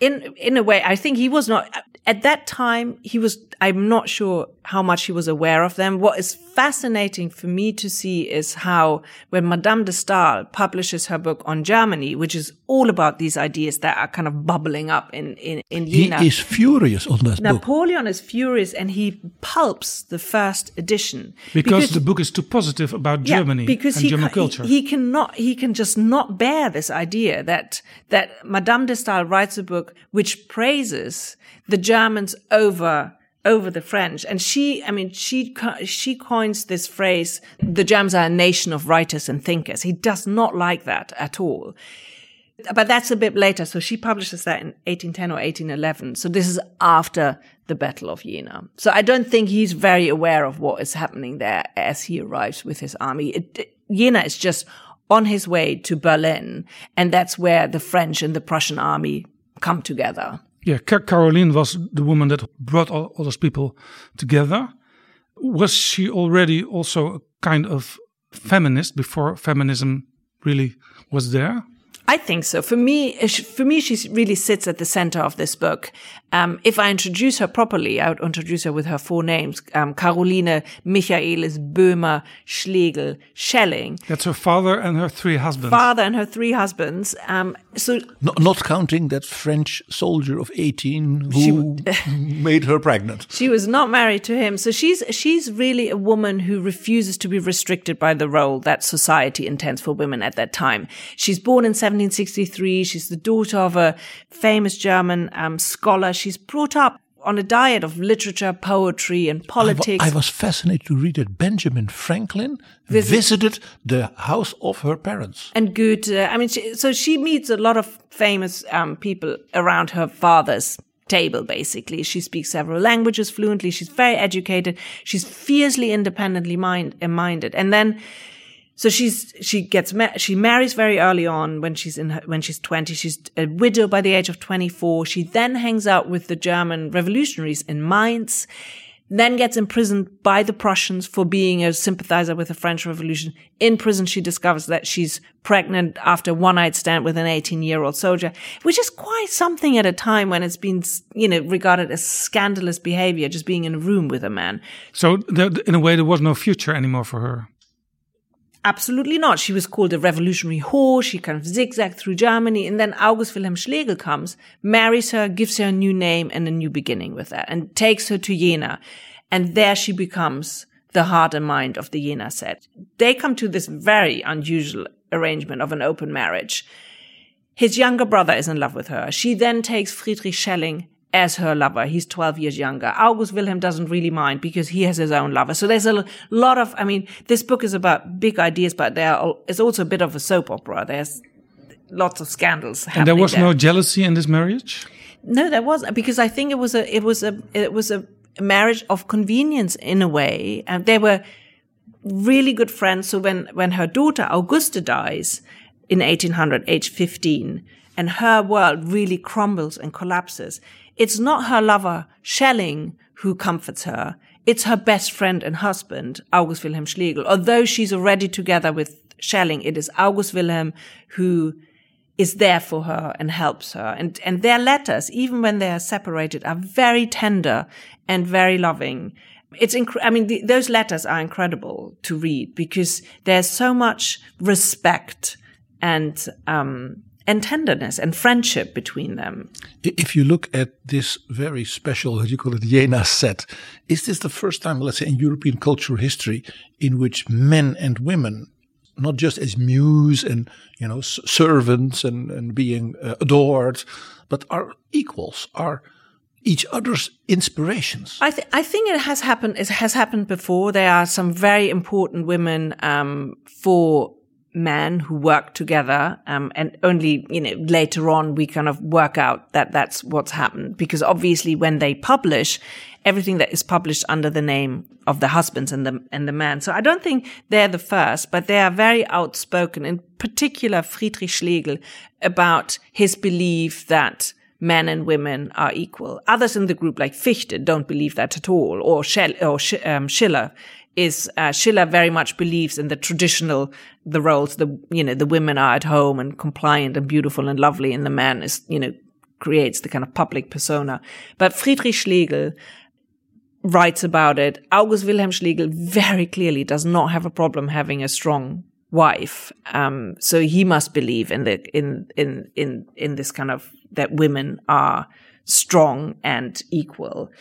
in 0.01 0.13
in 0.37 0.55
a 0.57 0.63
way, 0.63 0.81
I 0.93 0.95
think 0.95 1.17
he 1.17 1.27
was 1.29 1.47
not 1.49 1.63
at 2.05 2.21
that 2.23 2.47
time. 2.47 2.97
He 3.03 3.19
was. 3.19 3.37
I'm 3.61 3.89
not 3.89 4.07
sure 4.07 4.47
how 4.63 4.81
much 4.81 5.03
he 5.03 5.11
was 5.11 5.27
aware 5.27 5.63
of 5.63 5.75
them. 5.75 5.99
What 5.99 6.17
is 6.19 6.33
fascinating 6.33 7.29
for 7.29 7.47
me 7.47 7.73
to 7.73 7.89
see 7.89 8.29
is 8.29 8.53
how 8.53 9.01
when 9.31 9.47
Madame 9.49 9.83
de 9.83 9.91
Stael 9.91 10.45
publishes 10.45 11.07
her 11.07 11.17
book 11.17 11.41
on 11.45 11.63
Germany, 11.63 12.15
which 12.15 12.35
is 12.35 12.53
all 12.67 12.89
about 12.89 13.19
these 13.19 13.35
ideas 13.35 13.79
that 13.79 13.97
are 13.97 14.07
kind 14.07 14.27
of 14.27 14.45
bubbling 14.45 14.89
up 14.89 15.09
in 15.13 15.35
in 15.37 15.61
in 15.69 15.85
He 15.87 16.27
is 16.27 16.39
furious 16.39 17.07
on 17.07 17.19
that 17.19 17.41
book. 17.41 17.53
Napoleon 17.53 18.07
is 18.07 18.21
furious 18.21 18.73
and 18.73 18.91
he 18.91 19.19
pulps 19.41 20.03
the 20.03 20.19
first 20.19 20.71
edition 20.77 21.33
because, 21.53 21.89
the 21.89 22.01
book 22.01 22.19
is 22.19 22.31
too 22.31 22.43
positive 22.43 22.93
about 22.93 23.27
yeah, 23.27 23.37
Germany 23.37 23.65
because 23.65 23.95
and 23.95 24.03
he 24.03 24.09
German 24.09 24.29
ca- 24.29 24.35
culture. 24.35 24.63
He, 24.63 24.81
he 24.81 24.83
cannot. 24.83 25.35
He 25.35 25.55
can 25.55 25.73
just 25.73 25.97
not 25.97 26.37
bear 26.37 26.69
this 26.69 26.89
idea 26.91 27.43
that 27.43 27.81
that 28.09 28.45
Madame 28.45 28.85
de 28.85 28.95
Stael 28.95 29.25
writes 29.25 29.57
a 29.57 29.63
book 29.63 29.95
which 30.11 30.47
praises 30.47 31.37
the 31.67 31.77
Germans 31.89 32.35
over 32.51 33.15
over 33.45 33.71
the 33.71 33.81
French, 33.81 34.25
and 34.25 34.39
she. 34.39 34.83
I 34.83 34.91
mean, 34.91 35.11
she 35.11 35.55
she 35.85 36.15
coins 36.15 36.65
this 36.65 36.85
phrase: 36.87 37.41
"The 37.59 37.83
Germans 37.83 38.13
are 38.13 38.25
a 38.25 38.29
nation 38.47 38.73
of 38.73 38.87
writers 38.87 39.29
and 39.29 39.43
thinkers." 39.43 39.81
He 39.81 39.93
does 40.09 40.27
not 40.27 40.55
like 40.55 40.83
that 40.83 41.13
at 41.17 41.39
all. 41.39 41.73
But 42.75 42.87
that's 42.87 43.09
a 43.09 43.15
bit 43.15 43.35
later. 43.35 43.65
So 43.65 43.79
she 43.79 43.97
publishes 43.97 44.43
that 44.43 44.61
in 44.61 44.67
1810 44.85 45.31
or 45.31 45.35
1811. 45.35 46.15
So 46.15 46.29
this 46.29 46.47
is 46.47 46.59
after 46.79 47.39
the 47.67 47.75
Battle 47.75 48.09
of 48.09 48.21
Jena. 48.21 48.67
So 48.77 48.91
I 48.91 49.01
don't 49.01 49.27
think 49.27 49.49
he's 49.49 49.71
very 49.71 50.09
aware 50.09 50.43
of 50.45 50.59
what 50.59 50.81
is 50.81 50.93
happening 50.93 51.37
there 51.37 51.63
as 51.77 52.03
he 52.03 52.19
arrives 52.19 52.65
with 52.65 52.79
his 52.81 52.95
army. 52.99 53.29
It, 53.29 53.77
Jena 53.89 54.19
is 54.19 54.37
just 54.37 54.65
on 55.09 55.25
his 55.25 55.47
way 55.47 55.75
to 55.87 55.95
Berlin. 55.95 56.65
And 56.97 57.11
that's 57.11 57.39
where 57.39 57.65
the 57.67 57.79
French 57.79 58.21
and 58.21 58.35
the 58.35 58.41
Prussian 58.41 58.77
army 58.77 59.25
come 59.61 59.81
together. 59.81 60.41
Yeah, 60.69 60.77
Caroline 60.77 61.51
was 61.51 61.79
the 61.91 62.03
woman 62.03 62.27
that 62.27 62.43
brought 62.59 62.91
all, 62.91 63.05
all 63.15 63.25
those 63.25 63.37
people 63.37 63.75
together. 64.17 64.69
Was 65.37 65.73
she 65.73 66.07
already 66.07 66.63
also 66.63 67.15
a 67.15 67.19
kind 67.41 67.65
of 67.65 67.97
feminist 68.31 68.95
before 68.95 69.35
feminism 69.35 70.05
really 70.45 70.75
was 71.11 71.31
there? 71.31 71.63
I 72.09 72.17
think 72.17 72.43
so. 72.43 72.63
For 72.63 72.75
me, 72.75 73.13
for 73.27 73.63
me, 73.63 73.79
she 73.79 74.09
really 74.09 74.33
sits 74.33 74.67
at 74.67 74.79
the 74.79 74.85
center 74.85 75.19
of 75.19 75.35
this 75.35 75.55
book. 75.55 75.91
Um, 76.31 76.59
if 76.63 76.79
I 76.79 76.89
introduce 76.89 77.37
her 77.37 77.47
properly, 77.47 78.01
I 78.01 78.09
would 78.09 78.19
introduce 78.19 78.63
her 78.63 78.73
with 78.73 78.87
her 78.87 78.97
four 78.97 79.21
names: 79.21 79.61
um, 79.75 79.93
Caroline, 79.93 80.63
Michaelis, 80.83 81.59
Böhmer, 81.59 82.23
Schlegel, 82.45 83.15
Schelling. 83.35 83.99
That's 84.07 84.23
her 84.23 84.33
father 84.33 84.79
and 84.79 84.97
her 84.97 85.07
three 85.07 85.37
husbands. 85.37 85.69
Father 85.69 86.01
and 86.01 86.15
her 86.15 86.25
three 86.25 86.51
husbands. 86.51 87.15
Um, 87.27 87.55
so 87.75 87.99
not, 88.21 88.39
not, 88.39 88.63
counting 88.63 89.09
that 89.09 89.23
French 89.23 89.83
soldier 89.89 90.39
of 90.39 90.49
eighteen 90.55 91.29
who 91.31 91.77
she, 91.85 92.09
made 92.17 92.63
her 92.63 92.79
pregnant. 92.79 93.27
She 93.29 93.49
was 93.49 93.67
not 93.67 93.91
married 93.91 94.23
to 94.23 94.35
him, 94.35 94.57
so 94.57 94.71
she's 94.71 95.03
she's 95.11 95.51
really 95.51 95.89
a 95.89 95.97
woman 95.97 96.39
who 96.39 96.59
refuses 96.59 97.19
to 97.19 97.27
be 97.27 97.37
restricted 97.37 97.99
by 97.99 98.15
the 98.15 98.29
role 98.29 98.59
that 98.61 98.83
society 98.83 99.45
intends 99.45 99.79
for 99.79 99.93
women 99.93 100.23
at 100.23 100.35
that 100.37 100.53
time. 100.53 100.87
She's 101.15 101.37
born 101.37 101.65
in 101.65 101.75
17 101.75 101.98
1763. 102.05 102.83
She's 102.83 103.09
the 103.09 103.15
daughter 103.15 103.57
of 103.57 103.75
a 103.75 103.95
famous 104.29 104.77
German 104.77 105.29
um, 105.33 105.59
scholar. 105.59 106.13
She's 106.13 106.37
brought 106.37 106.75
up 106.75 106.99
on 107.23 107.37
a 107.37 107.43
diet 107.43 107.83
of 107.83 107.97
literature, 107.97 108.53
poetry, 108.53 109.29
and 109.29 109.45
politics. 109.47 110.03
I, 110.03 110.13
was 110.13 110.27
fascinated 110.27 110.87
to 110.87 110.95
read 110.95 111.15
that 111.15 111.37
Benjamin 111.37 111.87
Franklin 111.87 112.57
Visit. 112.87 113.09
visited 113.09 113.59
the 113.85 114.11
house 114.15 114.53
of 114.61 114.79
her 114.79 114.95
parents. 114.95 115.51
And 115.53 115.75
Goethe. 115.75 116.11
I 116.11 116.37
mean, 116.37 116.47
she, 116.47 116.73
so 116.75 116.93
she 116.93 117.17
meets 117.17 117.49
a 117.49 117.57
lot 117.57 117.77
of 117.77 117.99
famous 118.09 118.63
um, 118.71 118.95
people 118.95 119.37
around 119.53 119.89
her 119.91 120.07
father's 120.07 120.77
table, 121.07 121.43
basically. 121.43 122.03
She 122.03 122.21
speaks 122.21 122.49
several 122.49 122.79
languages 122.79 123.29
fluently. 123.29 123.71
She's 123.71 123.89
very 123.89 124.15
educated. 124.15 124.77
She's 125.03 125.25
fiercely 125.25 125.91
independently 125.91 126.55
mind, 126.55 126.95
minded. 127.01 127.55
And 127.55 127.73
then 127.73 127.99
so 128.79 128.87
she's 128.87 129.33
she 129.41 129.61
gets 129.61 129.91
ma- 129.91 130.15
she 130.15 130.35
marries 130.35 130.73
very 130.73 130.99
early 130.99 131.27
on 131.27 131.59
when 131.59 131.75
she's 131.75 131.97
in 131.97 132.11
her, 132.11 132.21
when 132.25 132.39
she's 132.39 132.59
20 132.59 132.93
she's 132.93 133.19
a 133.35 133.45
widow 133.45 133.87
by 133.87 133.99
the 133.99 134.13
age 134.13 134.29
of 134.29 134.39
24 134.39 135.05
she 135.05 135.23
then 135.23 135.55
hangs 135.55 135.85
out 135.85 136.09
with 136.09 136.27
the 136.27 136.35
german 136.35 136.89
revolutionaries 136.91 137.61
in 137.63 137.85
mainz 137.85 138.47
then 139.09 139.35
gets 139.35 139.57
imprisoned 139.57 140.07
by 140.23 140.43
the 140.43 140.53
prussians 140.53 141.07
for 141.07 141.25
being 141.25 141.65
a 141.65 141.73
sympathizer 141.73 142.35
with 142.35 142.47
the 142.47 142.53
french 142.53 142.85
revolution. 142.85 143.33
In 143.59 143.75
prison 143.75 144.05
she 144.05 144.21
discovers 144.21 144.67
that 144.67 144.85
she's 144.85 145.19
pregnant 145.41 145.97
after 146.05 146.31
one 146.31 146.55
night 146.55 146.75
stand 146.75 147.03
with 147.03 147.17
an 147.17 147.25
18 147.25 147.63
year 147.63 147.83
old 147.83 147.97
soldier 147.97 148.31
which 148.61 148.79
is 148.79 148.89
quite 148.89 149.29
something 149.29 149.77
at 149.77 149.85
a 149.85 149.91
time 149.91 150.29
when 150.29 150.43
it's 150.43 150.57
been 150.57 150.83
you 151.15 151.27
know 151.27 151.41
regarded 151.41 151.91
as 151.91 152.05
scandalous 152.05 152.79
behavior 152.79 153.27
just 153.27 153.45
being 153.45 153.65
in 153.65 153.75
a 153.75 153.79
room 153.79 154.07
with 154.07 154.23
a 154.23 154.29
man. 154.29 154.61
So 154.93 155.17
there, 155.27 155.49
in 155.67 155.75
a 155.75 155.79
way 155.79 155.97
there 155.97 156.05
was 156.05 156.21
no 156.21 156.33
future 156.33 156.73
anymore 156.73 157.03
for 157.03 157.19
her 157.19 157.49
Absolutely 158.65 159.17
not. 159.17 159.39
She 159.39 159.53
was 159.53 159.67
called 159.67 159.93
a 159.93 159.99
revolutionary 159.99 160.59
whore. 160.59 161.01
She 161.01 161.17
kind 161.17 161.37
of 161.37 161.47
zigzagged 161.47 161.97
through 161.97 162.15
Germany. 162.15 162.67
And 162.67 162.79
then 162.79 162.93
August 162.95 163.33
Wilhelm 163.33 163.55
Schlegel 163.55 163.95
comes, 163.95 164.35
marries 164.61 165.11
her, 165.11 165.29
gives 165.29 165.57
her 165.57 165.65
a 165.65 165.71
new 165.71 165.93
name 165.93 166.29
and 166.33 166.47
a 166.47 166.51
new 166.51 166.69
beginning 166.69 167.15
with 167.15 167.29
that, 167.29 167.45
and 167.47 167.73
takes 167.75 168.09
her 168.09 168.17
to 168.17 168.37
Jena. 168.37 168.79
And 169.31 169.55
there 169.55 169.75
she 169.75 169.93
becomes 169.93 170.65
the 170.91 171.05
heart 171.05 171.33
and 171.33 171.45
mind 171.45 171.77
of 171.77 171.91
the 171.91 172.01
Jena 172.01 172.31
set. 172.31 172.67
They 172.97 173.13
come 173.13 173.35
to 173.37 173.47
this 173.47 173.67
very 173.67 174.21
unusual 174.21 174.87
arrangement 175.11 175.61
of 175.61 175.71
an 175.71 175.81
open 175.81 176.11
marriage. 176.11 176.65
His 177.55 177.77
younger 177.77 178.05
brother 178.05 178.33
is 178.33 178.47
in 178.47 178.57
love 178.57 178.75
with 178.75 178.89
her. 178.89 179.11
She 179.11 179.35
then 179.35 179.61
takes 179.61 179.91
Friedrich 179.91 180.33
Schelling 180.33 180.87
as 181.13 181.37
her 181.37 181.55
lover. 181.55 181.85
He's 181.85 182.05
12 182.05 182.37
years 182.39 182.57
younger. 182.57 182.93
August 182.97 183.33
Wilhelm 183.33 183.59
doesn't 183.59 183.87
really 183.87 184.11
mind 184.11 184.41
because 184.41 184.69
he 184.69 184.83
has 184.83 184.97
his 184.97 185.11
own 185.11 185.33
lover. 185.33 185.53
So 185.53 185.65
there's 185.67 185.85
a 185.85 186.05
lot 186.29 186.57
of, 186.57 186.73
I 186.77 186.83
mean, 186.83 187.07
this 187.27 187.41
book 187.41 187.63
is 187.63 187.73
about 187.73 188.19
big 188.19 188.37
ideas, 188.39 188.73
but 188.73 188.95
there 188.95 189.19
is 189.47 189.59
also 189.59 189.81
a 189.81 189.85
bit 189.85 190.01
of 190.01 190.15
a 190.15 190.19
soap 190.19 190.51
opera. 190.51 190.85
There's 190.87 191.21
lots 191.89 192.21
of 192.21 192.27
scandals. 192.27 192.87
And 192.93 193.07
there 193.07 193.15
was 193.15 193.31
there. 193.31 193.41
no 193.41 193.53
jealousy 193.53 194.03
in 194.03 194.13
this 194.13 194.27
marriage? 194.27 194.85
No, 195.23 195.49
there 195.49 195.63
wasn't 195.63 195.95
because 195.95 196.19
I 196.19 196.27
think 196.27 196.51
it 196.51 196.59
was 196.59 196.75
a, 196.75 196.95
it 196.95 197.03
was 197.03 197.23
a, 197.23 197.41
it 197.53 197.73
was 197.73 197.89
a 197.89 198.05
marriage 198.39 198.85
of 198.89 199.07
convenience 199.07 199.75
in 199.77 200.01
a 200.01 200.07
way. 200.07 200.63
And 200.67 200.85
they 200.85 200.99
were 200.99 201.23
really 202.03 202.53
good 202.53 202.69
friends. 202.69 203.09
So 203.09 203.19
when, 203.19 203.49
when 203.53 203.71
her 203.71 203.87
daughter 203.87 204.27
Augusta 204.29 204.79
dies 204.79 205.41
in 205.89 205.99
1800, 205.99 206.63
age 206.67 206.89
15, 206.89 207.65
and 207.99 208.11
her 208.11 208.41
world 208.41 208.93
really 208.93 209.17
crumbles 209.17 209.77
and 209.77 209.93
collapses, 209.93 210.61
it's 210.95 211.19
not 211.19 211.49
her 211.49 211.61
lover, 211.61 212.07
Schelling, 212.21 212.97
who 213.15 213.35
comforts 213.35 213.83
her. 213.83 214.15
It's 214.45 214.63
her 214.63 214.77
best 214.77 215.11
friend 215.11 215.43
and 215.43 215.57
husband, 215.57 216.21
August 216.31 216.63
Wilhelm 216.63 216.85
Schlegel. 216.85 217.27
Although 217.27 217.65
she's 217.65 217.91
already 217.91 218.29
together 218.29 218.71
with 218.71 219.03
Schelling, 219.19 219.63
it 219.63 219.77
is 219.77 219.91
August 219.97 220.33
Wilhelm 220.33 220.71
who 221.17 221.55
is 222.17 222.35
there 222.35 222.61
for 222.61 222.83
her 222.83 223.13
and 223.19 223.31
helps 223.31 223.73
her. 223.73 223.93
And, 223.97 224.17
and 224.23 224.43
their 224.43 224.59
letters, 224.59 225.11
even 225.11 225.41
when 225.41 225.59
they 225.59 225.69
are 225.69 225.77
separated, 225.77 226.45
are 226.45 226.55
very 226.55 227.05
tender 227.05 227.67
and 228.07 228.25
very 228.25 228.57
loving. 228.57 229.11
It's, 229.59 229.75
inc- 229.75 229.99
I 230.01 230.09
mean, 230.09 230.27
the, 230.27 230.41
those 230.45 230.69
letters 230.69 231.05
are 231.05 231.19
incredible 231.19 231.97
to 232.03 232.15
read 232.15 232.55
because 232.55 233.01
there's 233.25 233.49
so 233.49 233.73
much 233.73 234.21
respect 234.39 235.35
and, 235.81 236.25
um, 236.47 237.03
and 237.29 237.43
tenderness 237.43 237.99
and 237.99 238.15
friendship 238.15 238.73
between 238.73 239.15
them. 239.15 239.51
If 239.83 240.15
you 240.15 240.23
look 240.23 240.49
at 240.51 240.69
this 240.83 241.19
very 241.29 241.63
special, 241.63 242.25
you 242.25 242.37
call 242.37 242.55
it, 242.55 242.63
Jena 242.63 243.05
set, 243.05 243.45
is 243.87 244.07
this 244.07 244.19
the 244.19 244.29
first 244.29 244.63
time, 244.63 244.79
let's 244.79 244.97
say, 244.97 245.05
in 245.05 245.19
European 245.19 245.57
cultural 245.57 245.99
history 245.99 246.43
in 246.79 246.97
which 246.97 247.29
men 247.29 247.77
and 247.79 247.99
women, 247.99 248.47
not 248.97 249.15
just 249.15 249.37
as 249.37 249.55
muse 249.57 250.23
and 250.23 250.49
you 250.79 250.87
know 250.87 251.01
servants 251.01 252.03
and, 252.03 252.31
and 252.31 252.55
being 252.55 252.95
uh, 252.99 253.13
adored, 253.21 253.83
but 254.27 254.43
are 254.49 254.73
equals, 254.91 255.49
are 255.53 255.83
each 256.41 256.65
other's 256.71 257.11
inspirations. 257.27 258.17
I, 258.21 258.31
th- 258.31 258.47
I 258.53 258.63
think 258.63 258.89
it 258.89 259.01
has 259.01 259.21
happened. 259.21 259.59
It 259.59 259.69
has 259.69 259.93
happened 259.93 260.27
before. 260.27 260.71
There 260.71 260.91
are 260.91 261.05
some 261.05 261.31
very 261.31 261.69
important 261.69 262.25
women 262.25 262.73
um, 262.81 263.35
for 263.45 264.15
men 264.53 264.99
who 264.99 265.15
work 265.15 265.53
together 265.53 266.19
um, 266.25 266.51
and 266.55 266.75
only 266.81 267.25
you 267.29 267.39
know 267.39 267.53
later 267.67 268.09
on 268.09 268.33
we 268.33 268.47
kind 268.47 268.67
of 268.67 268.81
work 268.81 269.17
out 269.17 269.51
that 269.53 269.71
that's 269.71 270.03
what's 270.03 270.31
happened 270.31 270.75
because 270.75 271.03
obviously 271.03 271.55
when 271.55 271.77
they 271.77 271.93
publish 271.93 272.59
everything 273.05 273.37
that 273.37 273.51
is 273.53 273.61
published 273.61 274.03
under 274.09 274.29
the 274.29 274.41
name 274.41 274.85
of 275.05 275.19
the 275.19 275.27
husbands 275.27 275.71
and 275.71 275.85
the 275.85 276.03
and 276.11 276.27
the 276.27 276.31
man 276.31 276.59
so 276.61 276.71
i 276.71 276.81
don't 276.81 277.03
think 277.03 277.29
they're 277.49 277.67
the 277.67 277.77
first 277.77 278.31
but 278.31 278.47
they 278.47 278.59
are 278.59 278.71
very 278.71 279.05
outspoken 279.07 279.85
in 279.85 279.99
particular 280.17 280.81
friedrich 280.81 281.29
schlegel 281.29 281.77
about 282.23 282.79
his 282.91 283.15
belief 283.15 283.85
that 283.85 284.33
men 284.59 284.89
and 284.89 285.05
women 285.05 285.51
are 285.55 285.71
equal. 285.73 286.21
Others 286.27 286.55
in 286.55 286.65
the 286.65 286.73
group, 286.73 286.99
like 286.99 287.13
Fichte, 287.13 287.63
don't 287.63 287.87
believe 287.87 288.15
that 288.15 288.35
at 288.35 288.49
all, 288.49 288.81
or, 288.81 289.03
Schell, 289.03 289.31
or 289.41 289.57
um, 289.85 290.07
Schiller 290.07 290.51
is 290.99 291.29
uh, 291.37 291.51
Schiller 291.51 291.85
very 291.85 292.09
much 292.09 292.35
believes 292.35 292.77
in 292.77 292.89
the 292.89 292.95
traditional 292.95 293.71
the 294.05 294.21
roles 294.21 294.57
the 294.57 294.67
you 294.91 295.03
know 295.03 295.13
the 295.13 295.25
women 295.25 295.57
are 295.57 295.75
at 295.75 295.83
home 295.83 296.19
and 296.19 296.37
compliant 296.37 296.97
and 296.97 297.07
beautiful 297.07 297.47
and 297.47 297.59
lovely 297.59 297.93
and 297.93 298.05
the 298.05 298.09
man 298.09 298.43
is 298.43 298.61
you 298.67 298.79
know 298.79 298.93
creates 299.39 299.79
the 299.79 299.89
kind 299.89 300.03
of 300.03 300.13
public 300.13 300.51
persona. 300.51 301.01
But 301.37 301.53
Friedrich 301.53 301.95
Schlegel 301.95 302.51
writes 303.63 304.03
about 304.03 304.37
it. 304.37 304.65
August 304.71 305.05
Wilhelm 305.05 305.31
Schlegel 305.31 305.69
very 305.71 306.25
clearly 306.25 306.63
does 306.63 306.85
not 306.85 307.11
have 307.11 307.25
a 307.25 307.29
problem 307.29 307.69
having 307.69 308.03
a 308.03 308.09
strong 308.09 308.63
wife. 308.91 309.51
Um, 309.73 310.15
so 310.19 310.41
he 310.41 310.65
must 310.65 310.93
believe 310.93 311.31
in 311.31 311.43
the 311.45 311.63
in 311.77 312.09
in 312.17 312.51
in 312.55 312.85
in 312.95 313.15
this 313.15 313.31
kind 313.31 313.51
of 313.51 313.71
that 313.91 314.11
women 314.11 314.59
are 314.67 315.07
strong 315.45 316.15
and 316.23 316.61
equal. 316.71 317.31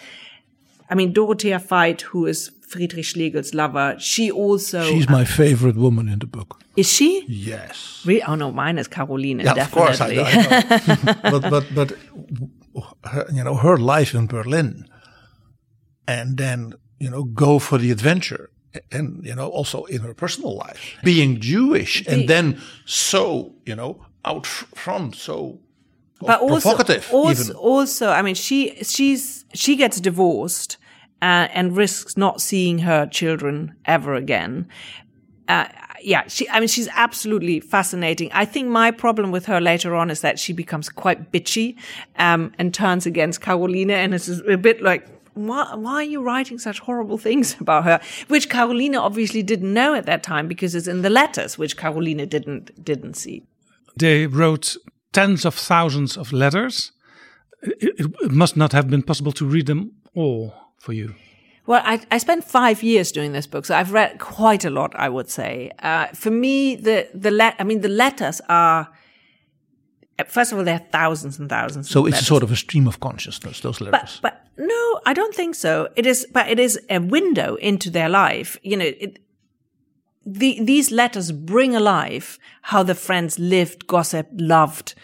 I 0.91 0.95
mean, 0.95 1.13
Dorothea 1.13 1.59
Veit, 1.59 2.01
who 2.01 2.27
is 2.27 2.51
Friedrich 2.69 3.07
Schlegel's 3.07 3.55
lover, 3.55 3.97
she 3.99 4.31
also. 4.31 4.83
She's 4.83 5.09
my 5.09 5.23
uh, 5.23 5.25
favorite 5.25 5.77
woman 5.77 6.09
in 6.09 6.19
the 6.19 6.27
book. 6.27 6.61
Is 6.77 6.93
she? 6.93 7.25
Yes. 7.27 8.03
Really? 8.05 8.23
Oh 8.23 8.35
no, 8.35 8.53
mine 8.53 8.79
is 8.79 8.89
Caroline. 8.89 9.41
Yeah, 9.41 9.55
definitely. 9.55 9.83
of 9.83 9.87
course. 9.87 10.01
I, 10.01 10.09
I 10.11 11.31
know. 11.31 11.31
but 11.41 11.51
but 11.51 11.75
but 11.75 11.93
her, 13.05 13.27
you 13.33 13.43
know 13.43 13.55
her 13.55 13.79
life 13.79 14.14
in 14.14 14.27
Berlin, 14.27 14.87
and 16.07 16.37
then 16.37 16.75
you 16.99 17.11
know 17.11 17.25
go 17.25 17.59
for 17.59 17.79
the 17.79 17.91
adventure, 17.91 18.51
and 18.93 19.25
you 19.25 19.35
know 19.35 19.49
also 19.49 19.85
in 19.85 20.03
her 20.03 20.14
personal 20.14 20.55
life, 20.55 20.97
being 21.03 21.41
Jewish, 21.41 22.07
and 22.07 22.29
then 22.29 22.61
so 22.85 23.55
you 23.64 23.75
know 23.75 24.05
out 24.25 24.47
front, 24.47 25.14
so 25.14 25.59
but 26.21 26.41
also, 26.41 26.71
provocative. 26.71 27.09
also, 27.12 27.43
even. 27.45 27.57
also, 27.57 28.11
I 28.11 28.23
mean, 28.23 28.35
she 28.35 28.77
she's 28.83 29.45
she 29.55 29.77
gets 29.77 30.01
divorced 30.01 30.77
uh, 31.21 31.49
and 31.53 31.77
risks 31.77 32.16
not 32.16 32.41
seeing 32.41 32.79
her 32.81 33.07
children 33.07 33.75
ever 33.85 34.14
again. 34.14 34.69
Uh, 35.49 35.66
yeah, 36.03 36.25
she. 36.29 36.49
I 36.49 36.61
mean, 36.61 36.69
she's 36.69 36.89
absolutely 36.93 37.61
fascinating. 37.61 38.31
I 38.33 38.45
think 38.45 38.69
my 38.69 38.91
problem 38.91 39.33
with 39.33 39.47
her 39.47 39.61
later 39.61 39.95
on 39.95 40.11
is 40.11 40.21
that 40.21 40.39
she 40.39 40.53
becomes 40.53 40.89
quite 40.89 41.33
bitchy 41.33 41.77
um, 42.16 42.53
and 42.59 42.73
turns 42.73 43.07
against 43.07 43.41
Carolina, 43.41 43.95
and 43.95 44.14
it's 44.14 44.29
a 44.29 44.57
bit 44.57 44.83
like. 44.83 45.07
Why, 45.35 45.73
why 45.77 45.95
are 45.95 46.03
you 46.03 46.21
writing 46.21 46.59
such 46.59 46.81
horrible 46.81 47.16
things 47.29 47.57
about 47.61 47.85
her? 47.85 48.01
Which 48.27 48.51
Carolina 48.51 48.99
obviously 49.01 49.43
didn't 49.43 49.73
know 49.73 49.95
at 49.95 50.05
that 50.07 50.25
time 50.25 50.49
because 50.49 50.75
it's 50.75 50.89
in 50.89 51.03
the 51.03 51.11
letters, 51.11 51.57
which 51.57 51.77
Carolina 51.77 52.27
didn't 52.27 52.85
didn't 52.85 53.14
see. 53.14 53.45
They 53.97 54.27
wrote 54.27 54.77
tens 55.12 55.45
of 55.45 55.55
thousands 55.55 56.16
of 56.16 56.33
letters. 56.33 56.93
It, 57.62 58.01
it, 58.01 58.14
it 58.23 58.31
must 58.33 58.57
not 58.57 58.73
have 58.73 58.91
been 58.91 59.03
possible 59.03 59.33
to 59.33 59.47
read 59.47 59.66
them 59.66 59.93
all 60.14 60.68
for 60.79 60.93
you. 60.93 61.14
Well, 61.66 61.83
I, 61.85 62.01
I 62.11 62.18
spent 62.18 62.45
five 62.45 62.83
years 62.83 63.12
doing 63.12 63.33
this 63.33 63.47
book, 63.47 63.66
so 63.66 63.76
I've 63.76 63.93
read 63.93 64.18
quite 64.18 64.64
a 64.64 64.70
lot. 64.70 64.95
I 64.97 65.09
would 65.09 65.29
say. 65.29 65.70
Uh, 65.81 66.07
for 66.09 66.31
me, 66.31 66.76
the 66.76 67.09
the 67.14 67.31
let 67.31 67.57
I 67.59 67.64
mean 67.64 67.83
the 67.83 67.89
letters 67.89 68.41
are. 68.49 68.89
First 70.26 70.51
of 70.51 70.59
all, 70.59 70.64
there 70.64 70.74
are 70.74 70.87
thousands 70.91 71.39
and 71.39 71.49
thousands. 71.49 71.89
So 71.89 72.07
it's 72.07 72.14
letters. 72.14 72.26
sort 72.26 72.43
of 72.43 72.51
a 72.51 72.57
stream 72.57 72.89
of 72.89 72.99
consciousness. 73.01 73.61
Those 73.61 73.81
letters. 73.81 74.18
But 74.22 74.47
but 74.57 74.66
no, 74.66 75.01
I 75.07 75.12
don't 75.12 75.35
think 75.35 75.55
so. 75.55 75.89
It 75.95 76.07
is, 76.07 76.26
but 76.33 76.49
it 76.49 76.59
is 76.59 76.81
a 76.91 76.99
window 77.01 77.55
into 77.57 77.91
their 77.91 78.09
life. 78.09 78.59
You 78.62 78.76
know, 78.76 78.87
it, 78.87 79.20
the, 80.26 80.62
these 80.62 80.91
letters 80.91 81.33
bring 81.33 81.74
alive 81.74 82.39
how 82.62 82.83
the 82.83 82.95
friends 82.95 83.39
lived, 83.39 83.87
gossiped, 83.87 84.41
loved. 84.41 84.95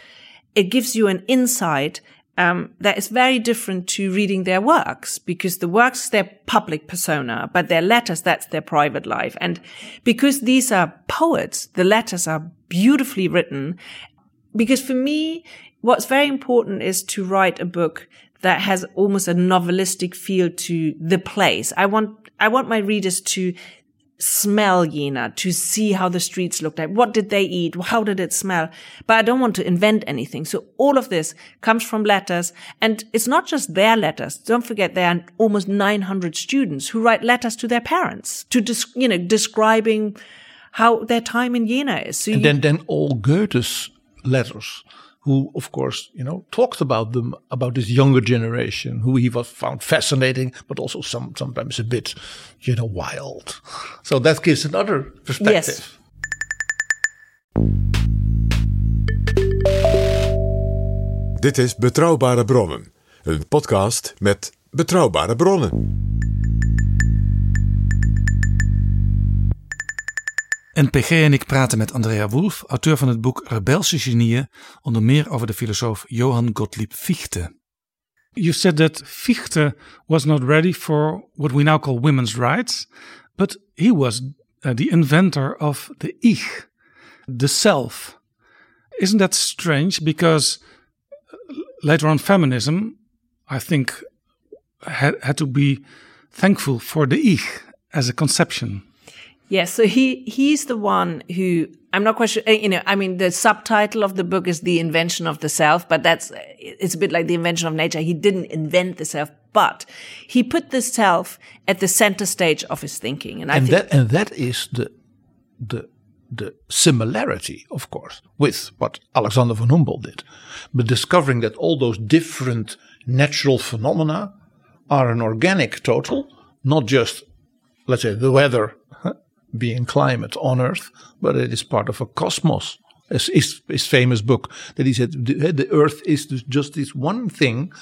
It 0.54 0.64
gives 0.64 0.94
you 0.94 1.08
an 1.08 1.24
insight 1.28 2.00
um, 2.36 2.74
that 2.80 2.98
is 2.98 3.08
very 3.08 3.38
different 3.38 3.86
to 3.88 4.12
reading 4.12 4.44
their 4.44 4.60
works 4.60 5.18
because 5.18 5.58
the 5.58 5.68
works 5.68 6.08
their 6.08 6.30
public 6.46 6.88
persona, 6.88 7.48
but 7.52 7.68
their 7.68 7.82
letters 7.82 8.22
that's 8.22 8.46
their 8.46 8.60
private 8.60 9.06
life. 9.06 9.36
And 9.40 9.60
because 10.02 10.40
these 10.40 10.72
are 10.72 11.00
poets, 11.06 11.66
the 11.66 11.84
letters 11.84 12.26
are 12.26 12.50
beautifully 12.68 13.28
written. 13.28 13.78
Because 14.56 14.82
for 14.82 14.94
me, 14.94 15.44
what's 15.80 16.06
very 16.06 16.26
important 16.26 16.82
is 16.82 17.02
to 17.04 17.24
write 17.24 17.60
a 17.60 17.64
book 17.64 18.08
that 18.40 18.60
has 18.60 18.84
almost 18.94 19.28
a 19.28 19.34
novelistic 19.34 20.14
feel 20.14 20.50
to 20.50 20.94
the 21.00 21.18
place. 21.18 21.72
I 21.76 21.86
want 21.86 22.18
I 22.40 22.48
want 22.48 22.68
my 22.68 22.78
readers 22.78 23.20
to 23.20 23.54
smell 24.18 24.86
Jena, 24.86 25.32
to 25.36 25.52
see 25.52 25.92
how 25.92 26.08
the 26.08 26.20
streets 26.20 26.62
looked 26.62 26.78
like. 26.78 26.90
What 26.90 27.12
did 27.12 27.30
they 27.30 27.42
eat? 27.42 27.74
How 27.80 28.04
did 28.04 28.20
it 28.20 28.32
smell? 28.32 28.68
But 29.06 29.14
I 29.14 29.22
don't 29.22 29.40
want 29.40 29.56
to 29.56 29.66
invent 29.66 30.04
anything. 30.06 30.44
So 30.44 30.64
all 30.76 30.96
of 30.98 31.08
this 31.08 31.34
comes 31.60 31.82
from 31.82 32.04
letters. 32.04 32.52
And 32.80 33.04
it's 33.12 33.26
not 33.26 33.46
just 33.46 33.74
their 33.74 33.96
letters. 33.96 34.36
Don't 34.36 34.66
forget 34.66 34.94
there 34.94 35.10
are 35.10 35.24
almost 35.38 35.68
900 35.68 36.36
students 36.36 36.88
who 36.88 37.02
write 37.02 37.24
letters 37.24 37.56
to 37.56 37.68
their 37.68 37.80
parents 37.80 38.44
to, 38.44 38.62
you 38.94 39.08
know, 39.08 39.18
describing 39.18 40.16
how 40.72 41.04
their 41.04 41.20
time 41.20 41.54
in 41.54 41.66
Jena 41.66 41.98
is. 41.98 42.18
So 42.18 42.32
and 42.32 42.44
then, 42.44 42.60
then 42.60 42.80
all 42.86 43.14
Goethe's 43.14 43.90
letters, 44.24 44.82
who 45.24 45.50
of 45.54 45.70
course 45.70 46.10
you 46.12 46.24
know 46.24 46.44
talked 46.50 46.80
about 46.80 47.12
them 47.12 47.34
about 47.48 47.74
this 47.74 47.88
younger 47.88 48.22
generation, 48.22 49.00
who 49.00 49.16
he 49.16 49.30
was 49.30 49.48
found 49.48 49.82
fascinating, 49.82 50.54
but 50.66 50.78
also 50.78 51.00
some 51.00 51.30
sometimes 51.34 51.78
a 51.78 51.84
bit, 51.84 52.14
you 52.60 52.74
know, 52.74 52.88
wild. 52.92 53.60
So 54.02 54.20
that 54.20 54.42
gives 54.42 54.64
another 54.64 55.12
perspective. 55.24 55.98
Dit 61.40 61.58
is 61.58 61.76
Betrouwbare 61.76 62.44
Bronnen, 62.44 62.92
een 63.22 63.48
podcast 63.48 64.14
met 64.18 64.52
betrouwbare 64.70 65.36
bronnen. 65.36 66.13
NPG 70.74 71.10
en 71.10 71.32
ik 71.32 71.46
praten 71.46 71.78
met 71.78 71.92
Andrea 71.92 72.28
Wolf, 72.28 72.64
auteur 72.66 72.96
van 72.96 73.08
het 73.08 73.20
boek 73.20 73.44
Rebelse 73.48 73.98
Genieën, 73.98 74.48
onder 74.80 75.02
meer 75.02 75.30
over 75.30 75.46
de 75.46 75.54
filosoof 75.54 76.04
Johann 76.06 76.50
Gottlieb 76.52 76.92
Fichte. 76.92 77.56
You 78.32 78.52
said 78.52 78.76
that 78.76 79.02
Fichte 79.04 79.76
was 80.06 80.24
not 80.24 80.42
ready 80.42 80.72
for 80.72 81.24
what 81.34 81.52
we 81.52 81.62
now 81.62 81.78
call 81.78 82.00
women's 82.00 82.34
rights, 82.34 82.88
but 83.36 83.58
he 83.74 83.92
was 83.92 84.20
uh, 84.20 84.74
the 84.74 84.88
inventor 84.90 85.56
of 85.56 85.90
the 85.98 86.16
Ich, 86.20 86.68
the 87.36 87.46
self. 87.46 88.18
Isn't 88.98 89.18
that 89.18 89.34
strange? 89.34 90.02
Because 90.02 90.58
later 91.82 92.08
on, 92.08 92.18
feminism, 92.18 92.98
I 93.50 93.58
think, 93.58 94.02
had 94.80 95.36
to 95.36 95.46
be 95.46 95.84
thankful 96.30 96.78
for 96.78 97.06
the 97.06 97.16
Ich 97.16 97.62
as 97.90 98.08
a 98.08 98.12
conception. 98.12 98.82
Yes, 99.48 99.72
so 99.72 99.86
he 99.86 100.24
he's 100.26 100.66
the 100.66 100.76
one 100.76 101.22
who 101.34 101.68
I'm 101.92 102.02
not 102.02 102.16
quite 102.16 102.30
sure. 102.30 102.42
uh, 102.46 102.52
You 102.52 102.68
know, 102.68 102.82
I 102.86 102.96
mean, 102.96 103.18
the 103.18 103.30
subtitle 103.30 104.02
of 104.02 104.16
the 104.16 104.24
book 104.24 104.48
is 104.48 104.60
the 104.60 104.80
invention 104.80 105.26
of 105.26 105.38
the 105.38 105.48
self, 105.48 105.88
but 105.88 106.02
that's 106.02 106.32
it's 106.58 106.94
a 106.94 106.98
bit 106.98 107.12
like 107.12 107.26
the 107.26 107.34
invention 107.34 107.68
of 107.68 107.74
nature. 107.74 108.00
He 108.00 108.14
didn't 108.14 108.46
invent 108.46 108.96
the 108.96 109.04
self, 109.04 109.30
but 109.52 109.84
he 110.26 110.42
put 110.42 110.70
the 110.70 110.82
self 110.82 111.38
at 111.68 111.80
the 111.80 111.88
center 111.88 112.26
stage 112.26 112.64
of 112.64 112.80
his 112.80 112.98
thinking, 112.98 113.42
and 113.42 113.52
I 113.52 113.56
and 113.56 113.68
think 113.68 113.78
that 113.78 113.94
and 113.94 114.08
that 114.10 114.32
is 114.32 114.68
the 114.72 114.90
the 115.60 115.88
the 116.30 116.54
similarity, 116.68 117.66
of 117.70 117.90
course, 117.90 118.22
with 118.38 118.70
what 118.78 118.98
Alexander 119.14 119.54
von 119.54 119.68
Humboldt 119.68 120.02
did, 120.02 120.24
but 120.72 120.88
discovering 120.88 121.40
that 121.42 121.54
all 121.56 121.78
those 121.78 121.98
different 121.98 122.76
natural 123.06 123.58
phenomena 123.58 124.32
are 124.88 125.12
an 125.12 125.22
organic 125.22 125.82
total, 125.82 126.26
not 126.64 126.86
just 126.86 127.24
let's 127.86 128.02
say 128.02 128.14
the 128.14 128.32
weather 128.32 128.74
being 129.56 129.84
climate 129.84 130.36
on 130.40 130.60
Earth, 130.60 130.90
but 131.20 131.36
it 131.36 131.52
is 131.52 131.62
part 131.62 131.88
of 131.88 132.00
a 132.00 132.06
cosmos. 132.06 132.78
His, 133.10 133.26
his, 133.26 133.62
his 133.68 133.86
famous 133.86 134.22
book 134.22 134.50
that 134.76 134.86
he 134.86 134.92
said 134.92 135.12
the, 135.26 135.52
the 135.52 135.70
Earth 135.70 136.00
is 136.06 136.26
just 136.26 136.74
this 136.74 136.94
one 136.94 137.28
thing 137.28 137.72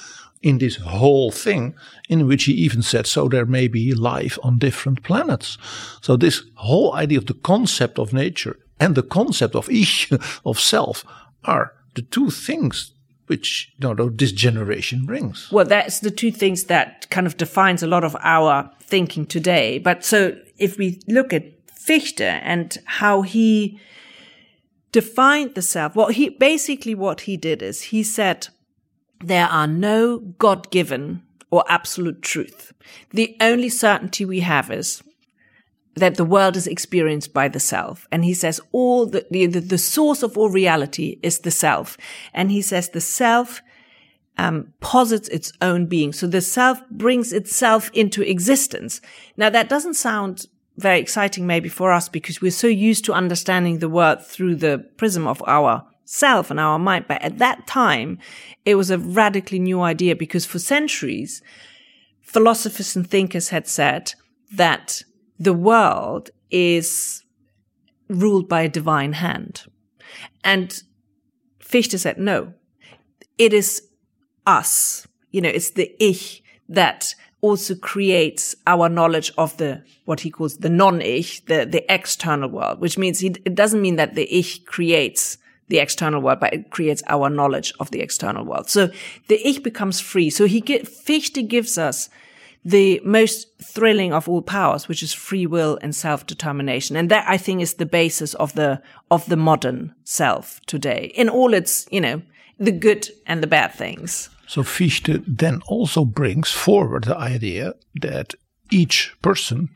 in 0.42 0.58
this 0.58 0.76
whole 0.76 1.30
thing, 1.30 1.74
in 2.08 2.26
which 2.26 2.44
he 2.44 2.52
even 2.52 2.82
said, 2.82 3.06
so 3.06 3.28
there 3.28 3.46
may 3.46 3.68
be 3.68 3.94
life 3.94 4.38
on 4.42 4.58
different 4.58 5.02
planets. 5.04 5.56
So 6.00 6.16
this 6.16 6.42
whole 6.54 6.92
idea 6.94 7.18
of 7.18 7.26
the 7.26 7.34
concept 7.34 7.98
of 7.98 8.12
nature 8.12 8.58
and 8.80 8.96
the 8.96 9.04
concept 9.04 9.54
of 9.54 9.70
ich, 9.70 10.10
of 10.44 10.58
self, 10.58 11.04
are 11.44 11.72
the 11.94 12.02
two 12.02 12.30
things 12.30 12.92
which 13.26 13.72
you 13.80 13.94
know 13.94 14.08
this 14.10 14.32
generation 14.32 15.06
brings. 15.06 15.50
well, 15.52 15.64
that's 15.64 16.00
the 16.00 16.10
two 16.10 16.30
things 16.30 16.64
that 16.64 17.08
kind 17.10 17.26
of 17.26 17.36
defines 17.36 17.82
a 17.82 17.86
lot 17.86 18.04
of 18.04 18.16
our 18.20 18.70
thinking 18.80 19.24
today. 19.24 19.78
But 19.78 20.04
so 20.04 20.36
if 20.58 20.76
we 20.76 21.00
look 21.06 21.32
at 21.32 21.61
Fichte 21.84 22.40
and 22.42 22.78
how 22.84 23.22
he 23.22 23.80
defined 24.92 25.54
the 25.54 25.62
self, 25.62 25.96
well, 25.96 26.08
he 26.08 26.28
basically 26.28 26.94
what 26.94 27.22
he 27.22 27.36
did 27.36 27.62
is 27.62 27.82
he 27.82 28.02
said 28.02 28.48
there 29.24 29.46
are 29.46 29.66
no 29.66 30.18
God 30.18 30.70
given 30.70 31.22
or 31.50 31.64
absolute 31.68 32.22
truth. 32.22 32.72
The 33.10 33.36
only 33.40 33.68
certainty 33.68 34.24
we 34.24 34.40
have 34.40 34.70
is 34.70 35.02
that 35.94 36.14
the 36.14 36.24
world 36.24 36.56
is 36.56 36.66
experienced 36.66 37.34
by 37.34 37.48
the 37.48 37.60
self. 37.60 38.06
And 38.10 38.24
he 38.24 38.34
says 38.34 38.60
all 38.72 39.06
the, 39.06 39.26
the, 39.30 39.46
the 39.46 39.78
source 39.78 40.22
of 40.22 40.38
all 40.38 40.48
reality 40.48 41.18
is 41.22 41.40
the 41.40 41.50
self. 41.50 41.98
And 42.32 42.50
he 42.50 42.62
says 42.62 42.88
the 42.88 43.00
self 43.00 43.60
um, 44.38 44.72
posits 44.80 45.28
its 45.28 45.52
own 45.60 45.86
being. 45.86 46.12
So 46.12 46.26
the 46.26 46.40
self 46.40 46.80
brings 46.90 47.32
itself 47.32 47.90
into 47.92 48.22
existence. 48.22 49.00
Now 49.36 49.50
that 49.50 49.68
doesn't 49.68 49.94
sound 49.94 50.46
very 50.82 50.98
exciting 51.00 51.46
maybe 51.46 51.68
for 51.68 51.92
us 51.92 52.08
because 52.08 52.42
we're 52.42 52.50
so 52.50 52.66
used 52.66 53.04
to 53.06 53.12
understanding 53.12 53.78
the 53.78 53.88
world 53.88 54.24
through 54.24 54.56
the 54.56 54.84
prism 54.96 55.26
of 55.26 55.42
our 55.46 55.86
self 56.04 56.50
and 56.50 56.60
our 56.60 56.78
mind. 56.78 57.06
But 57.08 57.22
at 57.22 57.38
that 57.38 57.66
time, 57.66 58.18
it 58.64 58.74
was 58.74 58.90
a 58.90 58.98
radically 58.98 59.58
new 59.58 59.80
idea 59.80 60.16
because 60.16 60.44
for 60.44 60.58
centuries, 60.58 61.42
philosophers 62.20 62.96
and 62.96 63.08
thinkers 63.08 63.48
had 63.48 63.66
said 63.66 64.14
that 64.52 65.02
the 65.38 65.54
world 65.54 66.30
is 66.50 67.22
ruled 68.08 68.48
by 68.48 68.62
a 68.62 68.68
divine 68.68 69.14
hand. 69.14 69.62
And 70.44 70.82
Fichte 71.60 71.98
said, 71.98 72.18
no, 72.18 72.52
it 73.38 73.52
is 73.52 73.82
us. 74.46 75.06
You 75.30 75.40
know, 75.40 75.48
it's 75.48 75.70
the 75.70 75.94
ich 75.98 76.42
that 76.68 77.14
also 77.42 77.74
creates 77.74 78.54
our 78.66 78.88
knowledge 78.88 79.32
of 79.36 79.54
the, 79.58 79.82
what 80.06 80.20
he 80.20 80.30
calls 80.30 80.58
the 80.58 80.70
non-ich, 80.70 81.44
the, 81.46 81.66
the 81.66 81.84
external 81.92 82.48
world, 82.48 82.80
which 82.80 82.96
means 82.96 83.18
he, 83.18 83.34
it 83.44 83.54
doesn't 83.54 83.82
mean 83.82 83.96
that 83.96 84.14
the 84.14 84.32
ich 84.32 84.64
creates 84.64 85.36
the 85.68 85.78
external 85.78 86.22
world, 86.22 86.40
but 86.40 86.54
it 86.54 86.70
creates 86.70 87.02
our 87.08 87.28
knowledge 87.28 87.72
of 87.80 87.90
the 87.90 88.00
external 88.00 88.44
world. 88.44 88.70
So 88.70 88.90
the 89.28 89.46
ich 89.46 89.62
becomes 89.62 90.00
free. 90.00 90.30
So 90.30 90.46
he 90.46 90.60
Fichte 90.60 91.42
gives 91.46 91.76
us 91.76 92.08
the 92.64 93.00
most 93.04 93.48
thrilling 93.60 94.12
of 94.12 94.28
all 94.28 94.42
powers, 94.42 94.86
which 94.86 95.02
is 95.02 95.12
free 95.12 95.46
will 95.46 95.78
and 95.82 95.94
self-determination. 95.94 96.94
And 96.94 97.10
that 97.10 97.24
I 97.28 97.38
think 97.38 97.60
is 97.60 97.74
the 97.74 97.86
basis 97.86 98.34
of 98.34 98.54
the, 98.54 98.80
of 99.10 99.26
the 99.26 99.36
modern 99.36 99.94
self 100.04 100.60
today 100.66 101.12
in 101.16 101.28
all 101.28 101.54
its, 101.54 101.88
you 101.90 102.00
know, 102.00 102.22
the 102.58 102.70
good 102.70 103.08
and 103.26 103.42
the 103.42 103.48
bad 103.48 103.74
things. 103.74 104.30
So 104.52 104.62
Fichte 104.62 105.22
then 105.26 105.62
also 105.66 106.04
brings 106.04 106.50
forward 106.50 107.04
the 107.04 107.16
idea 107.16 107.72
that 108.02 108.34
each 108.70 109.14
person 109.22 109.70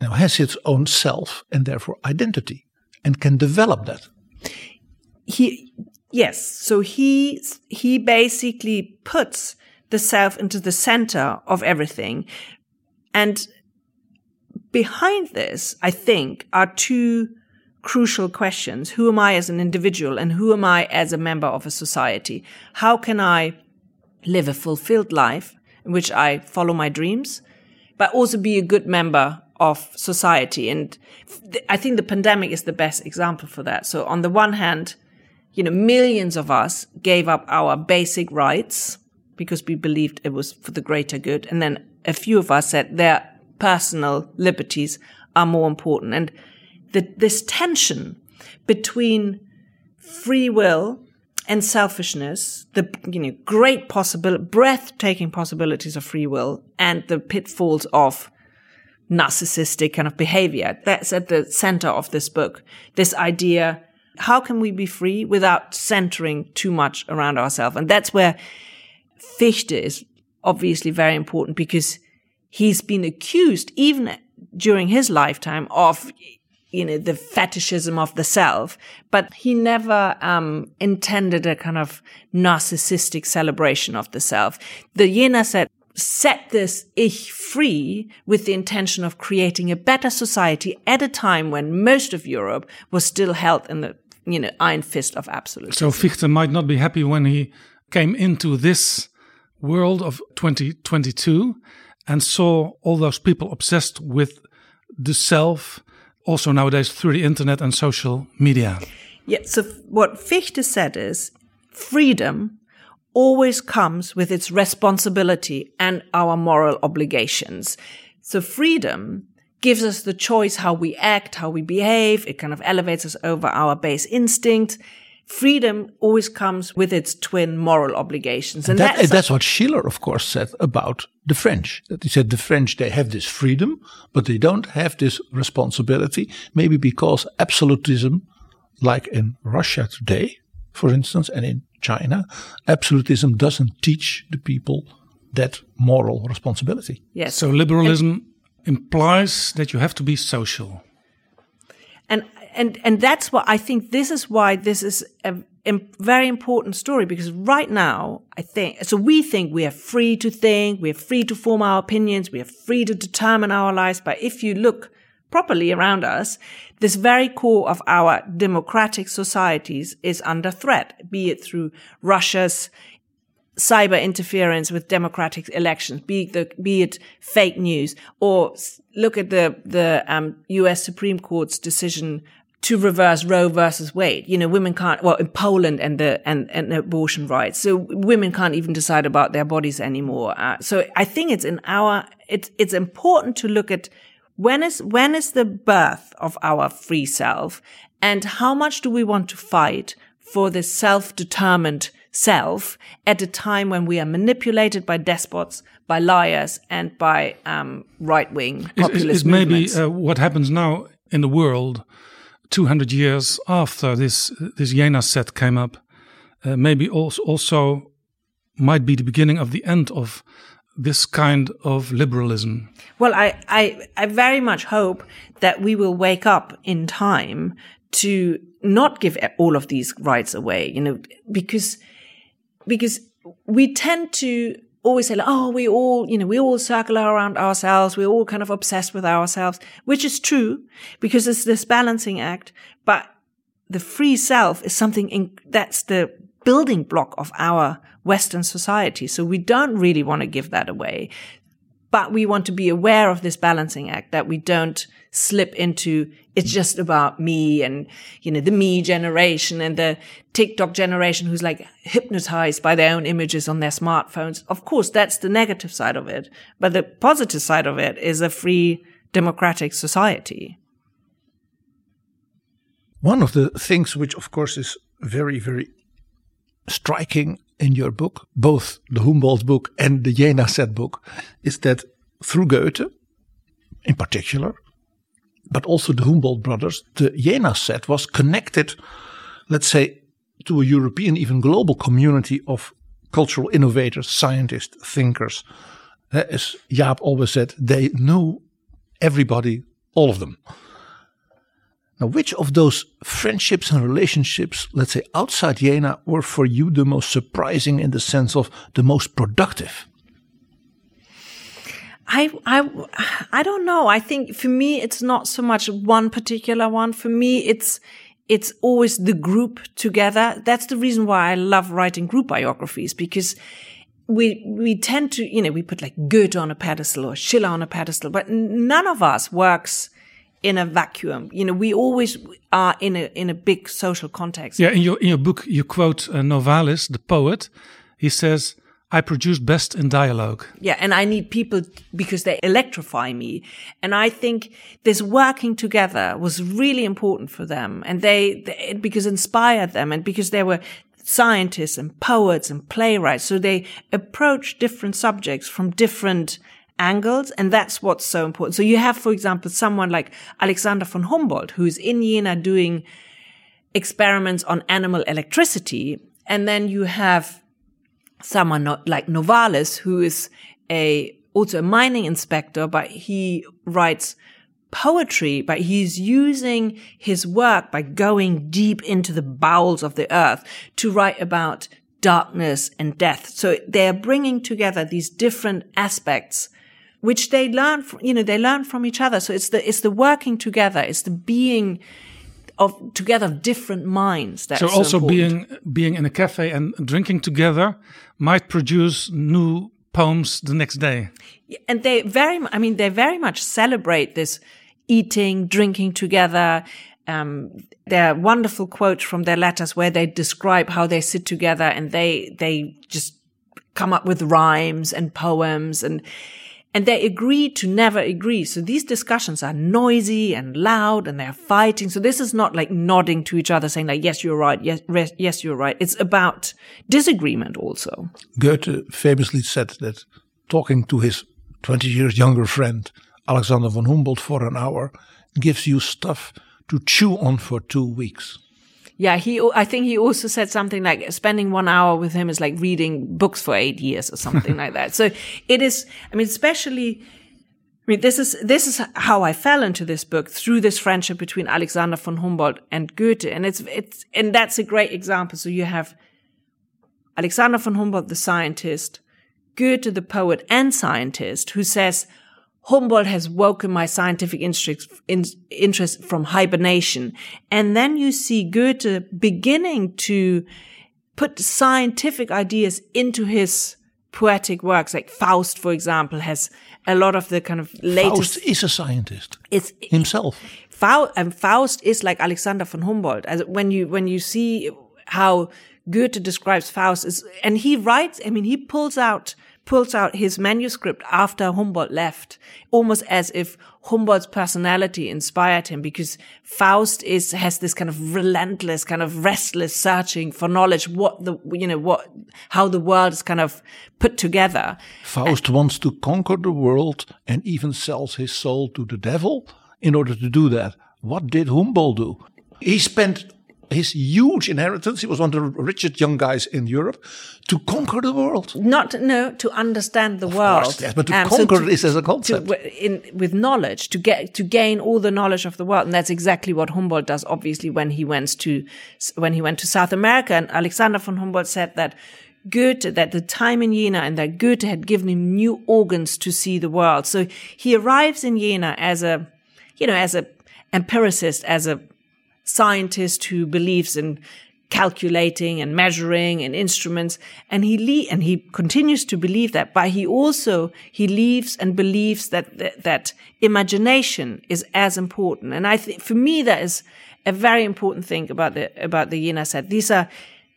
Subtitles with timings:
[0.00, 2.64] now has its own self and therefore identity
[3.04, 4.08] and can develop that.
[5.26, 5.74] He,
[6.10, 6.40] yes.
[6.40, 9.56] So he, he basically puts
[9.90, 12.24] the self into the center of everything.
[13.12, 13.46] And
[14.72, 17.28] behind this, I think, are two
[17.82, 18.90] crucial questions.
[18.90, 21.70] Who am I as an individual and who am I as a member of a
[21.70, 22.44] society?
[22.74, 23.54] How can I
[24.26, 27.42] live a fulfilled life in which I follow my dreams,
[27.96, 30.68] but also be a good member of society?
[30.68, 30.96] And
[31.68, 33.86] I think the pandemic is the best example for that.
[33.86, 34.94] So on the one hand,
[35.52, 38.98] you know, millions of us gave up our basic rights
[39.36, 41.46] because we believed it was for the greater good.
[41.50, 43.26] And then a few of us said their
[43.58, 44.98] personal liberties
[45.34, 46.14] are more important.
[46.14, 46.30] And
[46.92, 48.20] the, this tension
[48.66, 49.40] between
[49.98, 51.00] free will
[51.48, 57.86] and selfishness, the you know great possible, breathtaking possibilities of free will, and the pitfalls
[57.92, 58.30] of
[59.10, 60.78] narcissistic kind of behavior.
[60.84, 62.62] That's at the center of this book.
[62.94, 63.82] This idea:
[64.18, 67.76] how can we be free without centering too much around ourselves?
[67.76, 68.36] And that's where
[69.16, 70.04] Fichte is
[70.44, 71.98] obviously very important because
[72.48, 74.16] he's been accused even
[74.56, 76.12] during his lifetime of
[76.70, 78.78] you know, the fetishism of the self,
[79.10, 82.02] but he never um, intended a kind of
[82.34, 84.58] narcissistic celebration of the self.
[84.94, 90.78] The Jena said, set this ich free with the intention of creating a better society
[90.86, 94.82] at a time when most of Europe was still held in the, you know, iron
[94.82, 95.74] fist of absolute.
[95.74, 97.52] So Fichte might not be happy when he
[97.90, 99.08] came into this
[99.60, 101.56] world of 2022
[102.06, 104.38] and saw all those people obsessed with
[104.96, 105.80] the self
[106.30, 108.78] also nowadays through the internet and social media.
[109.26, 111.32] Yeah, so what Fichte said is
[111.72, 112.58] freedom
[113.14, 117.76] always comes with its responsibility and our moral obligations.
[118.22, 119.26] So freedom
[119.60, 122.26] gives us the choice how we act, how we behave.
[122.26, 124.78] It kind of elevates us over our base instinct
[125.30, 128.68] freedom always comes with its twin moral obligations.
[128.68, 131.82] And, that, that's, that's what Schiller, of course, said about the French.
[131.88, 133.80] That he said the French, they have this freedom,
[134.12, 136.28] but they don't have this responsibility.
[136.54, 138.26] Maybe because absolutism,
[138.82, 140.38] like in Russia today,
[140.72, 142.24] for instance, and in China,
[142.66, 144.84] absolutism doesn't teach the people
[145.34, 147.04] that moral responsibility.
[147.14, 147.36] Yes.
[147.36, 148.26] So liberalism
[148.66, 150.82] and, implies that you have to be social.
[152.08, 152.24] And
[152.54, 153.90] and and that's what I think.
[153.90, 155.36] This is why this is a,
[155.98, 158.96] very important story because right now I think so.
[158.96, 162.40] We think we are free to think, we are free to form our opinions, we
[162.40, 164.00] are free to determine our lives.
[164.00, 164.90] But if you look
[165.30, 166.38] properly around us,
[166.80, 171.70] this very core of our democratic societies is under threat, be it through
[172.02, 172.70] Russia's
[173.56, 178.54] cyber interference with democratic elections, be it, the, be it fake news, or
[178.96, 180.82] look at the the um, U.S.
[180.82, 182.22] Supreme Court's decision
[182.62, 184.28] to reverse Roe versus Wade.
[184.28, 187.58] You know, women can't, well, in Poland and the, and, and abortion rights.
[187.58, 190.38] So women can't even decide about their bodies anymore.
[190.38, 193.88] Uh, so I think it's in our, it's, it's important to look at
[194.36, 197.62] when is, when is the birth of our free self
[198.02, 203.70] and how much do we want to fight for this self-determined self at a time
[203.70, 209.16] when we are manipulated by despots, by liars, and by um, right-wing populist is, is,
[209.18, 211.84] is maybe uh, what happens now in the world
[212.50, 215.76] 200 years after this this Jena set came up,
[216.44, 217.90] uh, maybe also also
[218.56, 220.22] might be the beginning of the end of
[220.76, 222.68] this kind of liberalism.
[222.98, 225.02] Well, I, I, I very much hope
[225.40, 227.54] that we will wake up in time
[227.92, 230.98] to not give all of these rights away, you know,
[231.30, 231.78] because,
[232.66, 233.00] because
[233.46, 237.36] we tend to always say, like, oh, we all, you know, we all circle around
[237.36, 237.96] ourselves.
[237.96, 240.62] We're all kind of obsessed with ourselves, which is true
[241.00, 242.52] because it's this balancing act.
[242.84, 243.06] But
[243.68, 246.12] the free self is something in, that's the
[246.44, 249.06] building block of our Western society.
[249.06, 251.10] So we don't really want to give that away
[251.90, 256.10] but we want to be aware of this balancing act that we don't slip into
[256.36, 257.86] it's just about me and
[258.22, 259.96] you know the me generation and the
[260.32, 264.44] TikTok generation who's like hypnotized by their own images on their smartphones.
[264.48, 266.30] Of course, that's the negative side of it,
[266.60, 270.58] but the positive side of it is a free democratic society.
[273.00, 275.70] One of the things which of course is very very
[276.68, 281.02] striking in your book, both the Humboldt book and the Jena set book,
[281.42, 281.84] is that
[282.24, 282.90] through Goethe,
[283.84, 284.54] in particular,
[285.50, 288.74] but also the Humboldt brothers, the Jena set was connected,
[289.48, 290.02] let's say,
[290.46, 292.72] to a European, even global community of
[293.12, 295.44] cultural innovators, scientists, thinkers.
[296.12, 298.42] As Jaap always said, they knew
[299.00, 300.38] everybody, all of them.
[302.00, 306.86] Now, which of those friendships and relationships, let's say outside Jena, were for you the
[306.86, 309.86] most surprising in the sense of the most productive?
[312.08, 312.68] I, I,
[313.32, 313.86] I don't know.
[313.86, 316.92] I think for me, it's not so much one particular one.
[316.94, 317.80] For me, it's,
[318.28, 320.42] it's always the group together.
[320.44, 323.36] That's the reason why I love writing group biographies because
[324.08, 327.48] we, we tend to, you know, we put like Goethe on a pedestal or Schiller
[327.48, 329.90] on a pedestal, but none of us works
[330.42, 331.28] in a vacuum.
[331.32, 332.16] You know, we always
[332.52, 334.58] are in a in a big social context.
[334.58, 337.50] Yeah, in your in your book, you quote uh, Novalis, the poet.
[337.96, 338.56] He says,
[338.90, 341.62] "I produce best in dialogue." Yeah, and I need people
[341.94, 343.42] because they electrify me,
[343.82, 344.52] and I think
[344.84, 350.04] this working together was really important for them, and they, they because inspired them, and
[350.04, 350.60] because they were
[351.02, 356.38] scientists and poets and playwrights, so they approach different subjects from different
[356.80, 357.30] angles.
[357.32, 358.56] And that's what's so important.
[358.56, 362.82] So you have, for example, someone like Alexander von Humboldt, who's in Jena doing
[363.74, 366.00] experiments on animal electricity.
[366.26, 367.40] And then you have
[368.22, 370.30] someone like Novalis, who is
[370.70, 374.16] a, also a mining inspector, but he writes
[374.70, 380.44] poetry, but he's using his work by going deep into the bowels of the earth
[380.76, 381.68] to write about
[382.00, 383.28] darkness and death.
[383.28, 386.48] So they're bringing together these different aspects
[387.00, 389.20] which they learn from, you know, they learn from each other.
[389.20, 390.80] So it's the, it's the working together.
[390.80, 391.80] It's the being
[392.58, 394.46] of together of different minds.
[394.46, 397.76] That's so also so being, being in a cafe and drinking together
[398.18, 401.08] might produce new poems the next day.
[401.68, 404.40] And they very, I mean, they very much celebrate this
[404.88, 406.64] eating, drinking together.
[407.06, 411.64] Um, there are wonderful quotes from their letters where they describe how they sit together
[411.64, 413.14] and they, they just
[413.72, 416.02] come up with rhymes and poems and,
[416.72, 418.44] and they agree to never agree.
[418.44, 421.90] So these discussions are noisy and loud and they're fighting.
[421.90, 424.62] So this is not like nodding to each other saying like, yes, you're right.
[424.62, 424.80] Yes,
[425.18, 425.76] yes, you're right.
[425.80, 426.54] It's about
[426.88, 428.10] disagreement also.
[428.38, 430.04] Goethe famously said that
[430.48, 431.24] talking to his
[431.62, 432.90] 20 years younger friend,
[433.28, 434.92] Alexander von Humboldt for an hour
[435.38, 436.32] gives you stuff
[436.68, 438.38] to chew on for two weeks.
[439.00, 439.40] Yeah, he.
[439.54, 443.16] I think he also said something like spending one hour with him is like reading
[443.16, 444.94] books for eight years or something like that.
[444.94, 445.08] So
[445.48, 445.86] it is.
[446.12, 447.00] I mean, especially.
[447.00, 451.16] I mean, this is this is how I fell into this book through this friendship
[451.16, 455.38] between Alexander von Humboldt and Goethe, and it's it's and that's a great example.
[455.38, 455.96] So you have
[457.16, 459.00] Alexander von Humboldt, the scientist,
[459.56, 462.06] Goethe, the poet and scientist, who says,
[462.62, 467.14] Humboldt has woken my scientific interest, in, interest from hibernation.
[467.50, 470.44] And then you see Goethe beginning to
[471.16, 473.76] put scientific ideas into his
[474.12, 474.94] poetic works.
[474.94, 476.50] Like Faust, for example, has
[476.86, 478.34] a lot of the kind of latest.
[478.34, 479.38] Faust is a scientist.
[479.50, 480.38] It's himself.
[480.68, 483.26] Faust, and Faust is like Alexander von Humboldt.
[483.26, 484.70] As when you when you see
[485.06, 485.50] how
[485.88, 488.20] Goethe describes Faust, is, and he writes.
[488.24, 489.34] I mean, he pulls out
[489.64, 492.38] pulls out his manuscript after Humboldt left,
[492.70, 498.84] almost as if Humboldt's personality inspired him because Faust is, has this kind of relentless,
[498.84, 502.10] kind of restless searching for knowledge, what the, you know, what,
[502.50, 503.62] how the world is kind of
[503.98, 504.76] put together.
[505.04, 509.46] Faust and, wants to conquer the world and even sells his soul to the devil
[509.80, 510.76] in order to do that.
[511.00, 512.24] What did Humboldt do?
[512.60, 513.32] He spent
[513.70, 515.00] his huge inheritance.
[515.00, 517.02] He was one of the richest young guys in Europe
[517.48, 518.54] to conquer the world.
[518.56, 520.64] Not no to understand the of world.
[520.64, 522.48] Course, yes, but to um, conquer so to, this as a concept.
[522.48, 525.94] To, in, with knowledge to get to gain all the knowledge of the world, and
[525.94, 527.24] that's exactly what Humboldt does.
[527.24, 528.64] Obviously, when he went to
[529.14, 531.94] when he went to South America, and Alexander von Humboldt said that.
[532.48, 536.32] Goethe, that the time in Jena and that Goethe had given him new organs to
[536.32, 537.06] see the world.
[537.06, 539.26] So he arrives in Jena as a,
[539.76, 540.26] you know, as a
[540.72, 541.80] empiricist, as a
[542.50, 544.18] scientist who believes in
[544.70, 547.18] calculating and measuring and instruments
[547.50, 551.74] and he le- and he continues to believe that but he also he leaves and
[551.74, 555.52] believes that that, that imagination is as important.
[555.52, 556.84] And i think for me that is
[557.26, 560.08] a very important thing about the about the set these are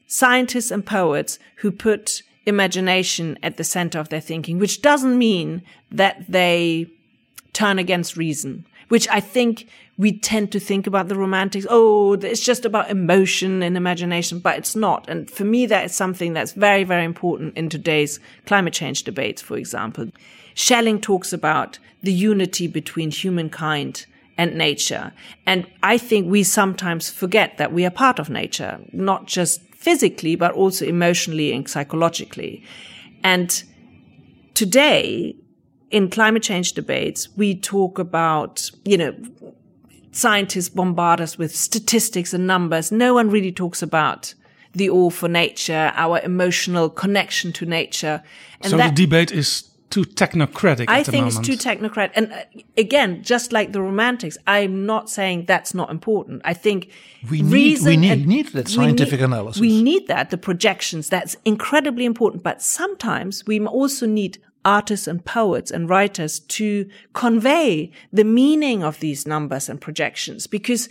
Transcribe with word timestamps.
scientists 0.07 0.71
and 0.71 0.85
poets 0.85 1.39
who 1.57 1.71
put 1.71 2.21
imagination 2.45 3.37
at 3.41 3.57
the 3.57 3.63
center 3.63 3.99
of 3.99 4.09
their 4.09 4.21
thinking 4.21 4.59
which 4.59 4.81
doesn't 4.81 5.17
mean 5.17 5.61
that 5.91 6.23
they 6.29 6.87
turn 7.53 7.79
against 7.79 8.17
reason 8.17 8.65
which 8.89 9.07
i 9.09 9.19
think 9.19 9.67
we 9.97 10.17
tend 10.17 10.51
to 10.51 10.59
think 10.59 10.87
about 10.87 11.07
the 11.07 11.15
romantics. 11.15 11.67
Oh, 11.69 12.13
it's 12.13 12.43
just 12.43 12.65
about 12.65 12.89
emotion 12.89 13.61
and 13.61 13.77
imagination, 13.77 14.39
but 14.39 14.57
it's 14.57 14.75
not. 14.75 15.07
And 15.07 15.29
for 15.29 15.43
me, 15.43 15.65
that 15.67 15.85
is 15.85 15.95
something 15.95 16.33
that's 16.33 16.53
very, 16.53 16.83
very 16.83 17.05
important 17.05 17.55
in 17.55 17.69
today's 17.69 18.19
climate 18.45 18.73
change 18.73 19.03
debates, 19.03 19.41
for 19.41 19.55
example. 19.55 20.09
Schelling 20.55 20.99
talks 20.99 21.31
about 21.31 21.77
the 22.01 22.11
unity 22.11 22.67
between 22.67 23.11
humankind 23.11 24.05
and 24.37 24.55
nature. 24.55 25.13
And 25.45 25.67
I 25.83 25.99
think 25.99 26.29
we 26.29 26.43
sometimes 26.43 27.11
forget 27.11 27.57
that 27.57 27.71
we 27.71 27.85
are 27.85 27.91
part 27.91 28.17
of 28.17 28.29
nature, 28.29 28.79
not 28.91 29.27
just 29.27 29.61
physically, 29.75 30.35
but 30.35 30.53
also 30.53 30.85
emotionally 30.85 31.53
and 31.53 31.69
psychologically. 31.69 32.63
And 33.23 33.63
today, 34.55 35.35
in 35.91 36.09
climate 36.09 36.41
change 36.41 36.73
debates, 36.73 37.29
we 37.37 37.53
talk 37.53 37.99
about, 37.99 38.71
you 38.85 38.97
know, 38.97 39.15
scientists 40.13 40.69
bombard 40.69 41.19
us 41.19 41.37
with 41.37 41.55
statistics 41.55 42.33
and 42.33 42.47
numbers. 42.47 42.91
No 42.91 43.13
one 43.13 43.29
really 43.29 43.51
talks 43.51 43.81
about 43.81 44.33
the 44.73 44.89
awe 44.89 45.09
for 45.09 45.27
nature, 45.27 45.91
our 45.95 46.19
emotional 46.21 46.89
connection 46.89 47.51
to 47.53 47.65
nature. 47.65 48.23
And 48.61 48.71
so 48.71 48.77
that, 48.77 48.95
the 48.95 49.05
debate 49.05 49.31
is 49.31 49.69
too 49.89 50.03
technocratic. 50.03 50.85
I 50.87 51.03
think 51.03 51.27
it's 51.27 51.39
too 51.39 51.53
technocratic. 51.53 52.11
And 52.15 52.33
uh, 52.33 52.43
again, 52.77 53.21
just 53.21 53.51
like 53.51 53.73
the 53.73 53.81
romantics, 53.81 54.37
I'm 54.47 54.87
not 54.87 55.09
saying 55.09 55.45
that's 55.45 55.75
not 55.75 55.91
important. 55.91 56.41
I 56.43 56.55
think 56.55 56.89
we 57.29 57.43
need 57.43 57.81
we 57.81 57.97
need, 57.97 58.27
need 58.27 58.47
that 58.53 58.67
scientific 58.67 59.13
we 59.13 59.17
need, 59.17 59.23
analysis. 59.23 59.61
We 59.61 59.83
need 59.83 60.07
that, 60.07 60.31
the 60.31 60.37
projections. 60.37 61.09
That's 61.09 61.37
incredibly 61.45 62.05
important. 62.05 62.41
But 62.41 62.61
sometimes 62.61 63.45
we 63.45 63.59
also 63.59 64.07
need 64.07 64.39
artists 64.65 65.07
and 65.07 65.23
poets 65.23 65.71
and 65.71 65.89
writers 65.89 66.39
to 66.39 66.89
convey 67.13 67.91
the 68.11 68.23
meaning 68.23 68.83
of 68.83 68.99
these 68.99 69.27
numbers 69.27 69.69
and 69.69 69.81
projections. 69.81 70.47
Because 70.47 70.89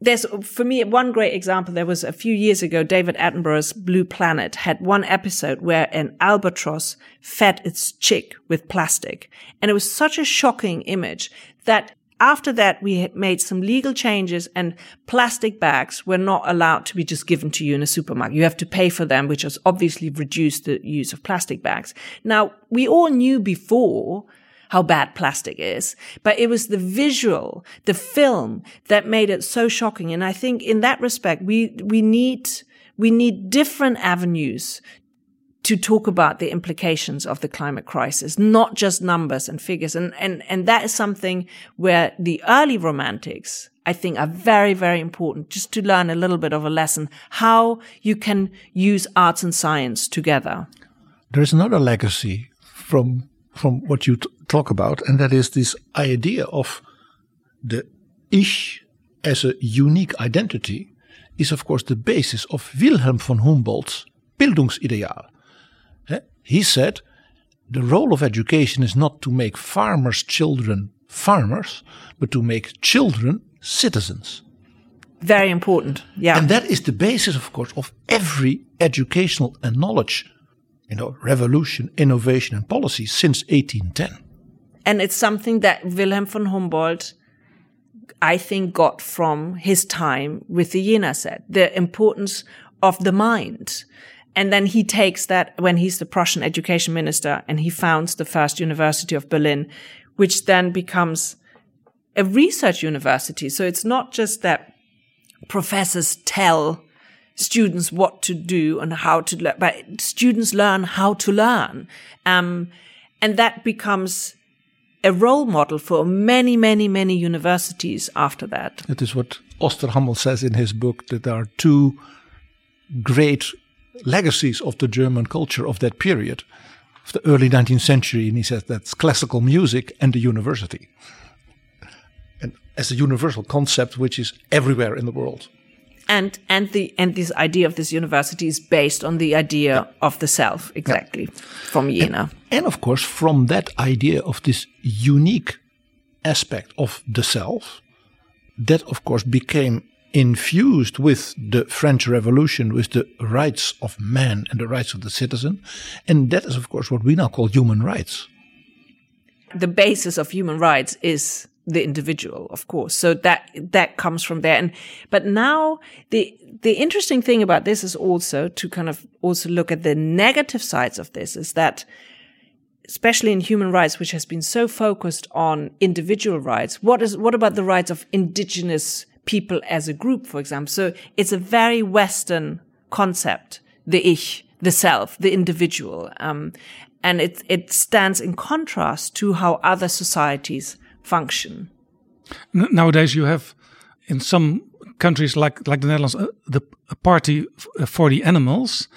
there's 0.00 0.26
for 0.42 0.64
me 0.64 0.84
one 0.84 1.10
great 1.10 1.32
example 1.32 1.72
there 1.72 1.86
was 1.86 2.04
a 2.04 2.12
few 2.12 2.34
years 2.34 2.62
ago 2.62 2.82
david 2.82 3.16
attenborough's 3.16 3.72
blue 3.72 4.04
planet 4.04 4.54
had 4.56 4.78
one 4.78 5.02
episode 5.04 5.62
where 5.62 5.88
an 5.90 6.14
albatross 6.20 6.98
fed 7.22 7.62
its 7.64 7.92
chick 7.92 8.34
with 8.46 8.68
plastic. 8.68 9.30
And 9.62 9.70
it 9.70 9.74
was 9.74 9.90
such 9.90 10.18
a 10.18 10.24
shocking 10.24 10.82
image 10.82 11.30
that 11.64 11.95
after 12.20 12.52
that, 12.54 12.82
we 12.82 13.00
had 13.00 13.14
made 13.14 13.40
some 13.40 13.60
legal 13.60 13.92
changes 13.92 14.48
and 14.54 14.74
plastic 15.06 15.60
bags 15.60 16.06
were 16.06 16.18
not 16.18 16.48
allowed 16.48 16.86
to 16.86 16.96
be 16.96 17.04
just 17.04 17.26
given 17.26 17.50
to 17.52 17.64
you 17.64 17.74
in 17.74 17.82
a 17.82 17.86
supermarket. 17.86 18.36
You 18.36 18.42
have 18.44 18.56
to 18.58 18.66
pay 18.66 18.88
for 18.88 19.04
them, 19.04 19.28
which 19.28 19.42
has 19.42 19.58
obviously 19.66 20.08
reduced 20.08 20.64
the 20.64 20.80
use 20.86 21.12
of 21.12 21.22
plastic 21.22 21.62
bags. 21.62 21.92
Now, 22.24 22.52
we 22.70 22.88
all 22.88 23.10
knew 23.10 23.38
before 23.38 24.24
how 24.70 24.82
bad 24.82 25.14
plastic 25.14 25.58
is, 25.58 25.94
but 26.22 26.38
it 26.38 26.48
was 26.48 26.68
the 26.68 26.78
visual, 26.78 27.64
the 27.84 27.94
film 27.94 28.62
that 28.88 29.06
made 29.06 29.30
it 29.30 29.44
so 29.44 29.68
shocking. 29.68 30.12
And 30.12 30.24
I 30.24 30.32
think 30.32 30.62
in 30.62 30.80
that 30.80 31.00
respect, 31.00 31.42
we, 31.42 31.76
we 31.84 32.02
need, 32.02 32.48
we 32.96 33.10
need 33.10 33.50
different 33.50 33.98
avenues 33.98 34.80
to 35.66 35.76
talk 35.76 36.06
about 36.06 36.38
the 36.38 36.52
implications 36.52 37.26
of 37.26 37.40
the 37.40 37.48
climate 37.48 37.86
crisis, 37.86 38.38
not 38.38 38.74
just 38.74 39.02
numbers 39.02 39.48
and 39.48 39.60
figures. 39.60 39.96
And, 39.96 40.14
and, 40.16 40.44
and 40.48 40.64
that 40.66 40.84
is 40.84 40.94
something 40.94 41.48
where 41.74 42.12
the 42.20 42.40
early 42.46 42.78
romantics, 42.78 43.68
I 43.84 43.92
think 43.92 44.16
are 44.16 44.28
very, 44.28 44.74
very 44.74 45.00
important 45.00 45.50
just 45.50 45.72
to 45.72 45.82
learn 45.82 46.08
a 46.08 46.14
little 46.14 46.38
bit 46.38 46.52
of 46.52 46.64
a 46.64 46.70
lesson, 46.70 47.10
how 47.30 47.80
you 48.00 48.14
can 48.14 48.52
use 48.74 49.08
arts 49.16 49.42
and 49.42 49.52
science 49.52 50.06
together. 50.06 50.68
There 51.32 51.42
is 51.42 51.52
another 51.52 51.80
legacy 51.80 52.48
from, 52.60 53.28
from 53.52 53.84
what 53.88 54.06
you 54.06 54.18
talk 54.46 54.70
about, 54.70 55.02
and 55.08 55.18
that 55.18 55.32
is 55.32 55.50
this 55.50 55.74
idea 55.96 56.44
of 56.44 56.80
the 57.64 57.82
Ich 58.30 58.84
as 59.24 59.44
a 59.44 59.54
unique 59.60 60.14
identity 60.20 60.92
is 61.38 61.50
of 61.50 61.64
course 61.64 61.82
the 61.82 61.96
basis 61.96 62.44
of 62.50 62.72
Wilhelm 62.80 63.18
von 63.18 63.38
Humboldt's 63.38 64.06
Bildungsideal. 64.38 65.26
He 66.46 66.62
said 66.62 67.00
the 67.68 67.82
role 67.82 68.12
of 68.12 68.22
education 68.22 68.84
is 68.84 68.94
not 68.94 69.20
to 69.22 69.30
make 69.30 69.56
farmers' 69.56 70.22
children 70.22 70.90
farmers, 71.08 71.82
but 72.18 72.30
to 72.30 72.42
make 72.42 72.80
children 72.80 73.40
citizens. 73.60 74.42
Very 75.20 75.50
important. 75.50 76.02
Yeah. 76.16 76.38
And 76.38 76.48
that 76.48 76.64
is 76.64 76.82
the 76.82 76.92
basis, 76.92 77.34
of 77.34 77.52
course, 77.52 77.72
of 77.76 77.92
every 78.08 78.60
educational 78.80 79.56
and 79.62 79.76
knowledge, 79.76 80.30
you 80.88 80.96
know, 80.96 81.16
revolution, 81.22 81.90
innovation, 81.96 82.56
and 82.56 82.68
policy 82.68 83.06
since 83.06 83.42
1810. 83.48 84.22
And 84.84 85.02
it's 85.02 85.16
something 85.16 85.60
that 85.60 85.84
Wilhelm 85.84 86.26
von 86.26 86.46
Humboldt, 86.46 87.14
I 88.22 88.36
think, 88.38 88.72
got 88.72 89.00
from 89.00 89.56
his 89.56 89.84
time 89.84 90.44
with 90.48 90.70
the 90.70 90.82
Jena 90.82 91.14
set, 91.14 91.42
the 91.48 91.76
importance 91.76 92.44
of 92.82 93.02
the 93.02 93.12
mind 93.12 93.84
and 94.36 94.52
then 94.52 94.66
he 94.66 94.84
takes 94.84 95.26
that 95.26 95.58
when 95.58 95.78
he's 95.78 95.98
the 95.98 96.04
Prussian 96.04 96.42
education 96.42 96.92
minister 96.92 97.42
and 97.48 97.58
he 97.58 97.70
founds 97.70 98.14
the 98.14 98.26
first 98.26 98.60
University 98.60 99.14
of 99.14 99.30
Berlin, 99.30 99.66
which 100.16 100.44
then 100.44 100.70
becomes 100.70 101.36
a 102.14 102.22
research 102.22 102.82
university. 102.82 103.48
So 103.48 103.64
it's 103.64 103.84
not 103.84 104.12
just 104.12 104.42
that 104.42 104.74
professors 105.48 106.16
tell 106.16 106.82
students 107.34 107.90
what 107.90 108.22
to 108.22 108.34
do 108.34 108.78
and 108.78 108.92
how 108.92 109.22
to 109.22 109.36
learn, 109.36 109.54
but 109.58 110.00
students 110.00 110.52
learn 110.52 110.84
how 110.84 111.14
to 111.14 111.32
learn. 111.32 111.88
Um, 112.26 112.68
and 113.22 113.38
that 113.38 113.64
becomes 113.64 114.36
a 115.02 115.12
role 115.12 115.46
model 115.46 115.78
for 115.78 116.04
many, 116.04 116.56
many, 116.58 116.88
many 116.88 117.16
universities 117.16 118.10
after 118.14 118.46
that. 118.48 118.82
It 118.88 119.00
is 119.00 119.14
what 119.14 119.38
Osterhammel 119.60 120.16
says 120.16 120.42
in 120.42 120.54
his 120.54 120.74
book 120.74 121.06
that 121.08 121.22
there 121.22 121.34
are 121.34 121.46
two 121.56 121.98
great 123.02 123.46
legacies 124.04 124.60
of 124.60 124.76
the 124.78 124.88
German 124.88 125.26
culture 125.26 125.66
of 125.66 125.78
that 125.78 125.98
period, 125.98 126.44
of 127.06 127.12
the 127.12 127.26
early 127.26 127.48
19th 127.48 127.80
century. 127.80 128.28
And 128.28 128.36
he 128.36 128.42
says 128.42 128.64
that's 128.64 128.94
classical 128.94 129.40
music 129.40 129.92
and 130.00 130.12
the 130.12 130.20
university. 130.20 130.88
And 132.40 132.52
as 132.76 132.90
a 132.90 132.94
universal 132.94 133.42
concept, 133.42 133.98
which 133.98 134.18
is 134.18 134.32
everywhere 134.50 134.96
in 134.96 135.06
the 135.06 135.12
world. 135.12 135.48
And 136.08 136.38
and 136.48 136.70
the 136.70 136.94
and 136.98 137.14
this 137.14 137.32
idea 137.32 137.66
of 137.66 137.74
this 137.74 137.92
university 137.92 138.46
is 138.46 138.60
based 138.60 139.04
on 139.04 139.18
the 139.18 139.34
idea 139.34 139.74
yeah. 139.74 140.06
of 140.06 140.18
the 140.18 140.28
self, 140.28 140.70
exactly, 140.74 141.22
yeah. 141.22 141.40
from 141.70 141.90
Jena. 141.90 142.18
And, 142.20 142.30
and 142.50 142.66
of 142.66 142.80
course, 142.80 143.02
from 143.02 143.46
that 143.46 143.70
idea 143.78 144.22
of 144.22 144.40
this 144.42 144.66
unique 144.82 145.58
aspect 146.24 146.72
of 146.76 147.02
the 147.12 147.22
self, 147.22 147.82
that 148.66 148.82
of 148.82 149.02
course 149.04 149.24
became 149.24 149.82
infused 150.16 150.98
with 150.98 151.34
the 151.36 151.66
French 151.66 152.08
Revolution, 152.08 152.72
with 152.72 152.90
the 152.92 153.06
rights 153.20 153.74
of 153.82 154.00
man 154.00 154.46
and 154.50 154.58
the 154.58 154.66
rights 154.66 154.94
of 154.94 155.02
the 155.02 155.10
citizen. 155.10 155.62
And 156.08 156.30
that 156.30 156.46
is, 156.46 156.56
of 156.56 156.70
course, 156.70 156.90
what 156.90 157.04
we 157.04 157.14
now 157.14 157.28
call 157.28 157.48
human 157.48 157.82
rights. 157.82 158.26
The 159.54 159.68
basis 159.68 160.16
of 160.16 160.30
human 160.30 160.58
rights 160.58 160.96
is 161.02 161.46
the 161.66 161.84
individual, 161.84 162.46
of 162.48 162.66
course. 162.66 162.96
So 162.96 163.12
that, 163.12 163.50
that 163.72 163.98
comes 163.98 164.22
from 164.22 164.40
there. 164.40 164.56
And, 164.56 164.72
but 165.10 165.26
now 165.26 165.80
the, 166.08 166.34
the 166.62 166.72
interesting 166.72 167.20
thing 167.20 167.42
about 167.42 167.66
this 167.66 167.84
is 167.84 167.94
also 167.94 168.48
to 168.48 168.68
kind 168.70 168.88
of 168.88 169.06
also 169.20 169.50
look 169.50 169.70
at 169.70 169.82
the 169.82 169.94
negative 169.94 170.62
sides 170.62 170.98
of 170.98 171.12
this 171.12 171.36
is 171.36 171.52
that 171.52 171.84
especially 172.88 173.32
in 173.32 173.40
human 173.40 173.70
rights, 173.70 173.98
which 173.98 174.12
has 174.12 174.24
been 174.24 174.40
so 174.40 174.66
focused 174.66 175.26
on 175.32 175.72
individual 175.80 176.40
rights, 176.40 176.82
what 176.82 177.02
is, 177.02 177.18
what 177.18 177.34
about 177.34 177.54
the 177.54 177.64
rights 177.64 177.90
of 177.90 178.06
indigenous 178.12 179.04
people 179.26 179.60
as 179.68 179.88
a 179.88 179.92
group, 179.92 180.26
for 180.26 180.40
example. 180.40 180.72
So 180.72 180.92
it's 181.16 181.32
a 181.32 181.38
very 181.38 181.82
Western 181.82 182.60
concept, 182.90 183.60
the 183.86 184.04
ich, 184.06 184.44
the 184.60 184.72
self, 184.72 185.18
the 185.18 185.32
individual. 185.32 186.10
Um, 186.18 186.52
and 187.02 187.20
it, 187.20 187.42
it 187.48 187.72
stands 187.72 188.20
in 188.20 188.34
contrast 188.34 189.14
to 189.16 189.34
how 189.34 189.60
other 189.62 189.88
societies 189.88 190.76
function. 191.02 191.70
Nowadays, 192.52 193.14
you 193.14 193.24
have 193.24 193.54
in 194.06 194.20
some 194.20 194.62
countries 194.98 195.36
like, 195.36 195.68
like 195.68 195.80
the 195.80 195.88
Netherlands, 195.88 196.14
uh, 196.14 196.26
the 196.46 196.62
party 197.02 197.46
uh, 197.78 197.86
for 197.86 198.10
the 198.10 198.24
animals. 198.24 198.88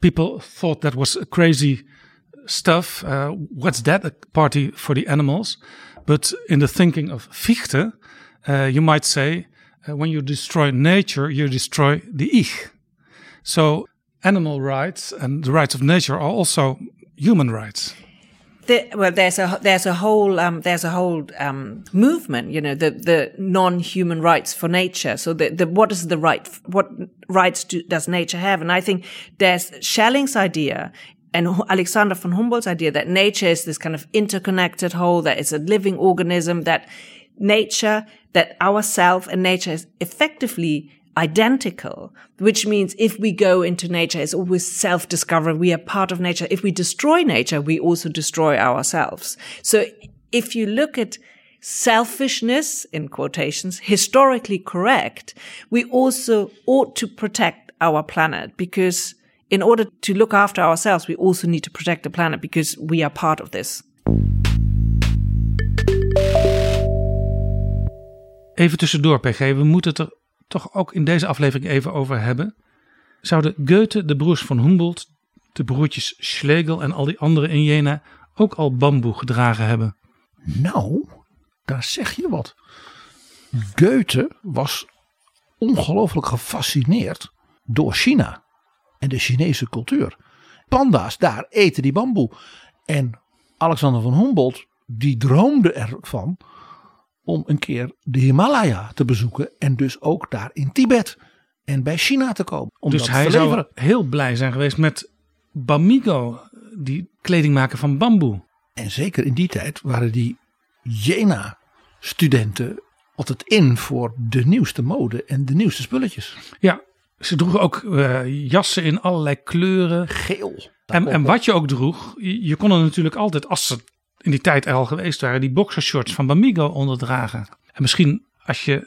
People 0.00 0.38
thought 0.38 0.82
that 0.82 0.94
was 0.94 1.16
crazy 1.30 1.84
stuff. 2.46 3.02
Uh, 3.04 3.30
what's 3.30 3.82
that? 3.82 4.04
A 4.04 4.10
party 4.32 4.70
for 4.70 4.94
the 4.94 5.06
animals? 5.08 5.58
But 6.04 6.32
in 6.48 6.60
the 6.60 6.68
thinking 6.68 7.10
of 7.10 7.28
Fichte, 7.32 7.92
uh, 8.48 8.64
you 8.64 8.80
might 8.80 9.04
say 9.04 9.46
when 9.86 10.10
you 10.10 10.22
destroy 10.22 10.70
nature, 10.70 11.30
you 11.30 11.48
destroy 11.48 12.02
the 12.12 12.28
ich. 12.36 12.68
So 13.42 13.86
animal 14.24 14.60
rights 14.60 15.12
and 15.12 15.44
the 15.44 15.52
rights 15.52 15.74
of 15.74 15.82
nature 15.82 16.14
are 16.14 16.28
also 16.28 16.78
human 17.16 17.50
rights. 17.50 17.94
The, 18.66 18.90
well, 18.96 19.12
there's 19.12 19.38
a 19.38 19.60
there's 19.62 19.86
a 19.86 19.94
whole 19.94 20.40
um, 20.40 20.62
there's 20.62 20.82
a 20.82 20.90
whole 20.90 21.24
um, 21.38 21.84
movement, 21.92 22.50
you 22.50 22.60
know, 22.60 22.74
the 22.74 22.90
the 22.90 23.32
non-human 23.38 24.20
rights 24.20 24.52
for 24.52 24.68
nature. 24.68 25.16
So 25.16 25.32
the, 25.32 25.50
the 25.50 25.68
what 25.68 25.92
is 25.92 26.08
the 26.08 26.18
right 26.18 26.48
what 26.66 26.90
rights 27.28 27.62
do, 27.62 27.84
does 27.84 28.08
nature 28.08 28.38
have? 28.38 28.60
And 28.60 28.72
I 28.72 28.80
think 28.80 29.04
there's 29.38 29.70
Schelling's 29.80 30.34
idea 30.34 30.90
and 31.36 31.48
Alexander 31.68 32.14
von 32.14 32.32
Humboldt's 32.32 32.66
idea 32.66 32.90
that 32.92 33.08
nature 33.08 33.46
is 33.46 33.64
this 33.64 33.78
kind 33.78 33.94
of 33.94 34.06
interconnected 34.12 34.94
whole, 34.94 35.22
that 35.22 35.38
it's 35.38 35.52
a 35.52 35.58
living 35.58 35.98
organism 35.98 36.62
that 36.62 36.88
nature, 37.38 38.06
that 38.32 38.56
ourself 38.60 39.26
and 39.26 39.42
nature 39.42 39.72
is 39.72 39.86
effectively 40.00 40.90
identical, 41.16 42.12
which 42.38 42.66
means 42.66 42.94
if 42.98 43.18
we 43.18 43.32
go 43.32 43.62
into 43.62 43.88
nature, 43.88 44.20
it's 44.20 44.34
always 44.34 44.70
self-discovery. 44.70 45.54
We 45.54 45.72
are 45.72 45.78
part 45.78 46.12
of 46.12 46.20
nature. 46.20 46.46
If 46.50 46.62
we 46.62 46.70
destroy 46.70 47.22
nature, 47.22 47.60
we 47.60 47.78
also 47.78 48.08
destroy 48.08 48.58
ourselves. 48.58 49.36
So 49.62 49.86
if 50.32 50.54
you 50.54 50.66
look 50.66 50.98
at 50.98 51.16
selfishness, 51.60 52.84
in 52.92 53.08
quotations, 53.08 53.78
historically 53.78 54.58
correct, 54.58 55.34
we 55.70 55.84
also 55.84 56.50
ought 56.66 56.94
to 56.96 57.08
protect 57.08 57.72
our 57.80 58.02
planet 58.02 58.56
because 58.56 59.14
in 59.48 59.62
order 59.62 59.84
to 60.02 60.14
look 60.14 60.34
after 60.34 60.60
ourselves, 60.60 61.08
we 61.08 61.14
also 61.16 61.46
need 61.46 61.60
to 61.60 61.70
protect 61.70 62.02
the 62.02 62.10
planet 62.10 62.40
because 62.40 62.76
we 62.78 63.02
are 63.02 63.10
part 63.10 63.40
of 63.40 63.52
this. 63.52 63.82
Even 68.56 68.78
tussendoor, 68.78 69.20
PG, 69.20 69.38
we 69.38 69.64
moeten 69.64 69.90
het 69.90 69.98
er 69.98 70.14
toch 70.48 70.74
ook 70.74 70.92
in 70.92 71.04
deze 71.04 71.26
aflevering 71.26 71.70
even 71.70 71.92
over 71.92 72.20
hebben. 72.20 72.54
Zouden 73.20 73.54
Goethe, 73.64 74.04
de 74.04 74.16
broers 74.16 74.40
van 74.40 74.58
Humboldt, 74.58 75.06
de 75.52 75.64
broertjes 75.64 76.14
Schlegel 76.18 76.82
en 76.82 76.92
al 76.92 77.04
die 77.04 77.18
anderen 77.18 77.50
in 77.50 77.62
Jena 77.62 78.02
ook 78.34 78.54
al 78.54 78.76
bamboe 78.76 79.14
gedragen 79.14 79.66
hebben? 79.66 79.96
Nou, 80.44 81.08
daar 81.64 81.82
zeg 81.82 82.12
je 82.12 82.28
wat. 82.28 82.54
Goethe 83.74 84.36
was 84.42 84.86
ongelooflijk 85.58 86.26
gefascineerd 86.26 87.32
door 87.64 87.92
China 87.92 88.44
en 88.98 89.08
de 89.08 89.18
Chinese 89.18 89.68
cultuur. 89.68 90.16
Panda's 90.68 91.18
daar 91.18 91.46
eten 91.48 91.82
die 91.82 91.92
bamboe. 91.92 92.30
En 92.84 93.20
Alexander 93.56 94.02
van 94.02 94.14
Humboldt 94.14 94.66
die 94.86 95.16
droomde 95.16 95.72
ervan 95.72 96.36
om 97.26 97.42
een 97.46 97.58
keer 97.58 97.92
de 98.02 98.18
Himalaya 98.18 98.90
te 98.94 99.04
bezoeken 99.04 99.50
en 99.58 99.76
dus 99.76 100.00
ook 100.00 100.30
daar 100.30 100.50
in 100.52 100.72
Tibet 100.72 101.18
en 101.64 101.82
bij 101.82 101.96
China 101.96 102.32
te 102.32 102.44
komen. 102.44 102.72
Om 102.78 102.90
dus 102.90 103.00
dat 103.00 103.10
hij 103.10 103.24
te 103.24 103.30
zou 103.30 103.64
heel 103.74 104.02
blij 104.02 104.36
zijn 104.36 104.52
geweest 104.52 104.76
met 104.76 105.10
Bamigo, 105.52 106.40
die 106.78 107.10
kleding 107.20 107.54
maken 107.54 107.78
van 107.78 107.98
bamboe. 107.98 108.44
En 108.74 108.90
zeker 108.90 109.24
in 109.24 109.34
die 109.34 109.48
tijd 109.48 109.80
waren 109.82 110.12
die 110.12 110.38
Jena 110.82 111.58
studenten 112.00 112.82
altijd 113.14 113.42
in 113.42 113.76
voor 113.76 114.14
de 114.16 114.46
nieuwste 114.46 114.82
mode 114.82 115.24
en 115.24 115.44
de 115.44 115.54
nieuwste 115.54 115.82
spulletjes. 115.82 116.36
Ja, 116.60 116.80
ze 117.18 117.36
droegen 117.36 117.60
ook 117.60 117.76
eh, 117.76 118.48
jassen 118.50 118.82
in 118.82 119.00
allerlei 119.00 119.36
kleuren. 119.44 120.08
Geel. 120.08 120.70
En, 120.86 121.08
en 121.08 121.22
wat 121.22 121.44
je 121.44 121.52
ook 121.52 121.68
droeg, 121.68 122.14
je, 122.16 122.42
je 122.42 122.56
kon 122.56 122.70
er 122.70 122.78
natuurlijk 122.78 123.16
altijd, 123.16 123.48
als 123.48 123.66
ze 123.66 123.78
in 124.26 124.32
die 124.32 124.40
tijd 124.40 124.66
er 124.66 124.72
al 124.72 124.86
geweest 124.86 125.20
waren, 125.20 125.40
die 125.40 125.50
boxershorts 125.50 126.14
van 126.14 126.26
Bamigo 126.26 126.66
onderdragen. 126.66 127.46
En 127.72 127.82
misschien 127.82 128.24
als 128.44 128.64
je 128.64 128.86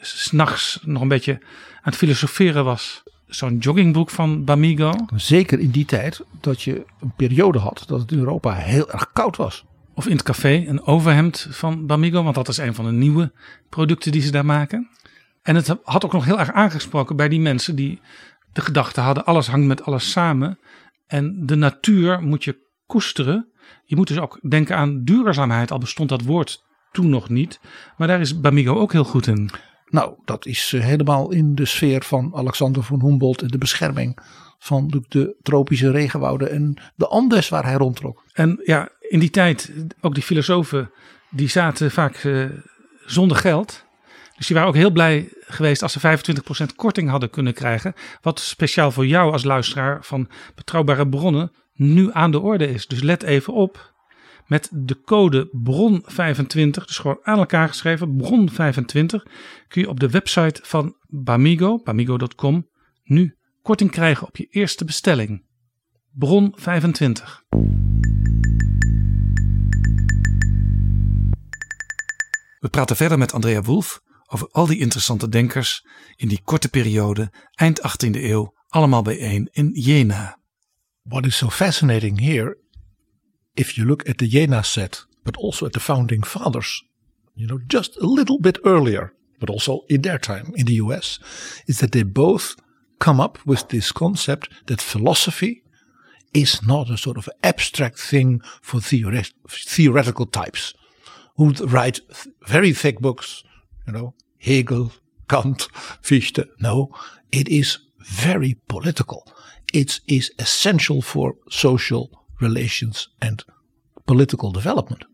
s 0.00 0.22
s'nachts 0.22 0.78
nog 0.82 1.02
een 1.02 1.08
beetje 1.08 1.32
aan 1.32 1.82
het 1.82 1.96
filosoferen 1.96 2.64
was, 2.64 3.02
zo'n 3.26 3.58
joggingbroek 3.58 4.10
van 4.10 4.44
Bamigo. 4.44 4.92
Zeker 5.14 5.58
in 5.58 5.70
die 5.70 5.84
tijd 5.84 6.24
dat 6.40 6.62
je 6.62 6.84
een 7.00 7.12
periode 7.16 7.58
had 7.58 7.84
dat 7.86 8.00
het 8.00 8.12
in 8.12 8.18
Europa 8.18 8.54
heel 8.54 8.90
erg 8.90 9.12
koud 9.12 9.36
was. 9.36 9.64
Of 9.94 10.06
in 10.06 10.12
het 10.12 10.22
café 10.22 10.64
een 10.66 10.82
overhemd 10.82 11.46
van 11.50 11.86
Bamigo, 11.86 12.22
want 12.22 12.34
dat 12.34 12.48
is 12.48 12.58
een 12.58 12.74
van 12.74 12.84
de 12.84 12.92
nieuwe 12.92 13.32
producten 13.68 14.12
die 14.12 14.22
ze 14.22 14.30
daar 14.30 14.44
maken. 14.44 14.88
En 15.42 15.54
het 15.54 15.76
had 15.82 16.04
ook 16.04 16.12
nog 16.12 16.24
heel 16.24 16.38
erg 16.38 16.52
aangesproken 16.52 17.16
bij 17.16 17.28
die 17.28 17.40
mensen 17.40 17.76
die 17.76 18.00
de 18.52 18.60
gedachte 18.60 19.00
hadden: 19.00 19.24
alles 19.24 19.46
hangt 19.46 19.66
met 19.66 19.84
alles 19.84 20.10
samen. 20.10 20.58
En 21.06 21.46
de 21.46 21.56
natuur 21.56 22.22
moet 22.22 22.44
je 22.44 22.58
koesteren. 22.86 23.50
Je 23.84 23.96
moet 23.96 24.08
dus 24.08 24.18
ook 24.18 24.40
denken 24.48 24.76
aan 24.76 25.04
duurzaamheid, 25.04 25.70
al 25.70 25.78
bestond 25.78 26.08
dat 26.08 26.22
woord 26.22 26.64
toen 26.92 27.08
nog 27.08 27.28
niet. 27.28 27.60
Maar 27.96 28.08
daar 28.08 28.20
is 28.20 28.40
Bamigo 28.40 28.74
ook 28.74 28.92
heel 28.92 29.04
goed 29.04 29.26
in. 29.26 29.50
Nou, 29.86 30.14
dat 30.24 30.46
is 30.46 30.72
eh, 30.72 30.80
helemaal 30.80 31.32
in 31.32 31.54
de 31.54 31.64
sfeer 31.64 32.02
van 32.02 32.32
Alexander 32.34 32.82
van 32.82 33.00
Humboldt 33.00 33.42
en 33.42 33.48
de 33.48 33.58
bescherming 33.58 34.18
van 34.58 35.04
de, 35.08 35.36
tropische 35.42 35.90
regenwouden 35.90 36.50
en 36.50 36.76
de 36.94 37.06
Andes 37.06 37.48
waar 37.48 37.64
hij 37.64 37.74
rondtrok. 37.74 38.24
En 38.32 38.60
ja, 38.64 38.88
in 39.00 39.18
die 39.18 39.30
tijd, 39.30 39.72
ook 40.00 40.14
die 40.14 40.22
filosofen, 40.22 40.90
die 41.30 41.48
zaten 41.48 41.90
vaak 41.90 42.16
eh, 42.16 42.44
zonder 43.04 43.36
geld. 43.36 43.84
Dus 44.36 44.46
die 44.46 44.56
waren 44.56 44.70
ook 44.70 44.76
heel 44.76 44.90
blij 44.90 45.28
geweest 45.40 45.82
als 45.82 45.92
ze 45.92 46.18
25% 46.72 46.76
korting 46.76 47.10
hadden 47.10 47.30
kunnen 47.30 47.54
krijgen. 47.54 47.94
Wat 48.20 48.40
speciaal 48.40 48.90
voor 48.90 49.06
jou 49.06 49.32
als 49.32 49.44
luisteraar 49.44 50.04
van 50.04 50.28
betrouwbare 50.54 51.08
bronnen 51.08 51.52
nu 51.76 52.12
aan 52.12 52.30
de 52.30 52.40
orde 52.40 52.66
is. 52.66 52.86
Dus 52.86 53.02
let 53.02 53.22
even 53.22 53.52
op. 53.52 53.94
Met 54.46 54.68
de 54.72 55.00
code 55.00 55.46
BRON25, 55.46 56.84
dus 56.84 56.98
gewoon 56.98 57.18
aan 57.22 57.38
elkaar 57.38 57.68
geschreven, 57.68 58.22
BRON25, 58.22 59.22
kun 59.68 59.80
je 59.82 59.88
op 59.88 60.00
de 60.00 60.10
website 60.10 60.60
van 60.64 60.96
Bamigo, 61.08 61.80
bamigo.com, 61.82 62.68
nu 63.04 63.36
korting 63.62 63.90
krijgen 63.90 64.26
op 64.26 64.36
je 64.36 64.46
eerste 64.50 64.84
bestelling. 64.84 65.44
BRON25. 66.24 67.44
We 72.58 72.68
praten 72.70 72.96
verder 72.96 73.18
met 73.18 73.32
Andrea 73.32 73.62
Wolf 73.62 74.00
over 74.26 74.48
al 74.50 74.66
die 74.66 74.78
interessante 74.78 75.28
denkers 75.28 75.86
in 76.16 76.28
die 76.28 76.40
korte 76.44 76.68
periode, 76.68 77.32
eind 77.54 77.80
18e 77.80 78.10
eeuw, 78.10 78.54
allemaal 78.68 79.02
bijeen 79.02 79.48
in 79.52 79.70
Jena. 79.72 80.38
What 81.08 81.24
is 81.24 81.36
so 81.36 81.48
fascinating 81.48 82.18
here, 82.18 82.56
if 83.54 83.78
you 83.78 83.84
look 83.84 84.08
at 84.08 84.18
the 84.18 84.26
Jena 84.26 84.64
set, 84.64 85.02
but 85.24 85.36
also 85.36 85.66
at 85.66 85.72
the 85.72 85.80
founding 85.80 86.24
fathers, 86.24 86.82
you 87.36 87.46
know, 87.46 87.60
just 87.68 87.96
a 87.98 88.06
little 88.06 88.40
bit 88.40 88.58
earlier, 88.64 89.12
but 89.38 89.48
also 89.48 89.82
in 89.88 90.02
their 90.02 90.18
time 90.18 90.52
in 90.56 90.66
the 90.66 90.74
US, 90.74 91.20
is 91.68 91.78
that 91.78 91.92
they 91.92 92.02
both 92.02 92.56
come 92.98 93.20
up 93.20 93.38
with 93.46 93.68
this 93.68 93.92
concept 93.92 94.48
that 94.66 94.80
philosophy 94.80 95.62
is 96.34 96.60
not 96.66 96.90
a 96.90 96.98
sort 96.98 97.18
of 97.18 97.28
abstract 97.44 98.00
thing 98.00 98.40
for 98.60 98.80
theoret- 98.80 99.32
theoretical 99.48 100.26
types 100.26 100.74
who 101.36 101.52
write 101.52 102.00
th- 102.12 102.34
very 102.48 102.72
thick 102.72 102.98
books, 102.98 103.44
you 103.86 103.92
know, 103.92 104.14
Hegel, 104.38 104.92
Kant, 105.28 105.68
Fichte. 106.02 106.48
No, 106.58 106.90
it 107.30 107.48
is 107.48 107.78
very 108.00 108.56
political. 108.68 109.26
It 109.72 110.00
is 110.06 110.30
essential 110.38 111.02
for 111.02 111.34
social 111.50 112.10
relations 112.40 113.08
and 113.20 113.42
political 114.06 114.52
development. 114.52 115.04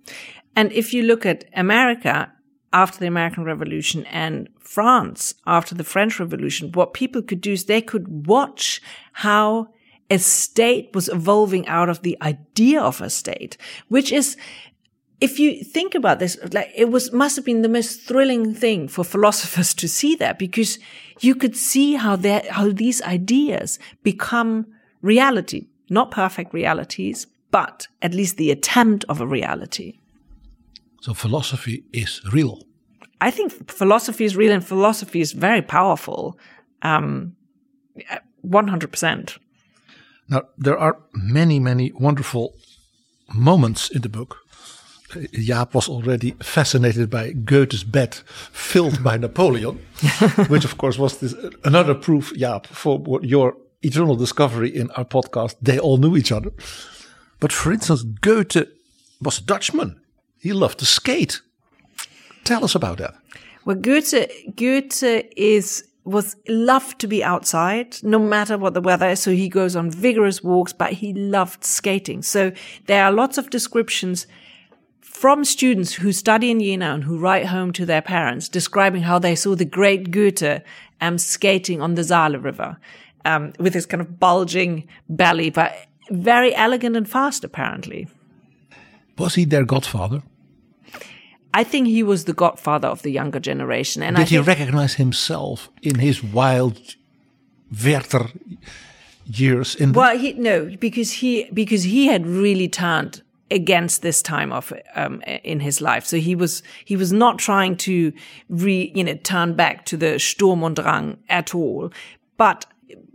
And 0.55 0.73
if 0.73 0.93
you 0.93 1.03
look 1.03 1.25
at 1.25 1.45
America 1.55 2.33
after 2.73 2.99
the 2.99 3.07
American 3.07 3.45
Revolution 3.45 4.07
and 4.07 4.49
France 4.61 5.35
after 5.47 5.75
the 5.75 5.85
French 5.85 6.19
Revolution, 6.19 6.73
what 6.73 6.95
people 6.95 7.23
could 7.23 7.41
do 7.41 7.53
is 7.53 7.65
they 7.65 7.83
could 7.83 8.27
watch 8.27 8.81
how 9.13 9.69
a 10.11 10.19
state 10.19 10.91
was 10.95 11.09
evolving 11.09 11.67
out 11.69 11.89
of 11.89 12.03
the 12.03 12.19
idea 12.21 12.81
of 12.81 13.01
a 13.01 13.09
state, 13.09 13.57
which 13.89 14.13
is 14.13 14.37
if 15.23 15.39
you 15.39 15.63
think 15.63 15.95
about 15.95 16.19
this, 16.19 16.37
like 16.53 16.73
it 16.75 16.91
was 16.91 17.13
must 17.13 17.37
have 17.37 17.45
been 17.45 17.63
the 17.63 17.69
most 17.69 18.01
thrilling 18.01 18.53
thing 18.55 18.89
for 18.89 19.05
philosophers 19.05 19.73
to 19.75 19.87
see 19.89 20.17
that 20.17 20.37
because 20.37 20.81
you 21.21 21.35
could 21.37 21.57
see 21.57 21.95
how 21.95 22.17
that 22.17 22.47
how 22.49 22.73
these 22.73 23.01
ideas 23.03 23.79
become 24.03 24.67
reality, 25.01 25.69
not 25.89 26.11
perfect 26.11 26.53
realities, 26.53 27.29
but 27.53 27.87
at 28.01 28.15
least 28.15 28.37
the 28.37 28.51
attempt 28.51 29.05
of 29.09 29.21
a 29.21 29.27
reality. 29.27 30.01
So 31.01 31.15
philosophy 31.15 31.85
is 31.93 32.21
real. 32.33 32.59
I 33.21 33.31
think 33.31 33.71
philosophy 33.71 34.25
is 34.25 34.37
real 34.37 34.53
and 34.53 34.65
philosophy 34.65 35.21
is 35.21 35.33
very 35.33 35.63
powerful. 35.63 36.37
Um, 36.83 37.37
100%. 38.45 39.39
Now, 40.29 40.43
there 40.59 40.79
are 40.79 40.99
many, 41.13 41.61
many 41.61 41.93
wonderful 41.93 42.55
moments 43.33 43.91
in 43.91 44.03
the 44.03 44.09
book. 44.09 44.39
Jaap 45.13 45.75
was 45.75 45.89
already 45.89 46.33
fascinated 46.41 47.11
by 47.11 47.33
Goethe's 47.33 47.85
bed 47.85 48.15
filled 48.53 49.03
by 49.03 49.17
Napoleon, 49.19 49.79
which 50.49 50.65
of 50.65 50.79
course 50.79 50.99
was 50.99 51.19
this, 51.19 51.35
another 51.65 51.95
proof, 51.95 52.33
Jaap, 52.35 52.67
for 52.67 52.99
what 52.99 53.25
your 53.25 53.57
eternal 53.83 54.17
discovery 54.17 54.75
in 54.75 54.91
our 54.93 55.05
podcast. 55.05 55.57
They 55.61 55.79
all 55.79 55.99
knew 55.99 56.17
each 56.17 56.33
other. 56.33 56.51
But 57.41 57.53
for 57.53 57.73
instance, 57.73 58.03
Goethe 58.03 58.69
was 59.21 59.39
a 59.39 59.43
Dutchman. 59.43 60.01
He 60.41 60.53
loved 60.53 60.79
to 60.79 60.87
skate. 60.87 61.41
Tell 62.45 62.65
us 62.65 62.75
about 62.75 62.99
that. 62.99 63.15
Well, 63.65 63.77
Goethe, 63.77 64.29
Goethe 64.57 65.27
is, 65.37 65.85
was 66.05 66.37
loved 66.49 66.99
to 67.01 67.07
be 67.07 67.23
outside, 67.23 67.97
no 68.03 68.19
matter 68.19 68.59
what 68.59 68.75
the 68.75 68.81
weather 68.81 69.11
is. 69.11 69.21
So 69.21 69.31
he 69.31 69.49
goes 69.49 69.77
on 69.77 69.91
vigorous 69.91 70.43
walks, 70.43 70.73
but 70.73 70.93
he 70.93 71.13
loved 71.13 71.65
skating. 71.65 72.23
So 72.23 72.53
there 72.87 73.05
are 73.05 73.13
lots 73.13 73.39
of 73.39 73.51
descriptions 73.51 74.27
from 75.13 75.45
students 75.45 75.93
who 75.93 76.11
study 76.11 76.51
in 76.51 76.59
Jena 76.59 76.95
and 76.95 77.05
who 77.05 77.19
write 77.19 77.47
home 77.47 77.71
to 77.75 77.85
their 77.85 78.01
parents 78.03 78.49
describing 78.49 79.03
how 79.03 79.19
they 79.19 79.37
saw 79.37 79.55
the 79.55 79.67
great 79.67 80.11
Goethe 80.11 80.63
um, 81.03 81.19
skating 81.19 81.83
on 81.83 81.95
the 81.95 82.03
Saale 82.03 82.43
River 82.43 82.79
um, 83.27 83.53
with 83.59 83.75
his 83.75 83.85
kind 83.85 84.01
of 84.01 84.19
bulging 84.19 84.89
belly, 85.11 85.51
but 85.51 85.73
very 86.11 86.55
elegant 86.55 86.97
and 86.97 87.09
fast, 87.09 87.45
apparently. 87.45 88.09
Was 89.19 89.35
he 89.35 89.45
their 89.45 89.65
godfather? 89.65 90.23
I 91.55 91.63
think 91.63 91.89
he 91.89 92.03
was 92.03 92.25
the 92.25 92.33
godfather 92.33 92.89
of 92.89 93.03
the 93.03 93.11
younger 93.11 93.39
generation. 93.39 94.03
And 94.03 94.17
Did 94.17 94.23
I 94.23 94.29
he 94.29 94.39
recognize 94.39 94.95
himself 94.95 95.69
in 95.83 95.99
his 95.99 96.25
wild 96.25 96.81
Werther 97.85 98.31
years? 99.27 99.75
In 99.75 99.93
well, 99.93 100.17
he, 100.17 100.33
no, 100.33 100.75
because 100.81 101.13
he, 101.13 101.51
because 101.53 101.83
he 101.83 102.07
had 102.07 102.27
really 102.27 102.69
turned 102.69 103.23
against 103.53 104.03
this 104.03 104.23
time 104.23 104.53
of, 104.53 104.73
um, 104.95 105.23
in 105.45 105.61
his 105.61 105.81
life. 105.81 106.05
So 106.05 106.17
he 106.17 106.35
was, 106.35 106.63
he 106.85 106.97
was 106.97 107.13
not 107.13 107.39
trying 107.39 107.77
to 107.79 108.13
re, 108.49 108.91
you 108.95 109.05
know, 109.05 109.15
turn 109.15 109.55
back 109.55 109.85
to 109.87 109.97
the 109.97 110.19
Sturm 110.19 110.65
und 110.65 110.77
Drang 110.77 111.19
at 111.29 111.55
all. 111.55 111.93
But 112.37 112.67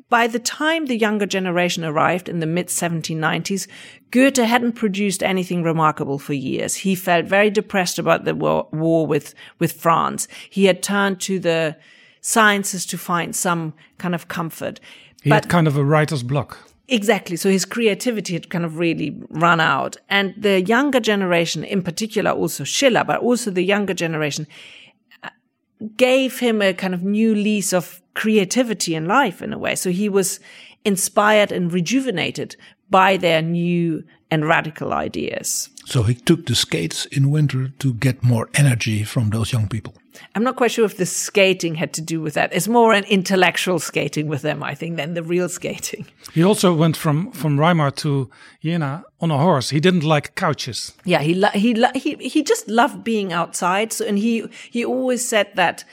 by 0.09 0.27
the 0.27 0.39
time 0.39 0.85
the 0.85 0.97
younger 0.97 1.25
generation 1.25 1.83
arrived 1.83 2.29
in 2.29 2.39
the 2.39 2.45
mid 2.45 2.67
1790s, 2.67 3.67
Goethe 4.11 4.37
hadn't 4.37 4.73
produced 4.73 5.21
anything 5.21 5.63
remarkable 5.63 6.19
for 6.19 6.33
years. 6.33 6.75
He 6.75 6.95
felt 6.95 7.25
very 7.25 7.49
depressed 7.49 7.99
about 7.99 8.23
the 8.23 8.33
war, 8.33 8.69
war 8.71 9.05
with, 9.05 9.33
with 9.59 9.73
France. 9.73 10.27
He 10.49 10.65
had 10.65 10.81
turned 10.81 11.19
to 11.21 11.39
the 11.39 11.75
sciences 12.21 12.85
to 12.85 12.97
find 12.97 13.35
some 13.35 13.73
kind 13.97 14.15
of 14.15 14.27
comfort. 14.27 14.79
He 15.23 15.29
had 15.29 15.49
kind 15.49 15.67
of 15.67 15.75
a 15.75 15.83
writer's 15.83 16.23
block. 16.23 16.57
Exactly. 16.89 17.35
So 17.35 17.49
his 17.49 17.65
creativity 17.65 18.33
had 18.33 18.49
kind 18.49 18.63
of 18.63 18.77
really 18.77 19.21
run 19.29 19.59
out. 19.59 19.97
And 20.09 20.33
the 20.37 20.61
younger 20.61 20.99
generation, 20.99 21.63
in 21.63 21.81
particular, 21.81 22.31
also 22.31 22.63
Schiller, 22.63 23.03
but 23.03 23.19
also 23.19 23.51
the 23.51 23.63
younger 23.63 23.93
generation, 23.93 24.47
uh, 25.23 25.29
gave 25.97 26.39
him 26.39 26.61
a 26.61 26.73
kind 26.73 26.93
of 26.93 27.03
new 27.03 27.35
lease 27.35 27.73
of 27.73 28.01
creativity 28.13 28.95
in 28.95 29.05
life 29.05 29.41
in 29.41 29.51
a 29.51 29.57
way. 29.57 29.75
So 29.75 29.91
he 29.91 30.07
was 30.07 30.39
inspired 30.85 31.51
and 31.51 31.73
rejuvenated 31.73 32.55
by 32.89 33.17
their 33.17 33.41
new 33.41 34.03
and 34.31 34.47
radical 34.47 34.93
ideas. 34.93 35.69
so 35.85 36.03
he 36.03 36.13
took 36.13 36.45
the 36.45 36.55
skates 36.55 37.05
in 37.05 37.31
winter 37.31 37.69
to 37.79 37.93
get 37.93 38.21
more 38.21 38.49
energy 38.53 39.03
from 39.03 39.29
those 39.29 39.53
young 39.53 39.69
people. 39.69 39.93
I'm 40.35 40.43
not 40.43 40.55
quite 40.55 40.71
sure 40.71 40.85
if 40.85 40.97
the 40.97 41.05
skating 41.05 41.75
had 41.75 41.93
to 41.93 42.01
do 42.01 42.21
with 42.21 42.33
that. 42.33 42.53
It's 42.53 42.67
more 42.67 42.93
an 42.93 43.03
intellectual 43.05 43.79
skating 43.79 44.27
with 44.27 44.41
them, 44.41 44.63
I 44.63 44.75
think, 44.75 44.97
than 44.97 45.13
the 45.13 45.23
real 45.23 45.49
skating. 45.49 46.05
He 46.33 46.43
also 46.43 46.73
went 46.73 46.97
from 46.97 47.31
from 47.31 47.57
Weimar 47.57 47.91
to 47.91 48.29
Jena 48.61 49.03
on 49.19 49.31
a 49.31 49.37
horse. 49.37 49.71
He 49.71 49.79
didn't 49.79 50.03
like 50.03 50.35
couches. 50.35 50.93
Yeah, 51.05 51.21
he 51.21 51.33
he 51.53 51.73
he 51.95 52.29
he 52.29 52.43
just 52.43 52.67
loved 52.67 53.03
being 53.03 53.33
outside. 53.33 53.93
So, 53.93 54.05
and 54.05 54.19
he 54.19 54.45
he 54.69 54.85
always 54.85 55.27
said 55.27 55.47
that 55.55 55.83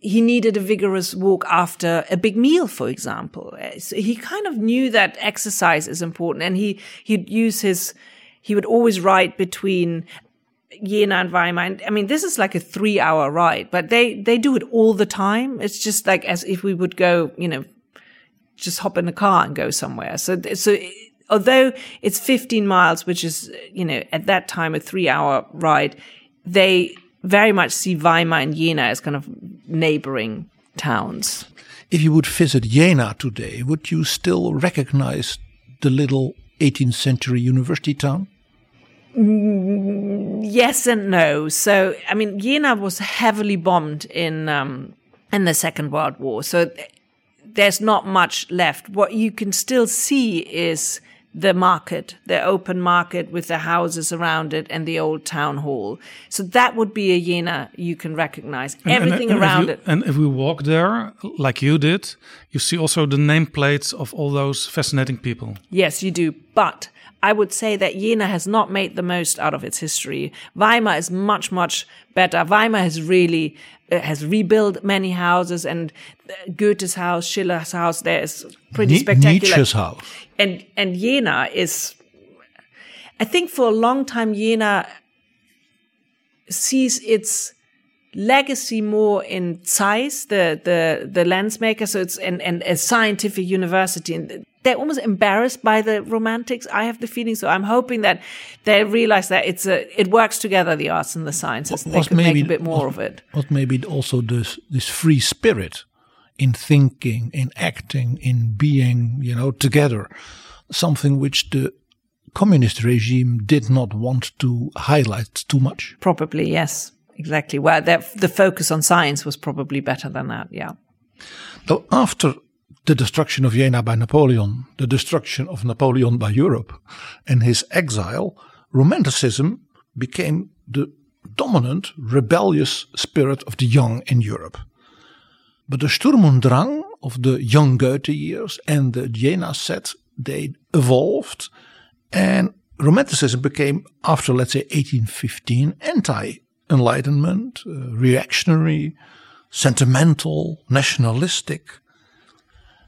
he 0.00 0.20
needed 0.20 0.56
a 0.56 0.60
vigorous 0.60 1.14
walk 1.14 1.44
after 1.48 2.04
a 2.10 2.16
big 2.16 2.36
meal, 2.36 2.68
for 2.68 2.88
example. 2.88 3.56
So 3.78 3.96
he 3.96 4.14
kind 4.14 4.46
of 4.46 4.56
knew 4.56 4.90
that 4.90 5.16
exercise 5.20 5.88
is 5.88 6.02
important, 6.02 6.44
and 6.44 6.56
he 6.56 6.78
he'd 7.04 7.28
use 7.28 7.60
his 7.62 7.94
he 8.40 8.54
would 8.54 8.66
always 8.66 9.00
write 9.00 9.36
between 9.36 10.06
Jena 10.82 11.16
and 11.16 11.32
Weimar. 11.32 11.78
I 11.86 11.90
mean, 11.90 12.06
this 12.08 12.24
is 12.24 12.38
like 12.38 12.54
a 12.54 12.60
three 12.60 13.00
hour 13.00 13.30
ride, 13.30 13.70
but 13.70 13.88
they 13.88 14.20
they 14.20 14.38
do 14.38 14.56
it 14.56 14.62
all 14.70 14.94
the 14.94 15.06
time. 15.06 15.60
It's 15.60 15.78
just 15.78 16.06
like 16.06 16.24
as 16.24 16.44
if 16.44 16.62
we 16.62 16.74
would 16.74 16.96
go, 16.96 17.30
you 17.36 17.48
know, 17.48 17.64
just 18.56 18.80
hop 18.80 18.98
in 18.98 19.08
a 19.08 19.12
car 19.12 19.44
and 19.44 19.54
go 19.54 19.70
somewhere. 19.70 20.18
So, 20.18 20.40
so 20.54 20.76
although 21.30 21.72
it's 22.02 22.18
15 22.18 22.66
miles, 22.66 23.06
which 23.06 23.24
is, 23.24 23.50
you 23.72 23.84
know, 23.84 24.02
at 24.12 24.26
that 24.26 24.48
time 24.48 24.74
a 24.74 24.80
three 24.80 25.08
hour 25.08 25.46
ride, 25.52 25.96
they 26.44 26.94
very 27.22 27.52
much 27.52 27.72
see 27.72 27.96
Weimar 27.96 28.40
and 28.40 28.54
Jena 28.54 28.82
as 28.82 29.00
kind 29.00 29.16
of 29.16 29.28
neighboring 29.66 30.50
towns. 30.76 31.44
If 31.90 32.02
you 32.02 32.12
would 32.12 32.26
visit 32.26 32.64
Jena 32.64 33.14
today, 33.18 33.62
would 33.62 33.90
you 33.90 34.04
still 34.04 34.54
recognize 34.54 35.38
the 35.80 35.90
little 35.90 36.34
18th 36.60 36.94
century 36.94 37.40
university 37.40 37.94
town? 37.94 38.28
Yes 40.42 40.86
and 40.86 41.10
no. 41.10 41.48
So, 41.48 41.94
I 42.08 42.14
mean, 42.14 42.38
Jena 42.38 42.74
was 42.74 42.98
heavily 42.98 43.56
bombed 43.56 44.04
in, 44.06 44.48
um, 44.48 44.94
in 45.32 45.44
the 45.44 45.54
Second 45.54 45.90
World 45.92 46.18
War. 46.18 46.42
So 46.42 46.70
there's 47.44 47.80
not 47.80 48.06
much 48.06 48.50
left. 48.50 48.88
What 48.88 49.12
you 49.12 49.30
can 49.30 49.52
still 49.52 49.86
see 49.86 50.38
is 50.38 51.00
the 51.34 51.52
market, 51.52 52.16
the 52.26 52.42
open 52.42 52.80
market 52.80 53.30
with 53.30 53.46
the 53.48 53.58
houses 53.58 54.12
around 54.12 54.54
it 54.54 54.66
and 54.70 54.86
the 54.86 54.98
old 54.98 55.24
town 55.24 55.58
hall. 55.58 55.98
So 56.30 56.42
that 56.42 56.74
would 56.74 56.92
be 56.94 57.12
a 57.12 57.20
Jena 57.20 57.70
you 57.76 57.96
can 57.96 58.14
recognize. 58.16 58.74
And- 58.74 58.86
and- 58.86 58.94
Everything 58.94 59.30
and 59.30 59.38
if 59.38 59.42
around 59.42 59.64
you- 59.66 59.72
it. 59.74 59.80
And 59.86 60.04
if 60.06 60.16
we 60.16 60.26
walk 60.26 60.62
there, 60.62 61.12
like 61.38 61.62
you 61.62 61.78
did, 61.78 62.16
you 62.50 62.60
see 62.60 62.78
also 62.78 63.06
the 63.06 63.16
nameplates 63.18 63.92
of 63.94 64.14
all 64.14 64.30
those 64.30 64.66
fascinating 64.66 65.18
people. 65.18 65.56
Yes, 65.70 66.02
you 66.02 66.10
do. 66.10 66.32
But 66.54 66.88
I 67.22 67.32
would 67.32 67.52
say 67.52 67.76
that 67.76 67.94
Jena 67.94 68.26
has 68.26 68.46
not 68.46 68.70
made 68.70 68.94
the 68.94 69.02
most 69.02 69.38
out 69.38 69.52
of 69.54 69.64
its 69.64 69.78
history. 69.78 70.32
Weimar 70.54 70.96
is 70.98 71.10
much, 71.10 71.50
much 71.50 71.86
better. 72.14 72.44
Weimar 72.44 72.80
has 72.80 73.02
really 73.02 73.56
uh, 73.90 73.98
has 73.98 74.24
rebuilt 74.24 74.84
many 74.84 75.10
houses 75.10 75.66
and 75.66 75.92
uh, 76.28 76.32
Goethe's 76.54 76.94
house, 76.94 77.26
Schiller's 77.26 77.72
house 77.72 78.02
there 78.02 78.22
is 78.22 78.46
pretty 78.74 78.94
Ni- 78.94 79.00
spectacular. 79.00 79.56
Nietzsche's 79.56 79.72
house. 79.72 80.00
And 80.38 80.64
and 80.76 80.94
Jena 80.96 81.48
is 81.52 81.94
I 83.18 83.24
think 83.24 83.50
for 83.50 83.66
a 83.66 83.74
long 83.74 84.04
time 84.04 84.34
Jena 84.34 84.86
sees 86.48 87.00
its 87.02 87.52
legacy 88.14 88.80
more 88.80 89.24
in 89.24 89.60
Zeiss, 89.64 90.26
the 90.26 90.60
the 90.64 91.08
the 91.10 91.24
lens 91.24 91.60
maker. 91.60 91.86
So 91.86 92.00
it's 92.00 92.18
and 92.18 92.42
and 92.42 92.62
a 92.62 92.76
scientific 92.76 93.46
university, 93.46 94.14
and 94.14 94.44
they're 94.62 94.76
almost 94.76 95.00
embarrassed 95.00 95.62
by 95.62 95.82
the 95.82 96.02
romantics. 96.02 96.66
I 96.72 96.84
have 96.84 96.98
the 97.00 97.06
feeling. 97.06 97.36
So 97.36 97.48
I'm 97.48 97.64
hoping 97.64 98.02
that 98.02 98.20
they 98.64 98.84
realize 98.84 99.28
that 99.28 99.46
it's 99.46 99.66
a 99.66 100.00
it 100.00 100.08
works 100.08 100.38
together, 100.38 100.76
the 100.76 100.90
arts 100.90 101.16
and 101.16 101.26
the 101.26 101.32
sciences, 101.32 101.84
and 101.84 101.94
they 101.94 102.02
could 102.02 102.16
make 102.16 102.26
maybe- 102.26 102.40
a 102.42 102.44
bit 102.44 102.62
more 102.62 102.86
was- 102.86 102.96
of 102.98 103.00
it. 103.04 103.22
What 103.32 103.50
maybe 103.50 103.84
also 103.84 104.20
this 104.22 104.58
this 104.70 104.88
free 104.88 105.20
spirit 105.20 105.84
in 106.38 106.52
thinking, 106.52 107.30
in 107.32 107.50
acting, 107.56 108.18
in 108.22 108.54
being, 108.56 109.18
you 109.20 109.34
know, 109.34 109.50
together, 109.50 110.08
something 110.70 111.18
which 111.18 111.50
the 111.50 111.72
communist 112.32 112.84
regime 112.84 113.38
did 113.44 113.68
not 113.68 113.92
want 113.92 114.30
to 114.38 114.70
highlight 114.76 115.44
too 115.48 115.58
much. 115.58 115.96
Probably 116.00 116.52
yes, 116.52 116.92
exactly. 117.18 117.58
Well, 117.58 117.82
the 117.82 118.04
the 118.16 118.28
focus 118.28 118.70
on 118.70 118.82
science 118.82 119.24
was 119.24 119.36
probably 119.36 119.80
better 119.80 120.08
than 120.08 120.28
that. 120.28 120.48
Yeah. 120.50 120.72
Though 121.66 121.84
after 121.90 122.34
the 122.84 122.94
destruction 122.94 123.44
of 123.44 123.52
Jena 123.52 123.82
by 123.82 123.96
Napoleon, 123.96 124.64
the 124.78 124.86
destruction 124.86 125.48
of 125.48 125.64
Napoleon 125.64 126.16
by 126.16 126.30
Europe, 126.30 126.72
and 127.26 127.42
his 127.42 127.64
exile, 127.70 128.34
Romanticism 128.72 129.60
became 129.96 130.50
the 130.66 130.90
dominant 131.36 131.92
rebellious 131.98 132.86
spirit 132.96 133.42
of 133.44 133.56
the 133.56 133.66
young 133.66 134.02
in 134.06 134.20
Europe. 134.20 134.58
But 135.68 135.80
the 135.80 135.88
Sturm 135.88 136.24
und 136.24 136.42
Drang 136.42 136.82
of 137.02 137.22
the 137.22 137.42
young 137.42 137.76
Goethe 137.76 138.08
years 138.08 138.58
and 138.66 138.94
the 138.94 139.08
Jena 139.08 139.52
set, 139.52 139.94
they 140.16 140.54
evolved 140.72 141.50
and 142.12 142.54
Romanticism 142.80 143.40
became, 143.40 143.84
after 144.04 144.32
let's 144.32 144.52
say 144.52 144.60
1815, 144.60 145.74
anti-enlightenment, 146.68 147.62
uh, 147.66 147.70
reactionary, 147.96 148.96
sentimental, 149.50 150.58
nationalistic. 150.68 151.80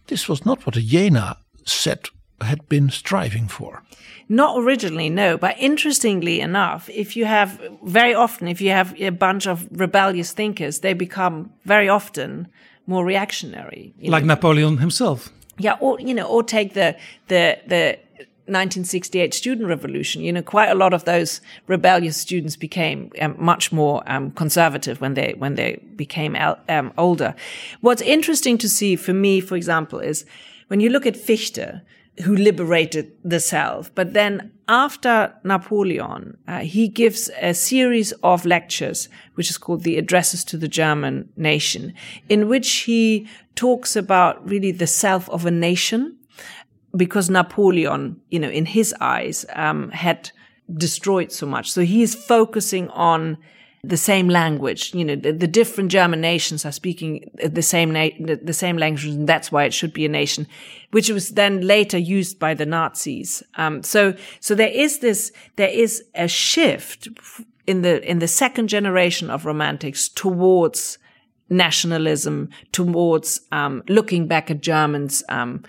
This 0.06 0.28
was 0.28 0.44
not 0.44 0.66
what 0.66 0.74
the 0.74 0.82
Jena 0.82 1.36
set 1.64 2.08
had 2.40 2.68
been 2.68 2.90
striving 2.90 3.48
for. 3.48 3.82
Not 4.28 4.58
originally, 4.58 5.10
no. 5.10 5.36
But 5.36 5.56
interestingly 5.58 6.40
enough, 6.40 6.88
if 6.88 7.16
you 7.16 7.26
have 7.26 7.60
very 7.84 8.14
often, 8.14 8.48
if 8.48 8.60
you 8.60 8.70
have 8.70 8.94
a 9.00 9.10
bunch 9.10 9.46
of 9.46 9.66
rebellious 9.70 10.32
thinkers, 10.32 10.80
they 10.80 10.94
become 10.94 11.50
very 11.64 11.88
often 11.88 12.48
more 12.86 13.04
reactionary. 13.04 13.92
Like 14.02 14.24
know. 14.24 14.34
Napoleon 14.34 14.78
himself. 14.78 15.28
yeah, 15.58 15.76
or 15.80 16.00
you 16.00 16.14
know, 16.14 16.26
or 16.26 16.42
take 16.42 16.72
the 16.74 16.96
the 17.28 17.58
the 17.66 17.98
1968 18.50 19.32
student 19.32 19.68
revolution. 19.68 20.22
You 20.22 20.32
know, 20.32 20.42
quite 20.42 20.68
a 20.68 20.74
lot 20.74 20.92
of 20.92 21.04
those 21.04 21.40
rebellious 21.66 22.16
students 22.16 22.56
became 22.56 23.10
um, 23.20 23.36
much 23.38 23.72
more 23.72 24.02
um, 24.06 24.30
conservative 24.32 25.00
when 25.00 25.14
they 25.14 25.34
when 25.38 25.54
they 25.54 25.82
became 25.96 26.36
el- 26.36 26.58
um, 26.68 26.92
older. 26.98 27.34
What's 27.80 28.02
interesting 28.02 28.58
to 28.58 28.68
see 28.68 28.96
for 28.96 29.12
me, 29.12 29.40
for 29.40 29.56
example, 29.56 30.00
is 30.00 30.24
when 30.68 30.80
you 30.80 30.90
look 30.90 31.06
at 31.06 31.16
Fichte, 31.16 31.80
who 32.24 32.36
liberated 32.36 33.12
the 33.24 33.40
self, 33.40 33.94
but 33.94 34.12
then 34.12 34.52
after 34.68 35.34
Napoleon, 35.42 36.36
uh, 36.46 36.60
he 36.60 36.86
gives 36.86 37.28
a 37.40 37.54
series 37.54 38.12
of 38.22 38.44
lectures, 38.44 39.08
which 39.34 39.50
is 39.50 39.58
called 39.58 39.82
the 39.82 39.96
Addresses 39.96 40.44
to 40.44 40.56
the 40.56 40.68
German 40.68 41.28
Nation, 41.36 41.92
in 42.28 42.48
which 42.48 42.70
he 42.86 43.26
talks 43.56 43.96
about 43.96 44.48
really 44.48 44.70
the 44.70 44.86
self 44.86 45.28
of 45.30 45.44
a 45.44 45.50
nation 45.50 46.16
because 46.96 47.30
Napoleon, 47.30 48.20
you 48.30 48.38
know, 48.38 48.50
in 48.50 48.66
his 48.66 48.94
eyes, 49.00 49.46
um, 49.54 49.90
had 49.90 50.30
destroyed 50.72 51.32
so 51.32 51.46
much. 51.46 51.70
So 51.70 51.82
he 51.82 52.02
is 52.02 52.14
focusing 52.14 52.88
on 52.90 53.38
the 53.82 53.96
same 53.96 54.28
language. 54.28 54.94
You 54.94 55.04
know, 55.04 55.16
the, 55.16 55.32
the 55.32 55.46
different 55.46 55.90
German 55.90 56.20
nations 56.20 56.66
are 56.66 56.72
speaking 56.72 57.30
the 57.34 57.62
same 57.62 57.90
na- 57.90 58.10
the, 58.20 58.52
same 58.52 58.76
language, 58.76 59.06
and 59.06 59.28
that's 59.28 59.50
why 59.50 59.64
it 59.64 59.72
should 59.74 59.92
be 59.92 60.04
a 60.04 60.08
nation, 60.08 60.46
which 60.90 61.08
was 61.10 61.30
then 61.30 61.62
later 61.62 61.98
used 61.98 62.38
by 62.38 62.54
the 62.54 62.66
Nazis. 62.66 63.42
Um, 63.54 63.82
so, 63.82 64.14
so 64.40 64.54
there 64.54 64.68
is 64.68 64.98
this, 64.98 65.32
there 65.56 65.68
is 65.68 66.04
a 66.14 66.28
shift 66.28 67.08
in 67.66 67.82
the 67.82 68.08
in 68.08 68.18
the 68.18 68.28
second 68.28 68.68
generation 68.68 69.30
of 69.30 69.46
romantics 69.46 70.08
towards 70.08 70.98
nationalism, 71.48 72.50
towards 72.72 73.40
um, 73.50 73.82
looking 73.88 74.26
back 74.26 74.50
at 74.50 74.60
Germans' 74.60 75.24
um, 75.28 75.64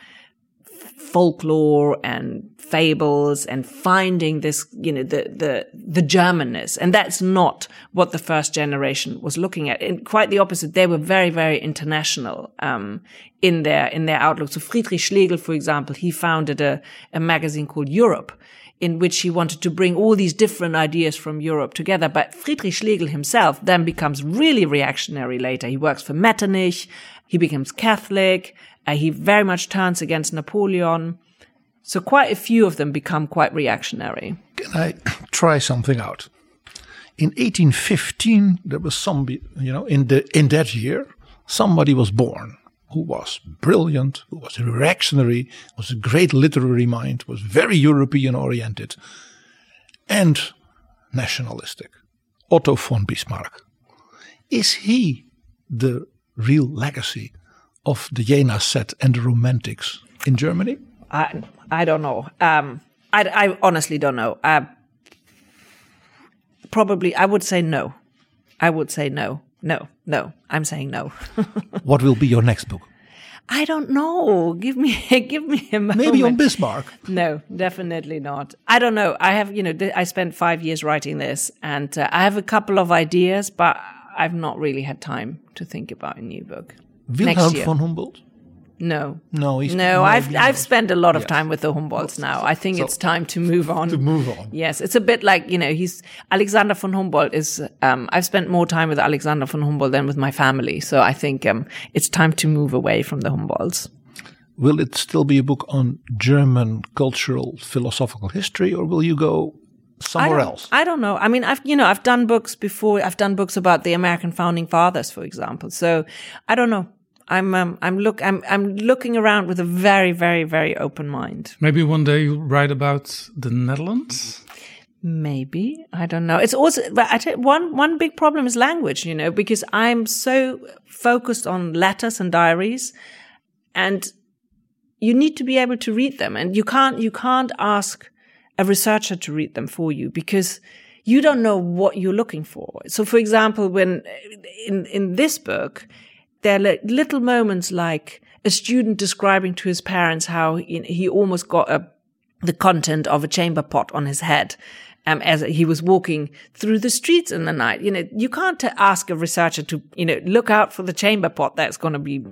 folklore 1.01 1.97
and 2.03 2.49
fables 2.57 3.45
and 3.45 3.65
finding 3.65 4.41
this, 4.41 4.65
you 4.79 4.91
know, 4.91 5.03
the, 5.03 5.23
the, 5.35 5.67
the 5.73 6.01
Germanness. 6.01 6.77
And 6.79 6.93
that's 6.93 7.21
not 7.21 7.67
what 7.91 8.11
the 8.11 8.17
first 8.17 8.53
generation 8.53 9.19
was 9.21 9.37
looking 9.37 9.69
at. 9.69 9.81
And 9.81 10.05
quite 10.05 10.29
the 10.29 10.39
opposite. 10.39 10.73
They 10.73 10.87
were 10.87 10.97
very, 10.97 11.29
very 11.29 11.59
international, 11.59 12.53
um, 12.59 13.01
in 13.41 13.63
their, 13.63 13.87
in 13.87 14.05
their 14.05 14.19
outlook. 14.19 14.51
So 14.51 14.59
Friedrich 14.59 15.01
Schlegel, 15.01 15.37
for 15.37 15.53
example, 15.53 15.95
he 15.95 16.11
founded 16.11 16.61
a, 16.61 16.81
a 17.11 17.19
magazine 17.19 17.67
called 17.67 17.89
Europe 17.89 18.31
in 18.79 18.97
which 18.97 19.19
he 19.19 19.29
wanted 19.29 19.61
to 19.61 19.69
bring 19.69 19.95
all 19.95 20.15
these 20.15 20.33
different 20.33 20.75
ideas 20.75 21.15
from 21.15 21.39
Europe 21.39 21.73
together. 21.75 22.09
But 22.09 22.33
Friedrich 22.33 22.73
Schlegel 22.73 23.07
himself 23.07 23.59
then 23.63 23.85
becomes 23.85 24.23
really 24.23 24.65
reactionary 24.65 25.37
later. 25.37 25.67
He 25.67 25.77
works 25.77 26.01
for 26.01 26.13
Metternich. 26.13 26.87
He 27.27 27.37
becomes 27.37 27.71
Catholic. 27.71 28.55
Uh, 28.87 28.95
he 28.95 29.09
very 29.09 29.43
much 29.43 29.69
turns 29.69 30.01
against 30.01 30.33
Napoleon. 30.33 31.19
So 31.83 31.99
quite 31.99 32.31
a 32.31 32.35
few 32.35 32.65
of 32.65 32.75
them 32.75 32.91
become 32.91 33.27
quite 33.27 33.53
reactionary. 33.53 34.37
Can 34.55 34.71
I 34.75 34.93
try 35.31 35.59
something 35.59 35.99
out? 35.99 36.29
In 37.17 37.29
1815, 37.29 38.59
there 38.65 38.79
was 38.79 38.95
some, 38.95 39.27
you 39.29 39.73
know, 39.73 39.85
in 39.85 40.07
the 40.07 40.25
in 40.37 40.47
that 40.49 40.73
year, 40.73 41.07
somebody 41.45 41.93
was 41.93 42.11
born 42.11 42.57
who 42.93 43.01
was 43.01 43.39
brilliant, 43.61 44.23
who 44.29 44.37
was 44.37 44.59
reactionary, 44.59 45.49
was 45.77 45.91
a 45.91 45.95
great 45.95 46.33
literary 46.33 46.85
mind, 46.85 47.23
was 47.27 47.41
very 47.41 47.77
European 47.77 48.35
oriented, 48.35 48.95
and 50.09 50.53
nationalistic. 51.13 51.91
Otto 52.49 52.75
von 52.75 53.05
Bismarck. 53.05 53.61
Is 54.49 54.73
he 54.73 55.25
the 55.69 56.05
real 56.35 56.67
legacy 56.67 57.31
of 57.85 58.09
the 58.11 58.23
Jena 58.23 58.59
set 58.59 58.93
and 59.01 59.15
the 59.15 59.21
Romantics 59.21 59.99
in 60.25 60.35
Germany? 60.35 60.77
I 61.09 61.43
I 61.71 61.85
don't 61.85 62.01
know. 62.01 62.27
Um, 62.39 62.81
I, 63.13 63.23
I 63.23 63.57
honestly 63.61 63.97
don't 63.97 64.15
know. 64.15 64.37
Uh, 64.43 64.61
probably, 66.71 67.15
I 67.15 67.25
would 67.25 67.43
say 67.43 67.61
no. 67.61 67.93
I 68.59 68.69
would 68.69 68.91
say 68.91 69.09
no. 69.09 69.41
No, 69.61 69.87
no. 70.05 70.33
I'm 70.49 70.65
saying 70.65 70.89
no. 70.89 71.09
what 71.83 72.01
will 72.01 72.15
be 72.15 72.27
your 72.27 72.41
next 72.41 72.65
book? 72.65 72.81
I 73.49 73.65
don't 73.65 73.89
know. 73.89 74.53
Give 74.53 74.77
me, 74.77 74.97
give 75.27 75.45
me 75.45 75.67
a 75.73 75.79
moment. 75.79 75.99
Maybe 75.99 76.23
on 76.23 76.35
Bismarck. 76.35 76.85
No, 77.07 77.41
definitely 77.53 78.19
not. 78.19 78.55
I 78.67 78.79
don't 78.79 78.95
know. 78.95 79.17
I 79.19 79.33
have, 79.33 79.55
you 79.55 79.63
know, 79.63 79.73
I 79.95 80.05
spent 80.05 80.33
five 80.35 80.63
years 80.63 80.83
writing 80.83 81.17
this, 81.17 81.51
and 81.61 81.95
uh, 81.97 82.07
I 82.11 82.23
have 82.23 82.37
a 82.37 82.41
couple 82.41 82.79
of 82.79 82.91
ideas, 82.91 83.49
but 83.49 83.77
I've 84.17 84.33
not 84.33 84.57
really 84.57 84.83
had 84.83 85.01
time 85.01 85.41
to 85.55 85.65
think 85.65 85.91
about 85.91 86.17
a 86.17 86.21
new 86.21 86.43
book. 86.43 86.75
Wilhelm 87.17 87.53
von 87.65 87.79
Humboldt. 87.79 88.23
No, 88.81 89.19
no, 89.31 89.59
he's 89.59 89.75
no. 89.75 90.03
I've 90.03 90.35
I've 90.35 90.57
spent 90.57 90.89
a 90.89 90.95
lot 90.95 91.15
of 91.15 91.21
yes. 91.21 91.29
time 91.29 91.49
with 91.49 91.61
the 91.61 91.71
Humboldts 91.71 92.17
now. 92.17 92.43
I 92.43 92.55
think 92.55 92.77
so, 92.77 92.83
it's 92.83 92.97
time 92.97 93.27
to 93.27 93.39
move 93.39 93.69
on. 93.69 93.89
To 93.89 93.97
move 93.97 94.27
on. 94.27 94.49
Yes, 94.51 94.81
it's 94.81 94.95
a 94.95 94.99
bit 94.99 95.21
like 95.21 95.47
you 95.47 95.57
know 95.59 95.71
he's 95.71 96.01
Alexander 96.31 96.73
von 96.73 96.93
Humboldt 96.93 97.31
is. 97.31 97.61
Um, 97.83 98.09
I've 98.11 98.25
spent 98.25 98.49
more 98.49 98.65
time 98.65 98.89
with 98.89 98.97
Alexander 98.97 99.45
von 99.45 99.61
Humboldt 99.61 99.91
than 99.91 100.07
with 100.07 100.17
my 100.17 100.31
family, 100.31 100.79
so 100.79 100.99
I 100.99 101.13
think 101.13 101.45
um, 101.45 101.67
it's 101.93 102.09
time 102.09 102.33
to 102.33 102.47
move 102.47 102.73
away 102.73 103.03
from 103.03 103.21
the 103.21 103.29
Humboldts. 103.29 103.87
Will 104.57 104.79
it 104.79 104.95
still 104.95 105.25
be 105.25 105.37
a 105.37 105.43
book 105.43 105.63
on 105.69 105.99
German 106.17 106.81
cultural 106.95 107.57
philosophical 107.57 108.29
history, 108.29 108.73
or 108.73 108.83
will 108.85 109.03
you 109.03 109.15
go 109.15 109.53
somewhere 109.99 110.39
I 110.39 110.43
else? 110.43 110.67
I 110.71 110.83
don't 110.83 111.01
know. 111.01 111.17
I 111.17 111.27
mean, 111.27 111.43
I've 111.43 111.61
you 111.63 111.75
know 111.75 111.85
I've 111.85 112.01
done 112.01 112.25
books 112.25 112.55
before. 112.55 112.99
I've 113.05 113.17
done 113.17 113.35
books 113.35 113.57
about 113.57 113.83
the 113.83 113.93
American 113.93 114.31
founding 114.31 114.65
fathers, 114.65 115.11
for 115.11 115.23
example. 115.23 115.69
So 115.69 116.03
I 116.47 116.55
don't 116.55 116.71
know. 116.71 116.87
I'm 117.31 117.55
um, 117.55 117.77
I'm 117.81 117.97
look 117.97 118.21
I'm 118.21 118.43
I'm 118.49 118.75
looking 118.75 119.15
around 119.15 119.47
with 119.47 119.59
a 119.59 119.63
very 119.63 120.11
very 120.11 120.43
very 120.43 120.75
open 120.75 121.07
mind. 121.07 121.55
Maybe 121.61 121.81
one 121.81 122.03
day 122.03 122.23
you'll 122.23 122.43
write 122.43 122.71
about 122.71 123.29
the 123.35 123.49
Netherlands. 123.49 124.43
Maybe 125.01 125.85
I 125.93 126.05
don't 126.05 126.27
know. 126.27 126.37
It's 126.37 126.53
also 126.53 126.81
but 126.93 127.07
I 127.09 127.17
tell 127.17 127.37
one 127.37 127.77
one 127.77 127.97
big 127.97 128.17
problem 128.17 128.45
is 128.45 128.57
language. 128.57 129.05
You 129.05 129.15
know, 129.15 129.31
because 129.31 129.63
I'm 129.71 130.05
so 130.05 130.59
focused 130.85 131.47
on 131.47 131.73
letters 131.73 132.19
and 132.19 132.33
diaries, 132.33 132.93
and 133.73 134.11
you 134.99 135.13
need 135.13 135.37
to 135.37 135.45
be 135.45 135.57
able 135.57 135.77
to 135.77 135.93
read 135.93 136.19
them, 136.19 136.35
and 136.35 136.53
you 136.55 136.65
can't 136.65 136.99
you 136.99 137.11
can't 137.11 137.53
ask 137.57 138.11
a 138.57 138.65
researcher 138.65 139.15
to 139.15 139.33
read 139.33 139.55
them 139.55 139.67
for 139.67 139.93
you 139.93 140.09
because 140.09 140.59
you 141.05 141.21
don't 141.21 141.41
know 141.41 141.57
what 141.57 141.95
you're 141.95 142.13
looking 142.13 142.43
for. 142.43 142.81
So, 142.87 143.05
for 143.05 143.17
example, 143.17 143.69
when 143.69 144.03
in 144.67 144.85
in 144.87 145.15
this 145.15 145.39
book 145.39 145.87
there 146.41 146.59
are 146.59 146.77
little 146.83 147.19
moments 147.19 147.71
like 147.71 148.21
a 148.43 148.49
student 148.49 148.97
describing 148.97 149.53
to 149.55 149.69
his 149.69 149.81
parents 149.81 150.25
how 150.25 150.55
he 150.55 151.07
almost 151.07 151.47
got 151.47 151.69
a, 151.69 151.87
the 152.41 152.53
content 152.53 153.07
of 153.07 153.23
a 153.23 153.27
chamber 153.27 153.61
pot 153.61 153.91
on 153.93 154.05
his 154.05 154.21
head. 154.21 154.55
Um, 155.07 155.19
as 155.23 155.41
he 155.41 155.65
was 155.65 155.81
walking 155.81 156.29
through 156.53 156.77
the 156.77 156.91
streets 156.91 157.31
in 157.31 157.45
the 157.45 157.53
night, 157.53 157.81
you 157.81 157.89
know, 157.89 158.07
you 158.15 158.29
can't 158.29 158.63
ask 158.63 159.09
a 159.09 159.15
researcher 159.15 159.63
to, 159.63 159.81
you 159.95 160.05
know, 160.05 160.21
look 160.25 160.51
out 160.51 160.71
for 160.71 160.83
the 160.83 160.93
chamber 160.93 161.27
pot 161.27 161.55
that's 161.55 161.75
going 161.75 161.93
to 161.93 161.99
be 161.99 162.23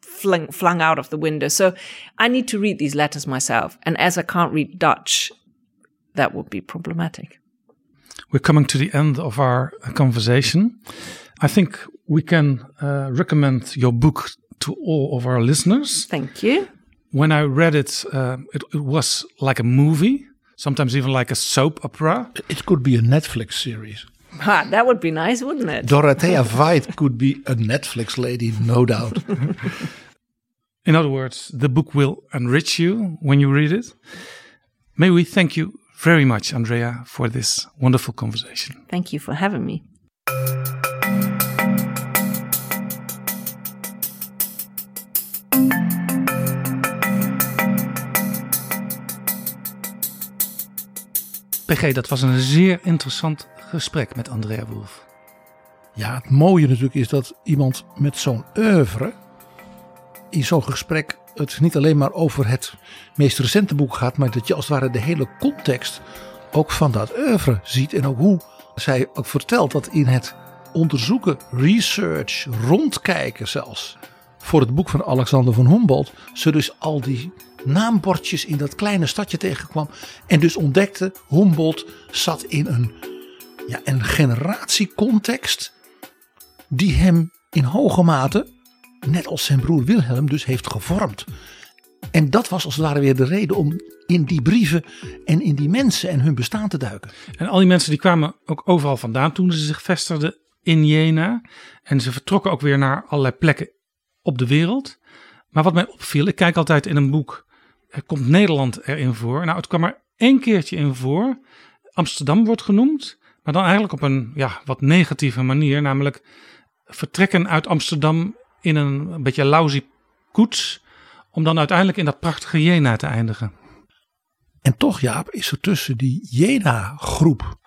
flung, 0.00 0.46
flung 0.52 0.80
out 0.80 1.00
of 1.00 1.10
the 1.10 1.18
window. 1.18 1.48
So 1.48 1.74
I 2.18 2.28
need 2.28 2.46
to 2.48 2.60
read 2.60 2.78
these 2.78 2.94
letters 2.94 3.26
myself. 3.26 3.76
And 3.82 3.98
as 3.98 4.16
I 4.16 4.22
can't 4.22 4.52
read 4.52 4.78
Dutch, 4.78 5.32
that 6.14 6.32
would 6.32 6.48
be 6.48 6.60
problematic. 6.60 7.40
We're 8.30 8.38
coming 8.38 8.66
to 8.66 8.78
the 8.78 8.94
end 8.94 9.18
of 9.18 9.40
our 9.40 9.72
conversation. 9.94 10.78
I 11.42 11.48
think 11.48 11.78
we 12.06 12.22
can 12.22 12.64
uh, 12.80 13.10
recommend 13.10 13.76
your 13.76 13.92
book 13.92 14.30
to 14.60 14.74
all 14.74 15.16
of 15.16 15.26
our 15.26 15.40
listeners. 15.40 16.06
Thank 16.06 16.42
you. 16.42 16.68
When 17.10 17.32
I 17.32 17.42
read 17.42 17.74
it, 17.74 18.04
uh, 18.12 18.36
it, 18.54 18.62
it, 18.72 18.80
was 18.80 19.26
like 19.40 19.58
a 19.58 19.64
movie, 19.64 20.24
sometimes 20.56 20.96
even 20.96 21.12
like 21.12 21.32
a 21.32 21.34
soap 21.34 21.84
opera. 21.84 22.30
It 22.48 22.64
could 22.64 22.82
be 22.82 22.94
a 22.96 23.00
Netflix 23.00 23.54
series. 23.54 24.06
Ha, 24.40 24.66
that 24.70 24.86
would 24.86 25.00
be 25.00 25.10
nice, 25.10 25.42
wouldn't 25.42 25.68
it? 25.68 25.86
Dorothea 25.86 26.42
Veit 26.42 26.96
could 26.96 27.18
be 27.18 27.32
a 27.46 27.54
Netflix 27.54 28.16
lady, 28.16 28.52
no 28.60 28.86
doubt. 28.86 29.18
In 30.86 30.96
other 30.96 31.10
words, 31.10 31.48
the 31.48 31.68
book 31.68 31.94
will 31.94 32.22
enrich 32.32 32.78
you 32.78 33.18
when 33.20 33.40
you 33.40 33.52
read 33.52 33.72
it. 33.72 33.92
May 34.96 35.10
we 35.10 35.24
thank 35.24 35.56
you 35.56 35.72
very 35.98 36.24
much, 36.24 36.54
Andrea, 36.54 37.02
for 37.06 37.28
this 37.28 37.66
wonderful 37.80 38.14
conversation. 38.14 38.86
Thank 38.88 39.12
you 39.12 39.18
for 39.18 39.34
having 39.34 39.66
me. 39.66 39.82
Dat 51.72 52.08
was 52.08 52.22
een 52.22 52.40
zeer 52.40 52.78
interessant 52.82 53.48
gesprek 53.56 54.16
met 54.16 54.28
Andrea 54.28 54.66
Wolf. 54.66 55.04
Ja, 55.94 56.14
het 56.14 56.30
mooie 56.30 56.66
natuurlijk 56.66 56.94
is 56.94 57.08
dat 57.08 57.34
iemand 57.44 57.84
met 57.96 58.16
zo'n 58.16 58.44
oeuvre 58.56 59.12
in 60.30 60.44
zo'n 60.44 60.62
gesprek 60.62 61.18
het 61.34 61.60
niet 61.60 61.76
alleen 61.76 61.96
maar 61.96 62.12
over 62.12 62.48
het 62.48 62.74
meest 63.14 63.38
recente 63.38 63.74
boek 63.74 63.94
gaat, 63.94 64.16
maar 64.16 64.30
dat 64.30 64.46
je 64.46 64.54
als 64.54 64.68
het 64.68 64.78
ware 64.78 64.92
de 64.92 65.00
hele 65.00 65.28
context 65.38 66.00
ook 66.52 66.70
van 66.70 66.90
dat 66.90 67.18
oeuvre 67.18 67.60
ziet. 67.62 67.94
En 67.94 68.06
ook 68.06 68.18
hoe 68.18 68.40
zij 68.74 69.08
ook 69.14 69.26
vertelt 69.26 69.72
dat 69.72 69.86
in 69.86 70.06
het 70.06 70.34
onderzoeken, 70.72 71.38
research, 71.50 72.46
rondkijken 72.66 73.48
zelfs, 73.48 73.96
voor 74.38 74.60
het 74.60 74.74
boek 74.74 74.88
van 74.88 75.04
Alexander 75.04 75.54
van 75.54 75.66
Humboldt, 75.66 76.12
ze 76.32 76.52
dus 76.52 76.78
al 76.78 77.00
die 77.00 77.32
naambordjes 77.64 78.44
in 78.44 78.56
dat 78.56 78.74
kleine 78.74 79.06
stadje 79.06 79.36
tegenkwam. 79.36 79.88
En 80.26 80.40
dus 80.40 80.56
ontdekte, 80.56 81.12
Humboldt 81.28 81.86
zat 82.10 82.42
in 82.42 82.66
een, 82.66 82.92
ja, 83.66 83.80
een 83.84 84.04
generatiecontext 84.04 85.72
die 86.68 86.94
hem 86.94 87.30
in 87.50 87.64
hoge 87.64 88.02
mate, 88.02 88.46
net 89.06 89.26
als 89.26 89.44
zijn 89.44 89.60
broer 89.60 89.84
Wilhelm, 89.84 90.28
dus 90.28 90.44
heeft 90.44 90.70
gevormd. 90.70 91.24
En 92.10 92.30
dat 92.30 92.48
was 92.48 92.64
als 92.64 92.76
het 92.76 92.84
ware 92.84 93.00
weer 93.00 93.16
de 93.16 93.24
reden 93.24 93.56
om 93.56 93.80
in 94.06 94.24
die 94.24 94.42
brieven 94.42 94.84
en 95.24 95.40
in 95.40 95.54
die 95.54 95.68
mensen 95.68 96.10
en 96.10 96.20
hun 96.20 96.34
bestaan 96.34 96.68
te 96.68 96.78
duiken. 96.78 97.10
En 97.36 97.46
al 97.46 97.58
die 97.58 97.66
mensen 97.66 97.90
die 97.90 97.98
kwamen 97.98 98.34
ook 98.44 98.62
overal 98.64 98.96
vandaan 98.96 99.32
toen 99.32 99.52
ze 99.52 99.64
zich 99.64 99.82
vestigden 99.82 100.36
in 100.62 100.86
Jena. 100.86 101.42
En 101.82 102.00
ze 102.00 102.12
vertrokken 102.12 102.50
ook 102.50 102.60
weer 102.60 102.78
naar 102.78 103.04
allerlei 103.08 103.34
plekken 103.34 103.70
op 104.22 104.38
de 104.38 104.46
wereld. 104.46 104.98
Maar 105.48 105.62
wat 105.62 105.74
mij 105.74 105.88
opviel, 105.88 106.26
ik 106.26 106.36
kijk 106.36 106.56
altijd 106.56 106.86
in 106.86 106.96
een 106.96 107.10
boek 107.10 107.46
komt 108.06 108.28
Nederland 108.28 108.86
erin 108.86 109.14
voor. 109.14 109.44
Nou, 109.44 109.56
het 109.56 109.66
kwam 109.66 109.84
er 109.84 110.02
één 110.16 110.40
keertje 110.40 110.76
in 110.76 110.94
voor. 110.94 111.38
Amsterdam 111.92 112.44
wordt 112.44 112.62
genoemd, 112.62 113.18
maar 113.42 113.52
dan 113.52 113.62
eigenlijk 113.62 113.92
op 113.92 114.02
een 114.02 114.32
ja, 114.34 114.60
wat 114.64 114.80
negatieve 114.80 115.42
manier. 115.42 115.82
Namelijk 115.82 116.22
vertrekken 116.84 117.48
uit 117.48 117.66
Amsterdam 117.66 118.36
in 118.60 118.76
een, 118.76 119.22
beetje 119.22 119.44
lousy 119.44 119.84
koets. 120.32 120.84
Om 121.30 121.44
dan 121.44 121.58
uiteindelijk 121.58 121.98
in 121.98 122.04
dat 122.04 122.20
prachtige 122.20 122.62
Jena 122.62 122.96
te 122.96 123.06
eindigen. 123.06 123.52
En 124.62 124.76
toch, 124.76 125.00
Jaap, 125.00 125.30
is 125.30 125.50
er 125.50 125.60
tussen 125.60 125.96
die 125.96 126.28
Jena-groep 126.30 127.58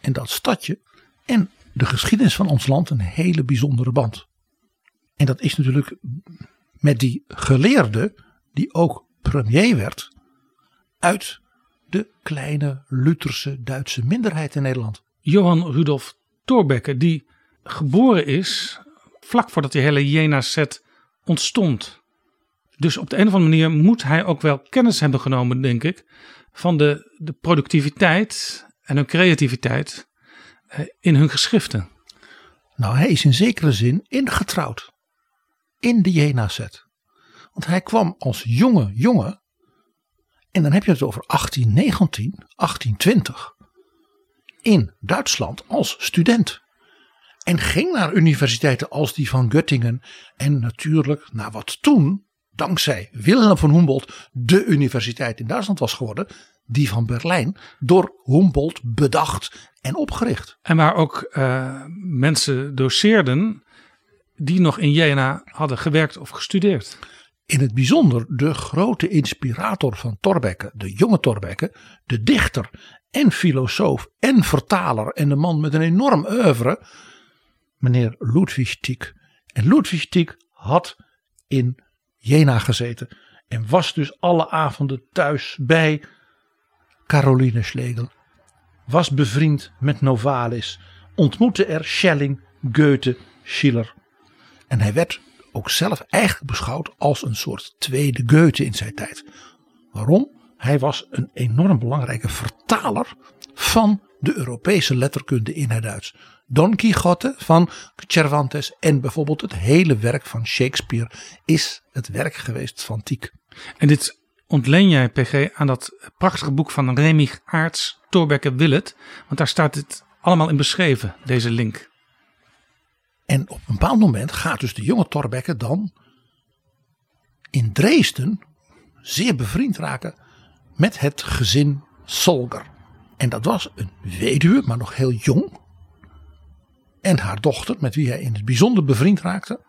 en 0.00 0.12
dat 0.12 0.30
stadje 0.30 0.80
en 1.26 1.50
de 1.72 1.86
geschiedenis 1.86 2.34
van 2.34 2.48
ons 2.48 2.66
land 2.66 2.90
een 2.90 3.00
hele 3.00 3.44
bijzondere 3.44 3.92
band. 3.92 4.26
En 5.16 5.26
dat 5.26 5.40
is 5.40 5.56
natuurlijk 5.56 5.96
met 6.72 6.98
die 6.98 7.24
geleerde, 7.26 8.14
die 8.52 8.74
ook 8.74 9.08
premier 9.22 9.76
werd, 9.76 10.08
uit 10.98 11.40
de 11.88 12.10
kleine 12.22 12.82
Lutherse 12.88 13.62
Duitse 13.62 14.04
minderheid 14.04 14.54
in 14.54 14.62
Nederland. 14.62 15.02
Johan 15.20 15.72
Rudolf 15.72 16.16
Thorbecke, 16.44 16.96
die 16.96 17.26
geboren 17.62 18.26
is 18.26 18.80
vlak 19.20 19.50
voordat 19.50 19.72
die 19.72 19.82
hele 19.82 20.10
Jena-set 20.10 20.84
ontstond. 21.24 22.02
Dus 22.76 22.96
op 22.96 23.10
de 23.10 23.16
een 23.16 23.26
of 23.26 23.34
andere 23.34 23.50
manier 23.50 23.70
moet 23.70 24.02
hij 24.02 24.24
ook 24.24 24.40
wel 24.40 24.58
kennis 24.58 25.00
hebben 25.00 25.20
genomen, 25.20 25.60
denk 25.60 25.84
ik, 25.84 26.04
van 26.52 26.76
de, 26.76 27.16
de 27.18 27.32
productiviteit 27.32 28.64
en 28.82 28.96
hun 28.96 29.06
creativiteit 29.06 30.08
eh, 30.66 30.86
in 31.00 31.14
hun 31.14 31.30
geschriften. 31.30 31.88
Nou, 32.76 32.96
hij 32.96 33.08
is 33.08 33.24
in 33.24 33.34
zekere 33.34 33.72
zin 33.72 34.04
ingetrouwd 34.08 34.92
in 35.78 36.02
de 36.02 36.10
Jena-set. 36.10 36.88
Want 37.60 37.72
hij 37.72 37.80
kwam 37.80 38.14
als 38.18 38.42
jonge 38.46 38.90
jongen, 38.94 39.42
en 40.50 40.62
dan 40.62 40.72
heb 40.72 40.84
je 40.84 40.90
het 40.90 41.02
over 41.02 41.24
1819, 41.26 42.30
1820, 42.30 43.54
in 44.60 44.94
Duitsland 45.00 45.64
als 45.66 45.96
student. 45.98 46.60
En 47.44 47.58
ging 47.58 47.92
naar 47.92 48.12
universiteiten 48.12 48.88
als 48.88 49.14
die 49.14 49.28
van 49.28 49.52
Göttingen 49.52 50.02
en 50.36 50.60
natuurlijk 50.60 51.28
naar 51.32 51.50
wat 51.50 51.82
toen, 51.82 52.26
dankzij 52.50 53.08
Wilhelm 53.12 53.56
van 53.56 53.70
Humboldt, 53.70 54.28
de 54.32 54.64
universiteit 54.64 55.40
in 55.40 55.46
Duitsland 55.46 55.78
was 55.78 55.92
geworden, 55.92 56.26
die 56.66 56.88
van 56.88 57.06
Berlijn, 57.06 57.56
door 57.78 58.12
Humboldt 58.24 58.80
bedacht 58.82 59.70
en 59.80 59.96
opgericht. 59.96 60.58
En 60.62 60.76
waar 60.76 60.94
ook 60.94 61.30
uh, 61.32 61.84
mensen 62.02 62.74
doseerden 62.74 63.62
die 64.36 64.60
nog 64.60 64.78
in 64.78 64.92
Jena 64.92 65.42
hadden 65.44 65.78
gewerkt 65.78 66.16
of 66.16 66.28
gestudeerd. 66.28 66.98
In 67.50 67.60
het 67.60 67.74
bijzonder 67.74 68.24
de 68.28 68.54
grote 68.54 69.08
inspirator 69.08 69.96
van 69.96 70.16
Thorbecke, 70.20 70.70
de 70.74 70.92
jonge 70.92 71.20
Thorbecke, 71.20 71.74
de 72.06 72.22
dichter 72.22 72.70
en 73.10 73.32
filosoof 73.32 74.08
en 74.18 74.42
vertaler 74.42 75.06
en 75.08 75.28
de 75.28 75.36
man 75.36 75.60
met 75.60 75.74
een 75.74 75.80
enorm 75.80 76.26
oeuvre, 76.26 76.86
meneer 77.78 78.14
Ludwig 78.18 78.80
Tieck. 78.80 79.14
En 79.52 79.68
Ludwig 79.68 80.08
Tieck 80.08 80.36
had 80.48 80.96
in 81.46 81.82
Jena 82.16 82.58
gezeten 82.58 83.08
en 83.48 83.68
was 83.68 83.94
dus 83.94 84.20
alle 84.20 84.50
avonden 84.50 85.02
thuis 85.12 85.58
bij 85.60 86.02
Caroline 87.06 87.62
Schlegel. 87.62 88.10
Was 88.86 89.10
bevriend 89.10 89.72
met 89.80 90.00
Novalis, 90.00 90.80
ontmoette 91.14 91.64
er 91.64 91.84
Schelling, 91.84 92.40
Goethe, 92.72 93.16
Schiller. 93.42 93.94
En 94.68 94.80
hij 94.80 94.92
werd 94.92 95.20
ook 95.52 95.70
zelf 95.70 96.00
eigenlijk 96.00 96.50
beschouwd 96.50 96.90
als 96.98 97.22
een 97.22 97.36
soort 97.36 97.74
tweede 97.78 98.22
Goethe 98.26 98.64
in 98.64 98.74
zijn 98.74 98.94
tijd. 98.94 99.24
Waarom? 99.92 100.30
Hij 100.56 100.78
was 100.78 101.06
een 101.10 101.30
enorm 101.32 101.78
belangrijke 101.78 102.28
vertaler 102.28 103.14
van 103.54 104.00
de 104.18 104.36
Europese 104.36 104.96
letterkunde 104.96 105.54
in 105.54 105.70
het 105.70 105.82
Duits. 105.82 106.14
Don 106.46 106.76
Quixote 106.76 107.34
van 107.36 107.70
Cervantes 108.06 108.74
en 108.80 109.00
bijvoorbeeld 109.00 109.40
het 109.40 109.54
hele 109.54 109.96
werk 109.96 110.26
van 110.26 110.46
Shakespeare 110.46 111.10
is 111.44 111.82
het 111.92 112.08
werk 112.08 112.34
geweest 112.34 112.84
van 112.84 113.02
Tieck. 113.02 113.32
En 113.78 113.88
dit 113.88 114.18
ontleen 114.46 114.88
jij, 114.88 115.08
PG, 115.08 115.48
aan 115.54 115.66
dat 115.66 116.10
prachtige 116.18 116.52
boek 116.52 116.70
van 116.70 116.98
Remy 116.98 117.28
Aarts, 117.44 118.00
Thorbecke 118.08 118.54
Willet. 118.54 118.96
Want 119.26 119.38
daar 119.38 119.48
staat 119.48 119.74
het 119.74 120.04
allemaal 120.20 120.48
in 120.48 120.56
beschreven, 120.56 121.16
deze 121.24 121.50
link. 121.50 121.89
En 123.30 123.50
op 123.50 123.56
een 123.66 123.74
bepaald 123.74 123.98
moment 123.98 124.32
gaat 124.32 124.60
dus 124.60 124.74
de 124.74 124.82
jonge 124.82 125.08
Thorbecke 125.08 125.56
dan 125.56 125.92
in 127.50 127.72
Dresden 127.72 128.40
zeer 129.00 129.34
bevriend 129.34 129.76
raken 129.76 130.14
met 130.76 131.00
het 131.00 131.22
gezin 131.22 131.82
Solger. 132.04 132.66
En 133.16 133.28
dat 133.28 133.44
was 133.44 133.70
een 133.74 133.90
weduwe, 134.18 134.62
maar 134.66 134.76
nog 134.76 134.96
heel 134.96 135.12
jong. 135.12 135.58
En 137.00 137.18
haar 137.18 137.40
dochter, 137.40 137.76
met 137.78 137.94
wie 137.94 138.08
hij 138.08 138.20
in 138.20 138.34
het 138.34 138.44
bijzonder 138.44 138.84
bevriend 138.84 139.20
raakte. 139.20 139.60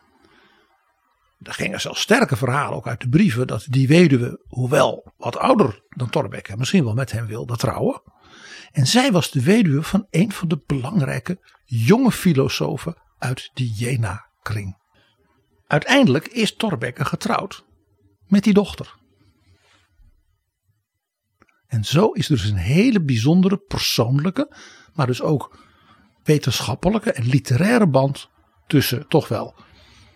Er 1.42 1.54
gingen 1.54 1.82
zelfs 1.82 2.02
sterke 2.02 2.36
verhalen 2.36 2.78
ook 2.78 2.88
uit 2.88 3.02
de 3.02 3.10
brieven 3.10 3.48
dat 3.48 3.66
die 3.70 3.88
weduwe, 3.88 4.44
hoewel 4.48 5.14
wat 5.18 5.38
ouder 5.38 5.84
dan 5.90 6.10
Thorbecke, 6.10 6.58
misschien 6.58 6.84
wel 6.84 6.94
met 6.94 7.12
hem 7.12 7.26
wilde 7.26 7.58
trouwen. 7.58 8.02
En 8.72 8.88
zij 8.88 9.12
was 9.12 9.32
de 9.32 9.44
weduwe 9.44 9.84
van 9.84 10.08
een 10.10 10.32
van 10.32 10.48
de 10.48 10.64
belangrijke 10.66 11.40
jonge 11.66 12.12
filosofen 12.12 13.10
uit 13.22 13.50
die 13.54 13.74
Jena-kring. 13.74 14.78
Uiteindelijk 15.68 16.28
is 16.28 16.56
Thorbecke 16.56 17.06
getrouwd 17.06 17.66
met 18.28 18.44
die 18.44 18.54
dochter. 18.54 19.00
En 21.68 21.84
zo 21.84 22.12
is 22.12 22.30
er 22.30 22.36
dus 22.36 22.50
een 22.50 22.56
hele 22.56 23.02
bijzondere 23.02 23.58
persoonlijke, 23.58 24.56
maar 24.94 25.08
dus 25.08 25.22
ook 25.22 25.60
wetenschappelijke 26.24 27.12
en 27.12 27.26
literaire 27.26 27.88
band 27.88 28.30
tussen 28.68 29.08
toch 29.08 29.28
wel 29.28 29.56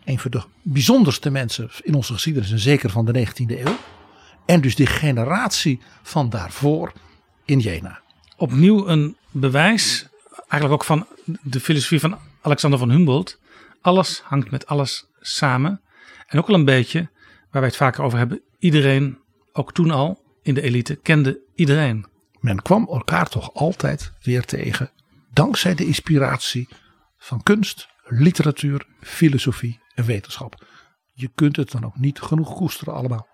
een 0.04 0.20
van 0.20 0.32
de 0.32 0.44
bijzonderste 0.62 1.30
mensen 1.30 1.70
in 1.82 1.94
onze 1.94 2.14
geschiedenis 2.14 2.52
en 2.52 2.60
zeker 2.60 2.90
van 2.90 3.06
de 3.06 3.28
19e 3.28 3.60
eeuw. 3.60 3.78
En 4.46 4.62
dus 4.62 4.76
die 4.76 4.88
generatie 4.88 5.82
van 6.02 6.30
daarvoor 6.30 6.94
in 7.46 7.60
Jena. 7.60 8.02
Opnieuw 8.38 8.88
een 8.88 9.18
bewijs, 9.32 10.08
eigenlijk 10.36 10.74
ook 10.74 10.84
van 10.84 11.08
de 11.42 11.60
filosofie 11.60 12.00
van 12.00 12.20
Alexander 12.46 12.80
van 12.80 12.90
Humboldt. 12.90 13.40
Alles 13.82 14.22
hangt 14.24 14.52
met 14.52 14.66
alles 14.66 15.06
samen. 15.20 15.82
En 16.28 16.40
ook 16.40 16.48
wel 16.48 16.56
een 16.56 16.66
beetje, 16.66 17.00
waar 17.52 17.62
wij 17.62 17.66
het 17.66 17.76
vaker 17.76 18.04
over 18.04 18.18
hebben, 18.18 18.42
iedereen, 18.60 19.18
ook 19.54 19.74
toen 19.74 19.92
al 19.92 20.24
in 20.42 20.54
de 20.54 20.62
elite, 20.62 20.96
kende 20.96 21.42
iedereen. 21.56 22.06
Men 22.40 22.62
kwam 22.62 22.88
elkaar 22.88 23.30
toch 23.30 23.54
altijd 23.54 24.12
weer 24.22 24.46
tegen, 24.46 24.92
dankzij 25.34 25.76
de 25.76 25.86
inspiratie 25.86 26.68
van 27.18 27.44
kunst, 27.44 27.88
literatuur, 28.04 28.88
filosofie 29.00 29.80
en 29.96 30.06
wetenschap. 30.06 30.66
Je 31.14 31.30
kunt 31.36 31.56
het 31.56 31.72
dan 31.72 31.86
ook 31.86 31.98
niet 31.98 32.20
genoeg 32.20 32.56
koesteren 32.56 32.94
allemaal. 32.94 33.28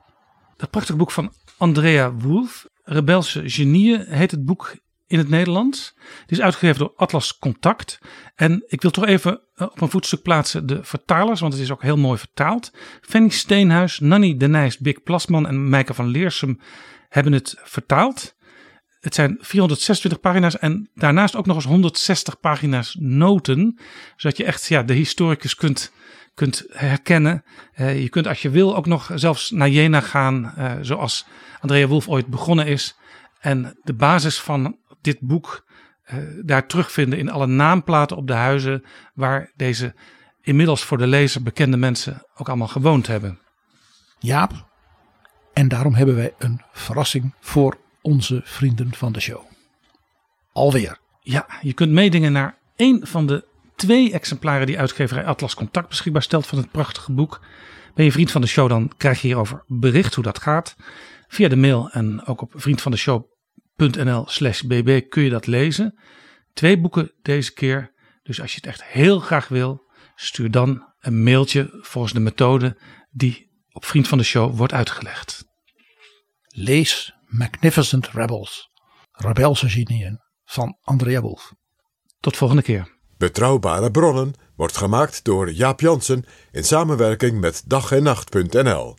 Dat 0.55 0.69
prachtige 0.69 0.97
boek 0.97 1.11
van 1.11 1.33
Andrea 1.57 2.13
Wolf, 2.13 2.65
Rebelse 2.83 3.49
Genieën, 3.49 4.05
heet 4.07 4.31
het 4.31 4.45
boek 4.45 4.75
in 5.11 5.17
het 5.17 5.29
Nederlands. 5.29 5.93
Die 6.25 6.37
is 6.37 6.41
uitgegeven 6.41 6.79
door 6.79 6.93
Atlas 6.95 7.37
Contact. 7.37 7.99
En 8.35 8.63
ik 8.67 8.81
wil 8.81 8.91
toch 8.91 9.05
even 9.05 9.41
eh, 9.55 9.67
op 9.71 9.81
een 9.81 9.89
voetstuk 9.89 10.21
plaatsen 10.21 10.65
de 10.65 10.79
vertalers, 10.83 11.39
want 11.39 11.53
het 11.53 11.61
is 11.61 11.71
ook 11.71 11.81
heel 11.81 11.97
mooi 11.97 12.17
vertaald. 12.17 12.71
Fanny 13.01 13.29
Steenhuis, 13.29 13.99
Nanny 13.99 14.37
de 14.37 14.47
Nijs, 14.47 14.77
Bik 14.77 15.03
Plasman 15.03 15.47
en 15.47 15.69
Meike 15.69 15.93
van 15.93 16.07
Leersum 16.07 16.59
hebben 17.09 17.33
het 17.33 17.55
vertaald. 17.63 18.35
Het 18.99 19.15
zijn 19.15 19.37
426 19.39 20.19
pagina's 20.19 20.57
en 20.57 20.89
daarnaast 20.95 21.35
ook 21.35 21.45
nog 21.45 21.55
eens 21.55 21.65
160 21.65 22.39
pagina's 22.39 22.97
noten. 22.99 23.79
Zodat 24.15 24.37
je 24.37 24.43
echt 24.43 24.67
ja, 24.67 24.83
de 24.83 24.93
historicus 24.93 25.55
kunt, 25.55 25.91
kunt 26.33 26.65
herkennen. 26.69 27.43
Uh, 27.79 28.01
je 28.01 28.09
kunt 28.09 28.27
als 28.27 28.41
je 28.41 28.49
wil 28.49 28.75
ook 28.75 28.85
nog 28.85 29.11
zelfs 29.15 29.51
naar 29.51 29.69
Jena 29.69 29.99
gaan, 29.99 30.53
uh, 30.57 30.71
zoals 30.81 31.25
Andrea 31.59 31.87
Wolf 31.87 32.07
ooit 32.07 32.27
begonnen 32.27 32.67
is. 32.67 32.95
En 33.39 33.77
de 33.83 33.93
basis 33.93 34.39
van 34.39 34.77
dit 35.01 35.19
boek 35.19 35.65
uh, 36.13 36.19
daar 36.45 36.67
terugvinden 36.67 37.19
in 37.19 37.29
alle 37.29 37.47
naamplaten 37.47 38.17
op 38.17 38.27
de 38.27 38.33
huizen 38.33 38.83
waar 39.13 39.51
deze 39.55 39.95
inmiddels 40.41 40.83
voor 40.83 40.97
de 40.97 41.07
lezer 41.07 41.43
bekende 41.43 41.77
mensen 41.77 42.25
ook 42.35 42.47
allemaal 42.47 42.67
gewoond 42.67 43.07
hebben. 43.07 43.39
Jaap, 44.19 44.69
en 45.53 45.67
daarom 45.67 45.93
hebben 45.93 46.15
wij 46.15 46.33
een 46.37 46.61
verrassing 46.71 47.33
voor 47.39 47.77
onze 48.01 48.41
vrienden 48.43 48.93
van 48.93 49.11
de 49.11 49.19
show. 49.19 49.41
Alweer. 50.53 50.97
Ja, 51.21 51.45
je 51.61 51.73
kunt 51.73 51.91
meedingen 51.91 52.31
naar 52.31 52.57
één 52.75 53.07
van 53.07 53.25
de 53.25 53.45
twee 53.75 54.11
exemplaren 54.11 54.67
die 54.67 54.79
uitgeverij 54.79 55.25
Atlas 55.25 55.55
Contact 55.55 55.87
beschikbaar 55.87 56.21
stelt 56.21 56.47
van 56.47 56.57
het 56.57 56.71
prachtige 56.71 57.11
boek. 57.11 57.41
Ben 57.95 58.05
je 58.05 58.11
vriend 58.11 58.31
van 58.31 58.41
de 58.41 58.47
show, 58.47 58.69
dan 58.69 58.91
krijg 58.97 59.21
je 59.21 59.27
hierover 59.27 59.63
bericht 59.67 60.15
hoe 60.15 60.23
dat 60.23 60.39
gaat. 60.39 60.75
Via 61.27 61.47
de 61.47 61.55
mail 61.55 61.89
en 61.89 62.25
ook 62.25 62.41
op 62.41 62.51
vriendvandeshow.nl 62.55 63.39
slash 64.25 64.61
bb 64.61 65.09
kun 65.09 65.23
je 65.23 65.29
dat 65.29 65.47
lezen. 65.47 65.99
Twee 66.53 66.79
boeken 66.79 67.11
deze 67.21 67.53
keer. 67.53 67.93
Dus 68.23 68.41
als 68.41 68.51
je 68.51 68.57
het 68.57 68.65
echt 68.65 68.83
heel 68.83 69.19
graag 69.19 69.47
wil, 69.47 69.91
stuur 70.15 70.51
dan 70.51 70.93
een 70.99 71.23
mailtje 71.23 71.79
volgens 71.81 72.13
de 72.13 72.19
methode 72.19 72.77
die 73.11 73.49
op 73.71 73.85
Vriend 73.85 74.07
van 74.07 74.17
de 74.17 74.23
Show 74.23 74.57
wordt 74.57 74.73
uitgelegd. 74.73 75.45
Lees 76.47 77.13
Magnificent 77.25 78.07
Rebels, 78.07 78.69
Rebelse 79.11 79.69
Genieën 79.69 80.19
van 80.43 80.77
Andrea 80.81 81.21
Wolf. 81.21 81.53
Tot 82.19 82.37
volgende 82.37 82.63
keer. 82.63 82.99
Betrouwbare 83.17 83.91
bronnen 83.91 84.33
wordt 84.55 84.77
gemaakt 84.77 85.23
door 85.23 85.51
Jaap 85.51 85.79
Jansen 85.79 86.25
in 86.51 86.63
samenwerking 86.63 87.39
met 87.39 87.63
dag 87.65 87.91
en 87.91 88.03
nacht.nl. 88.03 88.95